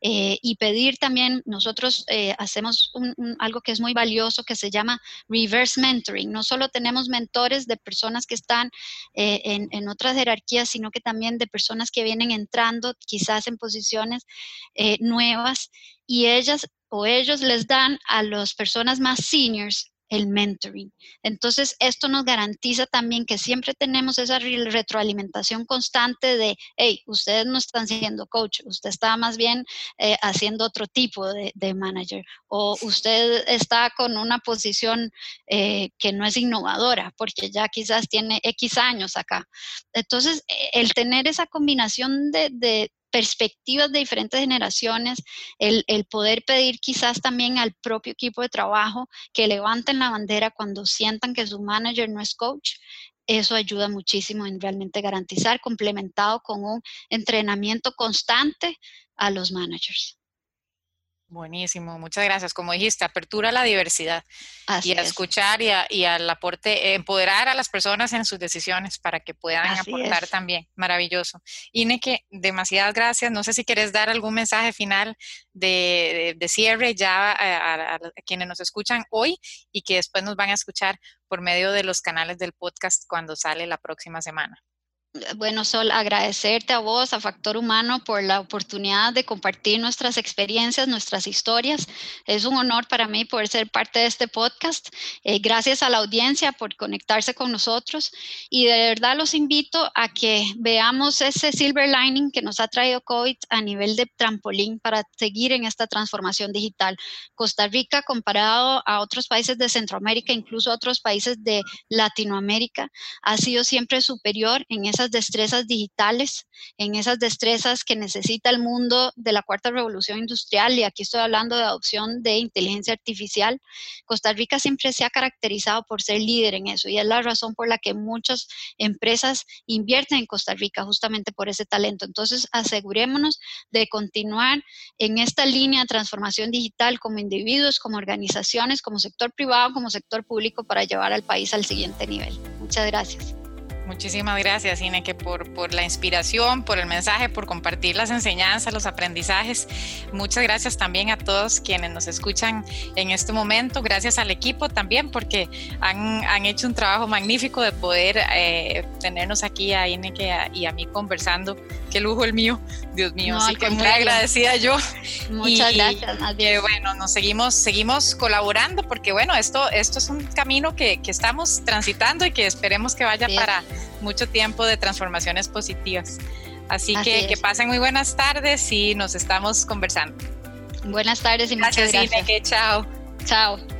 eh, 0.00 0.38
y 0.42 0.56
pedir 0.56 0.98
también, 0.98 1.42
nosotros 1.46 2.04
eh, 2.08 2.34
hacemos 2.38 2.92
algo 3.38 3.62
que 3.62 3.72
es 3.72 3.80
muy 3.80 3.94
valioso 3.94 4.44
que 4.44 4.56
se 4.56 4.70
llama 4.70 5.00
reverse 5.28 5.80
mentoring. 5.80 6.30
No 6.30 6.42
solo 6.42 6.68
tenemos 6.68 7.08
mentores 7.08 7.66
de 7.66 7.78
personas 7.78 8.26
que 8.26 8.34
están 8.34 8.70
en, 9.14 9.68
en, 9.70 9.88
otras 9.88 10.14
jerarquías, 10.14 10.68
sino 10.68 10.90
que 10.90 11.00
también 11.00 11.38
de 11.38 11.46
personas 11.46 11.90
que 11.90 12.04
vienen 12.04 12.30
entrando 12.30 12.94
quizás 13.06 13.46
en 13.46 13.56
posiciones 13.56 14.24
nuevas 15.00 15.70
y 16.06 16.26
ellas 16.26 16.66
o 16.90 17.06
ellos 17.06 17.40
les 17.40 17.66
dan 17.66 17.98
a 18.06 18.22
las 18.22 18.54
personas 18.54 19.00
más 19.00 19.20
seniors 19.24 19.90
el 20.08 20.26
mentoring. 20.26 20.92
Entonces, 21.22 21.76
esto 21.78 22.08
nos 22.08 22.24
garantiza 22.24 22.86
también 22.86 23.24
que 23.24 23.38
siempre 23.38 23.74
tenemos 23.74 24.18
esa 24.18 24.38
retroalimentación 24.38 25.64
constante 25.64 26.36
de, 26.36 26.56
hey, 26.76 27.02
ustedes 27.06 27.46
no 27.46 27.58
están 27.58 27.86
siendo 27.86 28.26
coach, 28.26 28.60
usted 28.64 28.90
está 28.90 29.16
más 29.16 29.36
bien 29.36 29.64
eh, 29.98 30.16
haciendo 30.22 30.64
otro 30.64 30.86
tipo 30.86 31.26
de, 31.32 31.52
manager 31.74 32.24
o 32.46 32.76
usted 32.80 33.44
está 33.46 33.90
con 33.94 34.16
una 34.16 34.38
posición 34.38 35.10
eh, 35.46 35.90
que 35.98 36.12
no 36.14 36.24
es 36.24 36.36
innovadora 36.38 37.12
porque 37.16 37.50
ya 37.50 37.68
quizás 37.68 38.08
tiene 38.08 38.40
X 38.42 38.78
años 38.78 39.16
acá. 39.16 39.46
Entonces, 39.92 40.42
el 40.72 40.94
tener 40.94 41.28
esa 41.28 41.46
combinación 41.46 42.30
de, 42.30 42.90
perspectivas 43.10 43.90
de 43.92 44.00
diferentes 44.00 44.40
generaciones, 44.40 45.22
el, 45.58 45.84
el, 45.86 46.04
poder 46.04 46.44
pedir 46.44 46.78
quizás 46.80 47.20
también 47.20 47.58
al 47.58 47.74
propio 47.74 48.12
equipo 48.12 48.42
de 48.42 48.48
trabajo 48.48 49.08
que 49.32 49.48
levanten 49.48 49.98
la 49.98 50.10
bandera 50.10 50.50
cuando 50.50 50.86
sientan 50.86 51.34
que 51.34 51.46
su 51.46 51.60
manager 51.60 52.08
no 52.08 52.20
es 52.20 52.34
coach, 52.34 52.72
eso 53.26 53.54
ayuda 53.54 53.88
muchísimo 53.88 54.46
en 54.46 54.60
realmente 54.60 55.02
garantizar, 55.02 55.60
complementado 55.60 56.40
con 56.40 56.64
un 56.64 56.82
entrenamiento 57.10 57.92
constante 57.92 58.78
a 59.16 59.30
los 59.30 59.52
managers. 59.52 60.17
Buenísimo, 61.30 61.98
muchas 61.98 62.24
gracias. 62.24 62.54
Como 62.54 62.72
dijiste, 62.72 63.04
apertura 63.04 63.50
a 63.50 63.52
la 63.52 63.62
diversidad 63.62 64.24
y 64.82 64.96
a 64.96 65.02
escuchar 65.02 65.60
y, 65.60 66.04
al 66.06 66.30
aporte, 66.30 66.94
empoderar 66.94 67.48
a 67.48 67.54
las 67.54 67.68
personas 67.68 68.14
en 68.14 68.24
sus 68.24 68.38
decisiones 68.38 68.98
para 68.98 69.20
que 69.20 69.34
puedan 69.34 69.78
aportar 69.78 70.26
también. 70.26 70.66
Maravilloso. 70.74 71.42
Ineke, 71.72 72.24
demasiadas 72.30 72.94
gracias. 72.94 73.30
No 73.30 73.44
sé 73.44 73.52
si 73.52 73.66
quieres 73.66 73.92
dar 73.92 74.08
algún 74.08 74.32
mensaje 74.32 74.72
final 74.72 75.16
de, 75.52 76.34
cierre 76.48 76.94
ya 76.94 77.32
a, 77.32 77.98
quienes 78.24 78.48
nos 78.48 78.60
escuchan 78.60 79.04
hoy 79.10 79.38
y 79.70 79.82
que 79.82 79.96
después 79.96 80.24
nos 80.24 80.34
van 80.34 80.48
a 80.48 80.54
escuchar 80.54 80.98
por 81.28 81.42
medio 81.42 81.72
de 81.72 81.84
los 81.84 82.00
canales 82.00 82.38
del 82.38 82.54
podcast 82.54 83.04
cuando 83.06 83.36
sale 83.36 83.66
la 83.66 83.76
próxima 83.76 84.22
semana. 84.22 84.56
Bueno, 85.36 85.64
Sol, 85.64 85.90
agradecerte 85.90 86.74
a 86.74 86.80
vos, 86.80 87.14
a 87.14 87.20
Factor 87.20 87.56
Humano, 87.56 88.04
por 88.04 88.22
la 88.22 88.40
oportunidad 88.40 89.14
de 89.14 89.24
compartir 89.24 89.80
nuestras 89.80 90.18
experiencias, 90.18 90.86
nuestras 90.86 91.26
historias. 91.26 91.86
Es 92.26 92.44
un 92.44 92.54
honor 92.58 92.86
para 92.88 93.08
mí 93.08 93.24
poder 93.24 93.48
ser 93.48 93.70
parte 93.70 94.00
de 94.00 94.06
este 94.06 94.28
podcast. 94.28 94.88
Eh, 95.24 95.38
gracias 95.38 95.82
a 95.82 95.88
la 95.88 95.98
audiencia 95.98 96.52
por 96.52 96.76
conectarse 96.76 97.32
con 97.32 97.50
nosotros 97.50 98.12
y 98.50 98.66
de 98.66 98.76
verdad 98.88 99.16
los 99.16 99.32
invito 99.32 99.90
a 99.94 100.12
que 100.12 100.52
veamos 100.58 101.22
ese 101.22 101.52
silver 101.52 101.88
lining 101.88 102.30
que 102.30 102.42
nos 102.42 102.60
ha 102.60 102.68
traído 102.68 103.00
COVID 103.00 103.36
a 103.48 103.62
nivel 103.62 103.96
de 103.96 104.06
trampolín 104.14 104.78
para 104.78 105.04
seguir 105.16 105.52
en 105.52 105.64
esta 105.64 105.86
transformación 105.86 106.52
digital. 106.52 106.98
Costa 107.34 107.66
Rica, 107.66 108.02
comparado 108.02 108.82
a 108.84 109.00
otros 109.00 109.26
países 109.26 109.56
de 109.56 109.70
Centroamérica, 109.70 110.34
incluso 110.34 110.70
otros 110.70 111.00
países 111.00 111.42
de 111.42 111.62
Latinoamérica, 111.88 112.88
ha 113.22 113.38
sido 113.38 113.64
siempre 113.64 114.02
superior 114.02 114.66
en 114.68 114.84
esas 114.98 115.10
destrezas 115.12 115.66
digitales, 115.66 116.46
en 116.76 116.96
esas 116.96 117.18
destrezas 117.18 117.84
que 117.84 117.94
necesita 117.94 118.50
el 118.50 118.58
mundo 118.58 119.12
de 119.14 119.32
la 119.32 119.42
cuarta 119.42 119.70
revolución 119.70 120.18
industrial, 120.18 120.76
y 120.76 120.82
aquí 120.82 121.02
estoy 121.02 121.20
hablando 121.20 121.56
de 121.56 121.62
adopción 121.62 122.22
de 122.22 122.38
inteligencia 122.38 122.94
artificial, 122.94 123.60
Costa 124.04 124.32
Rica 124.32 124.58
siempre 124.58 124.92
se 124.92 125.04
ha 125.04 125.10
caracterizado 125.10 125.84
por 125.84 126.02
ser 126.02 126.20
líder 126.20 126.54
en 126.54 126.66
eso 126.66 126.88
y 126.88 126.98
es 126.98 127.06
la 127.06 127.22
razón 127.22 127.54
por 127.54 127.68
la 127.68 127.78
que 127.78 127.94
muchas 127.94 128.48
empresas 128.76 129.44
invierten 129.66 130.18
en 130.18 130.26
Costa 130.26 130.54
Rica 130.54 130.84
justamente 130.84 131.30
por 131.32 131.48
ese 131.48 131.64
talento. 131.64 132.04
Entonces, 132.04 132.48
asegurémonos 132.52 133.38
de 133.70 133.86
continuar 133.88 134.62
en 134.98 135.18
esta 135.18 135.46
línea 135.46 135.82
de 135.82 135.86
transformación 135.86 136.50
digital 136.50 136.98
como 136.98 137.18
individuos, 137.18 137.78
como 137.78 137.98
organizaciones, 137.98 138.82
como 138.82 138.98
sector 138.98 139.32
privado, 139.32 139.72
como 139.72 139.90
sector 139.90 140.24
público 140.24 140.64
para 140.64 140.84
llevar 140.84 141.12
al 141.12 141.22
país 141.22 141.54
al 141.54 141.64
siguiente 141.64 142.06
nivel. 142.06 142.36
Muchas 142.58 142.86
gracias. 142.86 143.37
Muchísimas 143.88 144.38
gracias, 144.38 144.82
Ineke, 144.82 145.14
por, 145.14 145.50
por 145.54 145.72
la 145.72 145.82
inspiración, 145.82 146.62
por 146.62 146.78
el 146.78 146.84
mensaje, 146.84 147.30
por 147.30 147.46
compartir 147.46 147.96
las 147.96 148.10
enseñanzas, 148.10 148.74
los 148.74 148.84
aprendizajes. 148.84 149.66
Muchas 150.12 150.42
gracias 150.42 150.76
también 150.76 151.10
a 151.10 151.16
todos 151.16 151.58
quienes 151.58 151.90
nos 151.92 152.06
escuchan 152.06 152.66
en 152.96 153.10
este 153.10 153.32
momento. 153.32 153.80
Gracias 153.80 154.18
al 154.18 154.30
equipo 154.30 154.68
también, 154.68 155.10
porque 155.10 155.48
han, 155.80 156.22
han 156.24 156.44
hecho 156.44 156.66
un 156.66 156.74
trabajo 156.74 157.08
magnífico 157.08 157.62
de 157.62 157.72
poder 157.72 158.18
eh, 158.34 158.84
tenernos 159.00 159.42
aquí 159.42 159.72
a 159.72 159.88
Ineke 159.88 160.36
y 160.52 160.66
a 160.66 160.72
mí 160.72 160.84
conversando. 160.84 161.56
Qué 161.90 162.00
lujo 162.00 162.26
el 162.26 162.34
mío, 162.34 162.60
Dios 162.92 163.14
mío. 163.14 163.38
Así 163.38 163.56
que 163.56 163.70
muy 163.70 163.86
agradecida 163.86 164.56
yo. 164.56 164.76
Muchas 165.30 165.74
gracias. 165.74 166.18
Que 166.36 166.60
bueno, 166.60 166.94
nos 166.94 167.10
seguimos, 167.10 167.54
seguimos 167.54 168.14
colaborando, 168.14 168.82
porque 168.82 169.12
bueno, 169.12 169.34
esto, 169.34 169.70
esto 169.70 169.98
es 169.98 170.10
un 170.10 170.24
camino 170.24 170.76
que, 170.76 171.00
que 171.00 171.10
estamos 171.10 171.64
transitando 171.64 172.26
y 172.26 172.32
que 172.32 172.46
esperemos 172.46 172.94
que 172.94 173.04
vaya 173.04 173.28
para 173.34 173.64
mucho 174.00 174.28
tiempo 174.28 174.64
de 174.64 174.76
transformaciones 174.76 175.48
positivas. 175.48 176.18
Así, 176.68 176.94
que 177.02 177.26
que 177.26 177.36
pasen 177.36 177.68
muy 177.68 177.78
buenas 177.78 178.16
tardes 178.16 178.70
y 178.72 178.94
nos 178.94 179.14
estamos 179.14 179.64
conversando. 179.64 180.14
Buenas 180.84 181.20
tardes 181.20 181.50
y 181.50 181.56
muchas 181.56 181.92
gracias. 181.92 182.10
gracias. 182.10 182.42
chao. 182.50 182.86
Chao. 183.24 183.77